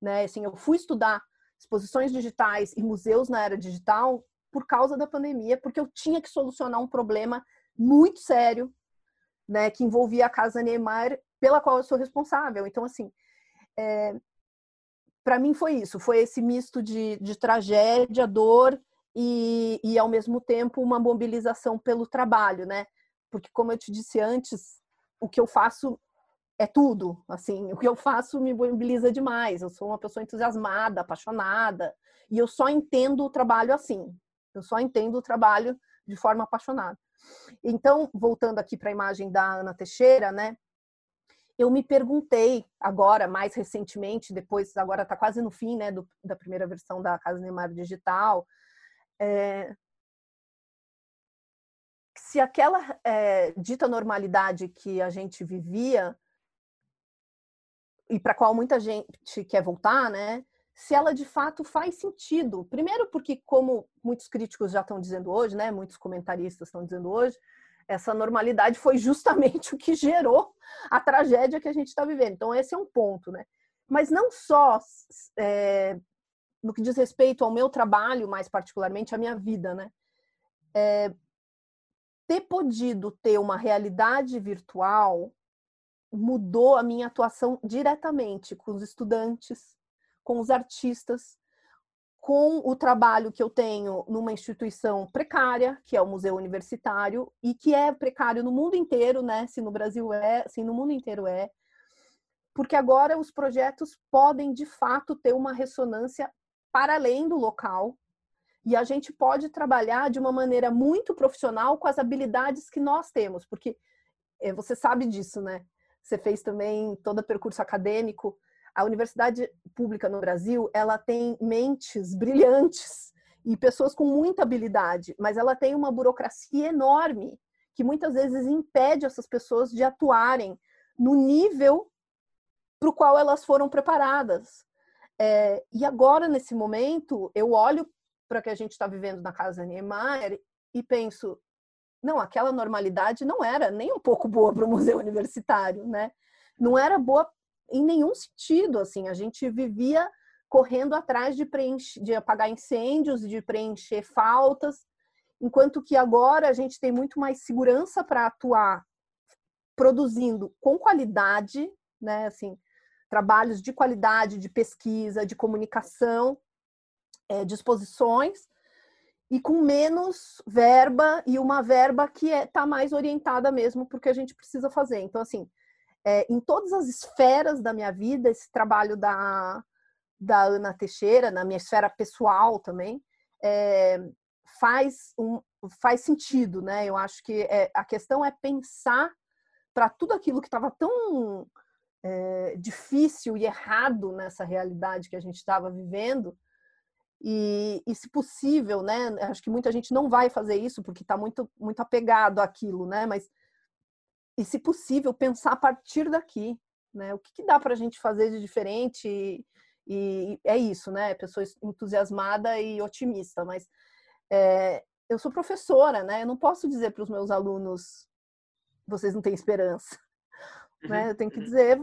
[0.00, 0.24] Né?
[0.24, 1.22] Assim, eu fui estudar
[1.58, 6.30] exposições digitais e museus na era digital por causa da pandemia, porque eu tinha que
[6.30, 7.44] solucionar um problema
[7.76, 8.72] muito sério,
[9.46, 12.66] né, que envolvia a Casa Neymar, pela qual eu sou responsável.
[12.66, 13.12] Então, assim,
[13.76, 14.18] é,
[15.24, 18.80] para mim foi isso, foi esse misto de, de tragédia, dor
[19.14, 22.86] e, e, ao mesmo tempo, uma mobilização pelo trabalho, né?
[23.30, 24.80] Porque, como eu te disse antes,
[25.20, 25.98] o que eu faço
[26.58, 29.62] é tudo, assim, o que eu faço me mobiliza demais.
[29.62, 31.94] Eu sou uma pessoa entusiasmada, apaixonada,
[32.30, 34.14] e eu só entendo o trabalho assim.
[34.54, 36.98] Eu só entendo o trabalho de forma apaixonada.
[37.62, 40.56] Então, voltando aqui para a imagem da Ana Teixeira, né?
[41.60, 46.34] Eu me perguntei agora, mais recentemente, depois, agora está quase no fim né, do, da
[46.34, 48.46] primeira versão da Casa Neymar Digital,
[49.20, 49.76] é,
[52.16, 56.16] se aquela é, dita normalidade que a gente vivia
[58.08, 60.44] e para qual muita gente quer voltar, né?
[60.74, 62.64] Se ela de fato faz sentido.
[62.64, 65.70] Primeiro, porque, como muitos críticos já estão dizendo hoje, né?
[65.70, 67.36] Muitos comentaristas estão dizendo hoje,
[67.90, 70.54] essa normalidade foi justamente o que gerou
[70.88, 72.34] a tragédia que a gente está vivendo.
[72.34, 73.44] Então, esse é um ponto, né?
[73.88, 74.78] Mas não só
[75.36, 75.98] é,
[76.62, 79.90] no que diz respeito ao meu trabalho, mais particularmente a minha vida, né?
[80.72, 81.12] É,
[82.28, 85.34] ter podido ter uma realidade virtual
[86.12, 89.76] mudou a minha atuação diretamente com os estudantes,
[90.22, 91.39] com os artistas,
[92.20, 97.54] com o trabalho que eu tenho numa instituição precária, que é o Museu Universitário, e
[97.54, 99.46] que é precário no mundo inteiro, né?
[99.46, 101.50] Se no Brasil é, se no mundo inteiro é.
[102.54, 106.30] Porque agora os projetos podem, de fato, ter uma ressonância
[106.70, 107.96] para além do local,
[108.64, 113.10] e a gente pode trabalhar de uma maneira muito profissional com as habilidades que nós
[113.10, 113.76] temos, porque
[114.40, 115.64] eh, você sabe disso, né?
[116.02, 118.38] Você fez também todo o percurso acadêmico.
[118.74, 123.12] A universidade pública no Brasil, ela tem mentes brilhantes
[123.44, 127.38] e pessoas com muita habilidade, mas ela tem uma burocracia enorme
[127.74, 130.58] que muitas vezes impede essas pessoas de atuarem
[130.98, 131.90] no nível
[132.78, 134.64] para o qual elas foram preparadas.
[135.18, 137.88] É, e agora, nesse momento, eu olho
[138.28, 140.40] para o que a gente está vivendo na casa Niemeyer
[140.72, 141.38] e penso,
[142.02, 146.12] não, aquela normalidade não era nem um pouco boa para o museu universitário, né?
[146.58, 147.30] Não era boa
[147.70, 150.10] em nenhum sentido, assim, a gente vivia
[150.48, 154.86] correndo atrás de preencher, de apagar incêndios, de preencher faltas,
[155.40, 158.84] enquanto que agora a gente tem muito mais segurança para atuar
[159.76, 161.70] produzindo com qualidade,
[162.00, 162.58] né, assim,
[163.08, 166.36] trabalhos de qualidade, de pesquisa, de comunicação,
[167.28, 168.48] é, disposições,
[169.30, 174.08] e com menos verba e uma verba que está é, tá mais orientada mesmo porque
[174.08, 174.98] a gente precisa fazer.
[174.98, 175.48] Então, assim,
[176.04, 179.62] é, em todas as esferas da minha vida, esse trabalho da,
[180.18, 183.02] da Ana Teixeira, na minha esfera pessoal também,
[183.42, 183.98] é,
[184.58, 185.40] faz, um,
[185.80, 186.86] faz sentido, né?
[186.86, 189.10] Eu acho que é, a questão é pensar
[189.72, 191.46] para tudo aquilo que estava tão
[192.02, 196.36] é, difícil e errado nessa realidade que a gente estava vivendo,
[197.22, 199.08] e, e, se possível, né?
[199.22, 203.04] Acho que muita gente não vai fazer isso porque está muito, muito apegado àquilo, né?
[203.04, 203.30] Mas,
[204.40, 206.58] e se possível, pensar a partir daqui,
[206.94, 207.12] né?
[207.12, 209.06] O que, que dá para a gente fazer de diferente?
[209.06, 209.44] E,
[209.86, 211.14] e, é isso, né?
[211.14, 213.68] Pessoa entusiasmada e otimista, mas
[214.30, 216.22] é, eu sou professora, né?
[216.22, 218.08] Eu não posso dizer para os meus alunos
[218.86, 219.98] vocês não têm esperança,
[220.82, 221.02] né?
[221.04, 221.44] Uhum, eu tenho que uhum.
[221.44, 221.80] dizer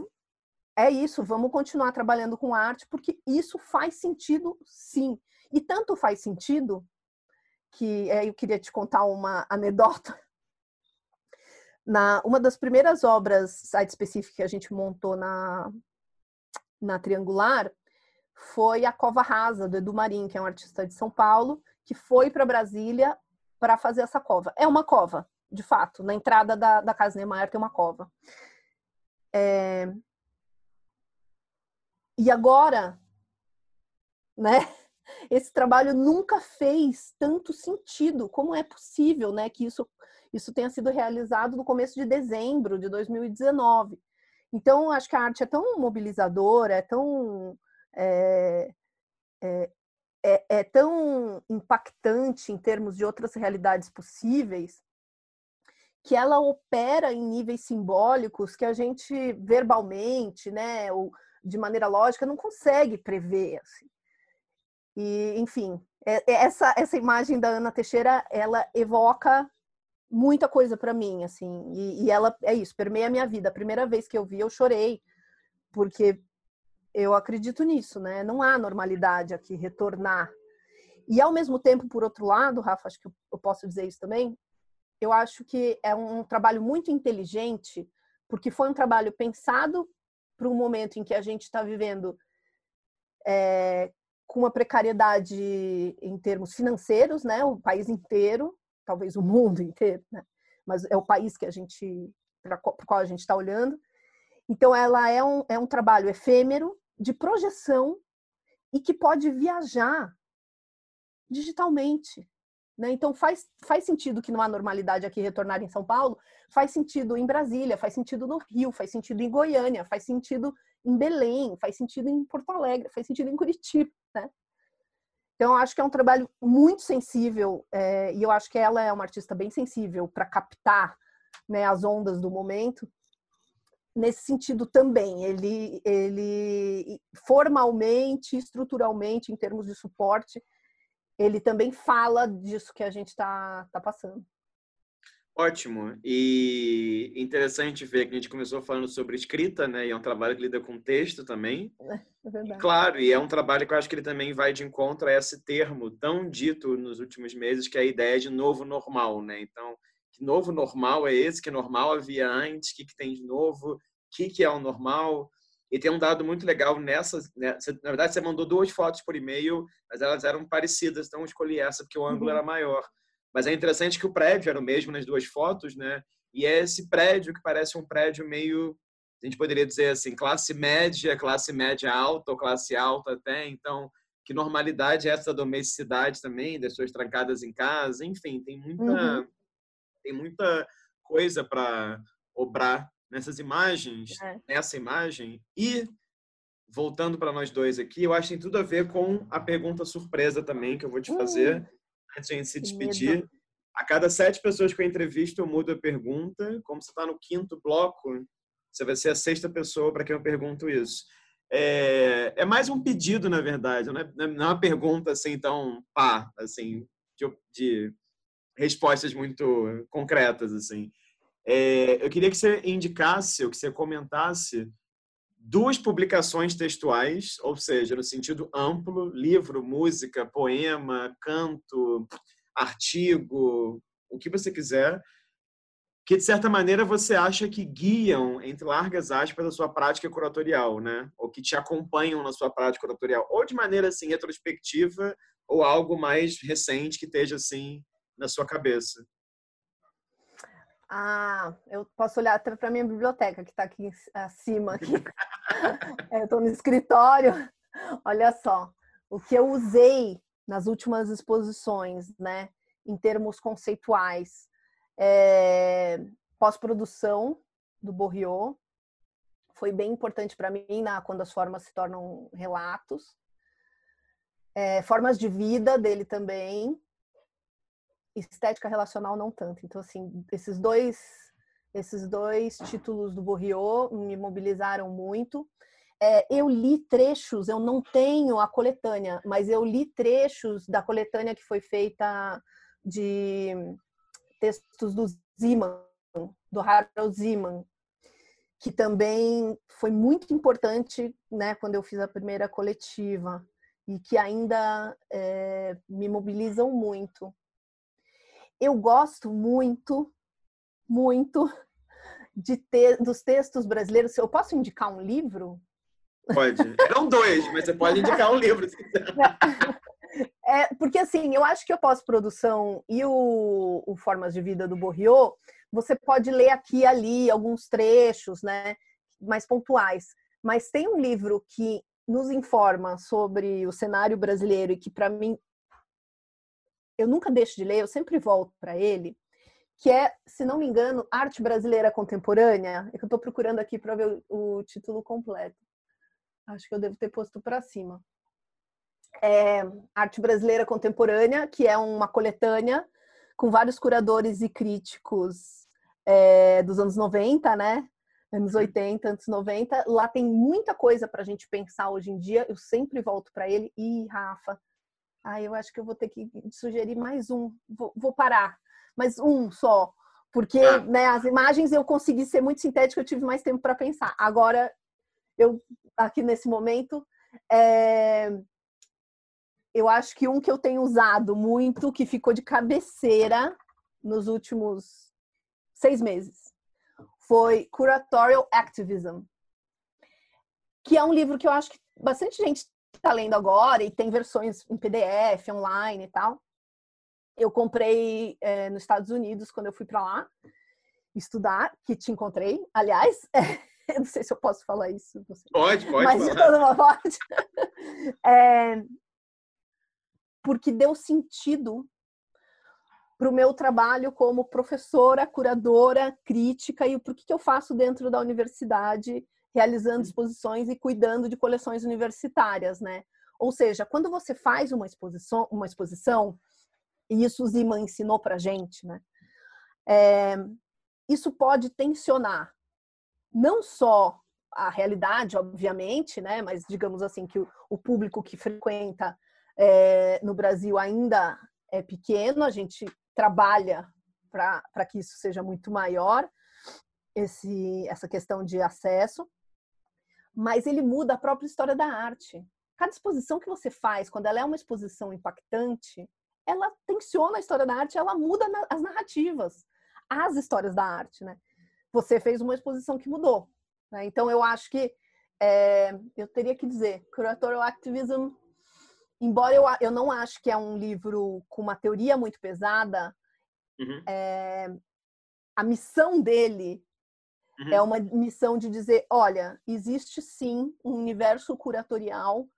[0.76, 5.18] é isso, vamos continuar trabalhando com arte, porque isso faz sentido sim.
[5.52, 6.86] E tanto faz sentido
[7.72, 10.18] que é, eu queria te contar uma anedota.
[11.88, 15.72] Na, uma das primeiras obras site específica que a gente montou na,
[16.78, 17.72] na Triangular
[18.34, 21.94] foi a Cova Rasa, do Edu Marim, que é um artista de São Paulo, que
[21.94, 23.16] foi para Brasília
[23.58, 24.52] para fazer essa cova.
[24.54, 26.02] É uma cova, de fato.
[26.02, 28.12] Na entrada da, da Casa Niemeyer tem uma cova.
[29.32, 29.90] É,
[32.18, 33.00] e agora,
[34.36, 34.58] né?
[35.30, 38.28] Esse trabalho nunca fez tanto sentido.
[38.28, 39.88] Como é possível, né, que isso
[40.32, 43.98] isso tenha sido realizado no começo de dezembro de 2019?
[44.52, 47.58] Então, acho que a arte é tão mobilizadora, é tão
[47.94, 48.70] é,
[49.42, 49.70] é,
[50.24, 54.82] é, é tão impactante em termos de outras realidades possíveis
[56.02, 61.12] que ela opera em níveis simbólicos que a gente verbalmente, né, ou
[61.44, 63.60] de maneira lógica, não consegue prever.
[63.60, 63.86] Assim.
[64.96, 69.50] E, enfim, é, é essa, essa imagem da Ana Teixeira, ela evoca
[70.10, 73.48] muita coisa para mim, assim, e, e, ela é isso, permeia a minha vida.
[73.48, 75.02] A primeira vez que eu vi, eu chorei,
[75.70, 76.20] porque
[76.94, 78.24] eu acredito nisso, né?
[78.24, 80.30] Não há normalidade aqui, retornar.
[81.06, 84.36] E ao mesmo tempo, por outro lado, Rafa, acho que eu posso dizer isso também,
[85.00, 87.88] eu acho que é um trabalho muito inteligente,
[88.28, 89.88] porque foi um trabalho pensado
[90.36, 92.18] para um momento em que a gente está vivendo
[93.26, 93.92] é,
[94.26, 95.36] com uma precariedade
[96.02, 97.44] em termos financeiros, né?
[97.44, 98.57] O país inteiro,
[98.88, 100.24] talvez o mundo inteiro, né?
[100.64, 102.10] Mas é o país que a gente
[102.42, 103.78] para o qual a gente está olhando.
[104.48, 107.98] Então, ela é um, é um trabalho efêmero de projeção
[108.72, 110.16] e que pode viajar
[111.30, 112.26] digitalmente.
[112.78, 112.92] Né?
[112.92, 116.16] Então faz, faz sentido que não há normalidade aqui retornar em São Paulo,
[116.48, 120.54] faz sentido em Brasília, faz sentido no Rio, faz sentido em Goiânia, faz sentido
[120.84, 123.90] em Belém, faz sentido em Porto Alegre, faz sentido em Curitiba.
[124.14, 124.30] Né?
[125.38, 128.92] Então, acho que é um trabalho muito sensível é, e eu acho que ela é
[128.92, 130.96] uma artista bem sensível para captar
[131.48, 132.90] né, as ondas do momento.
[133.94, 140.42] Nesse sentido também, ele, ele formalmente, estruturalmente, em termos de suporte,
[141.16, 144.26] ele também fala disso que a gente está tá passando.
[145.38, 145.96] Ótimo.
[146.02, 149.86] E interessante ver que a gente começou falando sobre escrita, né?
[149.86, 151.72] E é um trabalho que lida com texto também.
[152.28, 152.58] É.
[152.58, 155.12] Claro, e é um trabalho que eu acho que ele também vai de encontro a
[155.14, 159.40] esse termo tão dito nos últimos meses, que é a ideia de novo normal, né?
[159.40, 159.74] Então,
[160.12, 161.40] que novo normal é esse?
[161.40, 162.72] Que normal havia antes?
[162.72, 163.78] O que, que tem de novo?
[164.10, 165.30] que, que é o normal.
[165.70, 167.18] E tem um dado muito legal nessa.
[167.36, 167.56] Né?
[167.82, 171.60] Na verdade, você mandou duas fotos por e-mail, mas elas eram parecidas, então eu escolhi
[171.60, 172.36] essa porque o ângulo uhum.
[172.36, 172.82] era maior.
[173.38, 176.02] Mas é interessante que o prédio era o mesmo nas duas fotos, né?
[176.34, 178.76] E é esse prédio que parece um prédio meio,
[179.22, 183.46] a gente poderia dizer assim, classe média, classe média alta ou classe alta até.
[183.46, 183.88] Então,
[184.24, 188.04] que normalidade é essa domesticidade também, das pessoas trancadas em casa?
[188.04, 189.28] Enfim, tem muita, uhum.
[190.02, 190.66] tem muita
[191.04, 192.02] coisa para
[192.34, 194.36] obrar nessas imagens, é.
[194.48, 195.40] nessa imagem.
[195.56, 195.88] E,
[196.68, 199.84] voltando para nós dois aqui, eu acho que tem tudo a ver com a pergunta
[199.84, 201.77] surpresa também que eu vou te fazer, uh,
[202.18, 203.16] antes de a gente se despedir.
[203.16, 203.30] Medo.
[203.74, 206.60] A cada sete pessoas que eu entrevisto, eu mudo a pergunta.
[206.64, 208.26] Como você está no quinto bloco,
[208.72, 211.04] você vai ser a sexta pessoa para quem eu pergunto isso.
[211.50, 215.82] É, é, mais um pedido, na verdade, não é, não é uma pergunta assim tão
[215.94, 216.86] pá, assim,
[217.16, 217.94] de, de
[218.56, 220.92] respostas muito concretas, assim.
[221.46, 224.68] É, eu queria que você indicasse, ou que você comentasse
[225.38, 232.06] duas publicações textuais, ou seja, no sentido amplo, livro, música, poema, canto,
[232.54, 235.00] artigo, o que você quiser,
[236.06, 240.80] que de certa maneira você acha que guiam, entre largas aspas, a sua prática curatorial,
[240.80, 241.10] né?
[241.18, 245.14] Ou que te acompanham na sua prática curatorial, ou de maneira assim retrospectiva,
[245.46, 247.82] ou algo mais recente que esteja assim
[248.16, 249.04] na sua cabeça.
[250.88, 254.74] Ah, eu posso olhar até para minha biblioteca que está aqui acima.
[254.74, 254.92] Aqui.
[256.10, 257.32] É, eu estou no escritório.
[258.04, 258.70] Olha só,
[259.08, 262.50] o que eu usei nas últimas exposições, né,
[262.86, 264.46] em termos conceituais,
[264.96, 266.04] é,
[266.38, 267.40] pós-produção
[267.82, 268.56] do Borriot
[269.54, 273.16] foi bem importante para mim na, quando as formas se tornam relatos.
[274.54, 276.80] É, formas de vida dele também,
[278.18, 279.64] estética relacional não tanto.
[279.64, 280.98] Então, assim, esses dois,
[281.74, 285.48] esses dois títulos do Borriot me mobilizaram muito.
[286.00, 291.34] É, eu li trechos, eu não tenho a coletânea, mas eu li trechos da coletânea
[291.34, 292.40] que foi feita
[292.84, 293.52] de
[294.40, 295.06] textos do
[295.40, 295.76] Ziman,
[296.52, 297.64] do Harold Ziman,
[298.60, 303.44] que também foi muito importante né, quando eu fiz a primeira coletiva
[303.86, 307.34] e que ainda é, me mobilizam muito
[308.60, 310.12] eu gosto muito,
[310.88, 311.50] muito
[312.34, 314.16] de ter dos textos brasileiros.
[314.16, 315.60] Eu posso indicar um livro?
[316.32, 316.62] Pode.
[316.94, 319.04] Não dois, mas você pode indicar um livro se quiser.
[320.46, 324.74] É, porque assim, eu acho que o pós-produção e o, o, Formas de Vida do
[324.74, 325.34] Borriot,
[325.70, 328.74] você pode ler aqui e ali alguns trechos, né,
[329.20, 330.06] mais pontuais.
[330.42, 335.38] Mas tem um livro que nos informa sobre o cenário brasileiro e que para mim
[336.98, 339.16] eu nunca deixo de ler, eu sempre volto para ele,
[339.78, 342.90] que é, se não me engano, Arte Brasileira Contemporânea.
[342.92, 345.56] É que eu estou procurando aqui para ver o, o, título completo.
[346.48, 348.02] Acho que eu devo ter posto para cima.
[349.22, 349.62] É
[349.94, 352.84] Arte Brasileira Contemporânea, que é uma coletânea
[353.36, 355.68] com vários curadores e críticos
[356.04, 357.88] é, dos anos 90, né?
[358.32, 359.84] Anos 80, anos 90.
[359.86, 362.44] Lá tem muita coisa para a gente pensar hoje em dia.
[362.48, 363.72] Eu sempre volto para ele.
[363.76, 364.60] E, Rafa,
[365.28, 367.54] ah, eu acho que eu vou ter que sugerir mais um.
[367.68, 368.58] Vou, vou parar,
[368.96, 369.92] mas um só.
[370.32, 370.78] Porque ah.
[370.80, 374.14] né, as imagens eu consegui ser muito sintética, eu tive mais tempo para pensar.
[374.18, 374.72] Agora,
[375.36, 375.62] eu
[375.94, 377.06] aqui nesse momento,
[377.52, 378.30] é...
[379.74, 383.54] eu acho que um que eu tenho usado muito, que ficou de cabeceira
[384.02, 385.12] nos últimos
[385.74, 386.54] seis meses,
[387.18, 389.20] foi Curatorial Activism,
[390.84, 394.10] que é um livro que eu acho que bastante gente está lendo agora e tem
[394.10, 396.42] versões em PDF, online e tal.
[397.36, 400.28] Eu comprei é, nos Estados Unidos quando eu fui para lá
[401.14, 402.60] estudar, que te encontrei.
[402.72, 403.40] Aliás, é,
[403.94, 405.24] eu não sei se eu posso falar isso.
[405.52, 406.04] Pode, pode.
[406.04, 407.00] Mas de toda uma forma.
[408.24, 408.82] É,
[410.42, 411.88] porque deu sentido
[413.18, 418.10] para o meu trabalho como professora, curadora, crítica e o que, que eu faço dentro
[418.10, 423.02] da universidade realizando exposições e cuidando de coleções universitárias, né?
[423.38, 426.38] Ou seja, quando você faz uma exposição, uma exposição
[427.10, 429.00] e isso o Zima ensinou para gente, né?
[429.88, 430.36] É,
[431.08, 432.52] isso pode tensionar
[433.32, 434.20] não só
[434.52, 436.42] a realidade, obviamente, né?
[436.42, 439.18] Mas digamos assim que o, o público que frequenta
[439.56, 441.38] é, no Brasil ainda
[441.72, 442.84] é pequeno, a gente
[443.14, 443.88] trabalha
[444.30, 446.28] para que isso seja muito maior,
[447.14, 449.28] esse, essa questão de acesso
[450.38, 452.46] mas ele muda a própria história da arte.
[452.76, 456.08] Cada exposição que você faz, quando ela é uma exposição impactante,
[456.46, 459.66] ela tensiona a história da arte, ela muda as narrativas,
[460.08, 461.36] as histórias da arte, né?
[461.92, 463.50] Você fez uma exposição que mudou.
[463.90, 464.04] Né?
[464.04, 464.94] Então, eu acho que
[465.42, 468.30] é, eu teria que dizer, Curatorial Activism,
[469.20, 473.12] embora eu, eu não acho que é um livro com uma teoria muito pesada,
[473.76, 474.04] uhum.
[474.06, 474.68] é,
[475.56, 476.80] a missão dele
[477.58, 477.72] uhum.
[477.72, 482.48] é uma missão de dizer, olha, existe sim um universo curatorial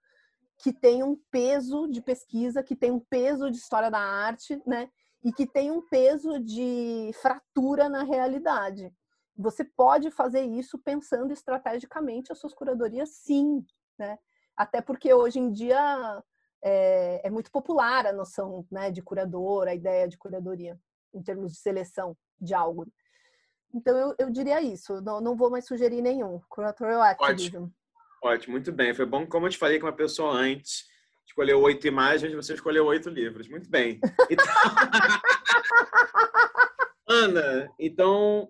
[0.58, 4.90] que tem um peso de pesquisa, que tem um peso de história da arte, né?
[5.24, 8.92] E que tem um peso de fratura na realidade.
[9.36, 13.64] Você pode fazer isso pensando estrategicamente as suas curadorias, sim,
[13.98, 14.18] né?
[14.54, 16.22] Até porque hoje em dia
[16.62, 20.78] é, é muito popular a noção né, de curador, a ideia de curadoria,
[21.14, 22.86] em termos de seleção de algo.
[23.74, 26.40] Então eu, eu diria isso, não, não vou mais sugerir nenhum.
[26.48, 27.56] Curatorial Activism.
[27.56, 27.74] Ótimo.
[28.22, 28.92] Ótimo, muito bem.
[28.92, 30.84] Foi bom, como eu te falei com uma pessoa antes,
[31.26, 33.48] escolheu oito imagens, você escolheu oito livros.
[33.48, 34.00] Muito bem.
[34.28, 34.46] Então...
[37.08, 38.48] Ana, então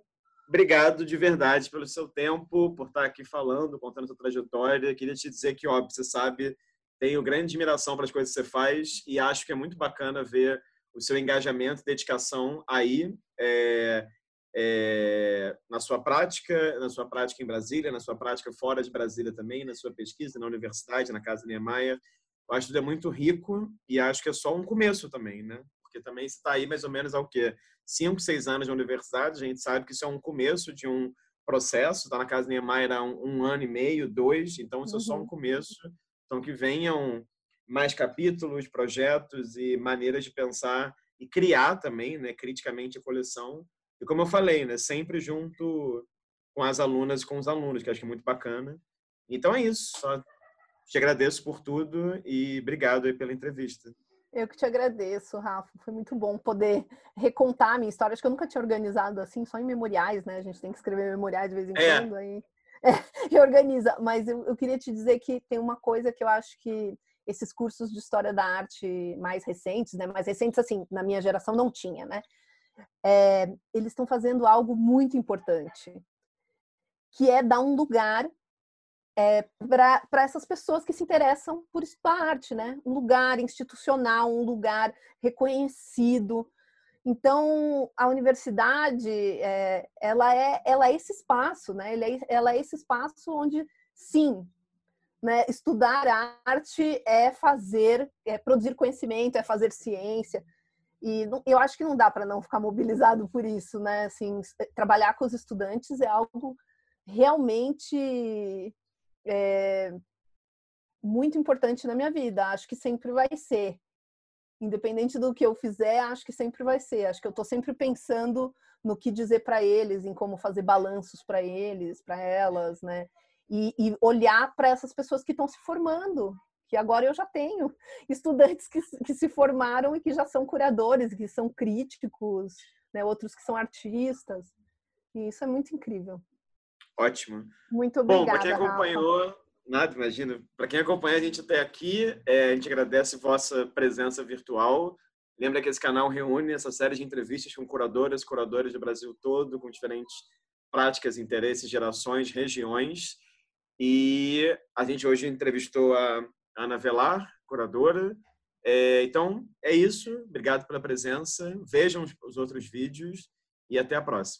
[0.48, 4.94] obrigado de verdade pelo seu tempo, por estar aqui falando, contando sua trajetória.
[4.94, 6.56] Queria te dizer que, óbvio, você sabe,
[6.98, 10.24] tenho grande admiração para as coisas que você faz e acho que é muito bacana
[10.24, 10.60] ver
[10.92, 14.06] o seu engajamento, dedicação aí é,
[14.54, 19.32] é, na sua prática, na sua prática em Brasília, na sua prática fora de Brasília
[19.32, 21.98] também, na sua pesquisa na universidade, na Casa Niemeyer.
[22.48, 25.62] Eu acho que é muito rico e acho que é só um começo também, né?
[25.82, 27.54] Porque também você está aí mais ou menos ao quê?
[27.90, 31.12] cinco, seis anos de universidade, a gente sabe que isso é um começo de um
[31.44, 35.00] processo, está na Casa Niemeyer há um, um, ano e meio, dois, então isso uhum.
[35.00, 35.26] é só um uhum.
[35.26, 35.74] começo.
[36.26, 37.26] Então que venham
[37.68, 43.66] mais capítulos, projetos e maneiras de pensar e criar também, né, criticamente a coleção.
[44.00, 46.06] E como eu falei, né, sempre junto
[46.54, 48.80] com as alunas e com os alunos, que acho que é muito bacana.
[49.28, 50.22] Então é isso, só
[50.86, 53.94] te agradeço por tudo e obrigado aí pela entrevista.
[54.32, 55.70] Eu que te agradeço, Rafa.
[55.84, 56.86] Foi muito bom poder
[57.16, 58.12] recontar a minha história.
[58.12, 60.36] Acho que eu nunca tinha organizado assim, só em memoriais, né?
[60.36, 61.98] A gente tem que escrever memoriais de vez em é.
[61.98, 62.14] quando.
[62.14, 62.42] Aí
[62.84, 62.90] é,
[63.28, 63.96] reorganiza.
[64.00, 66.96] Mas eu, eu queria te dizer que tem uma coisa que eu acho que
[67.26, 70.06] esses cursos de história da arte mais recentes, né?
[70.06, 72.22] Mais recentes, assim, na minha geração não tinha, né?
[73.04, 75.92] É, eles estão fazendo algo muito importante,
[77.12, 78.28] que é dar um lugar
[79.16, 82.78] é, para essas pessoas que se interessam por arte, né?
[82.84, 86.50] Um lugar institucional, um lugar reconhecido.
[87.04, 91.94] Então, a universidade, é, ela, é, ela é esse espaço, né?
[91.94, 94.46] Ela é, ela é esse espaço onde, sim,
[95.22, 96.06] né, estudar
[96.46, 100.42] arte é fazer, é produzir conhecimento, é fazer ciência.
[101.02, 104.04] E eu acho que não dá para não ficar mobilizado por isso, né?
[104.04, 104.40] Assim,
[104.74, 106.56] trabalhar com os estudantes é algo
[107.06, 108.74] realmente
[109.26, 109.92] é,
[111.02, 112.46] muito importante na minha vida.
[112.48, 113.78] Acho que sempre vai ser.
[114.60, 117.06] Independente do que eu fizer, acho que sempre vai ser.
[117.06, 118.54] Acho que eu estou sempre pensando
[118.84, 123.08] no que dizer para eles, em como fazer balanços para eles, para elas, né?
[123.48, 126.36] E, e olhar para essas pessoas que estão se formando,
[126.70, 127.74] que agora eu já tenho
[128.08, 132.54] estudantes que, que se formaram e que já são curadores, que são críticos,
[132.94, 133.04] né?
[133.04, 134.46] outros que são artistas.
[135.14, 136.22] E isso é muito incrível.
[136.96, 137.44] Ótimo.
[137.72, 138.24] Muito obrigada.
[138.24, 139.38] Bom, para quem acompanhou, Rafa.
[139.66, 140.40] nada, imagina.
[140.56, 144.96] Para quem acompanha a gente até aqui, é, a gente agradece vossa presença virtual.
[145.38, 149.58] Lembra que esse canal reúne essa série de entrevistas com curadoras, curadores do Brasil todo,
[149.58, 150.14] com diferentes
[150.70, 153.16] práticas, interesses, gerações, regiões.
[153.78, 158.16] E a gente hoje entrevistou a Ana Velar, curadora.
[158.64, 160.10] É, então, é isso.
[160.28, 161.58] Obrigado pela presença.
[161.70, 163.28] Vejam os outros vídeos
[163.68, 164.38] e até a próxima.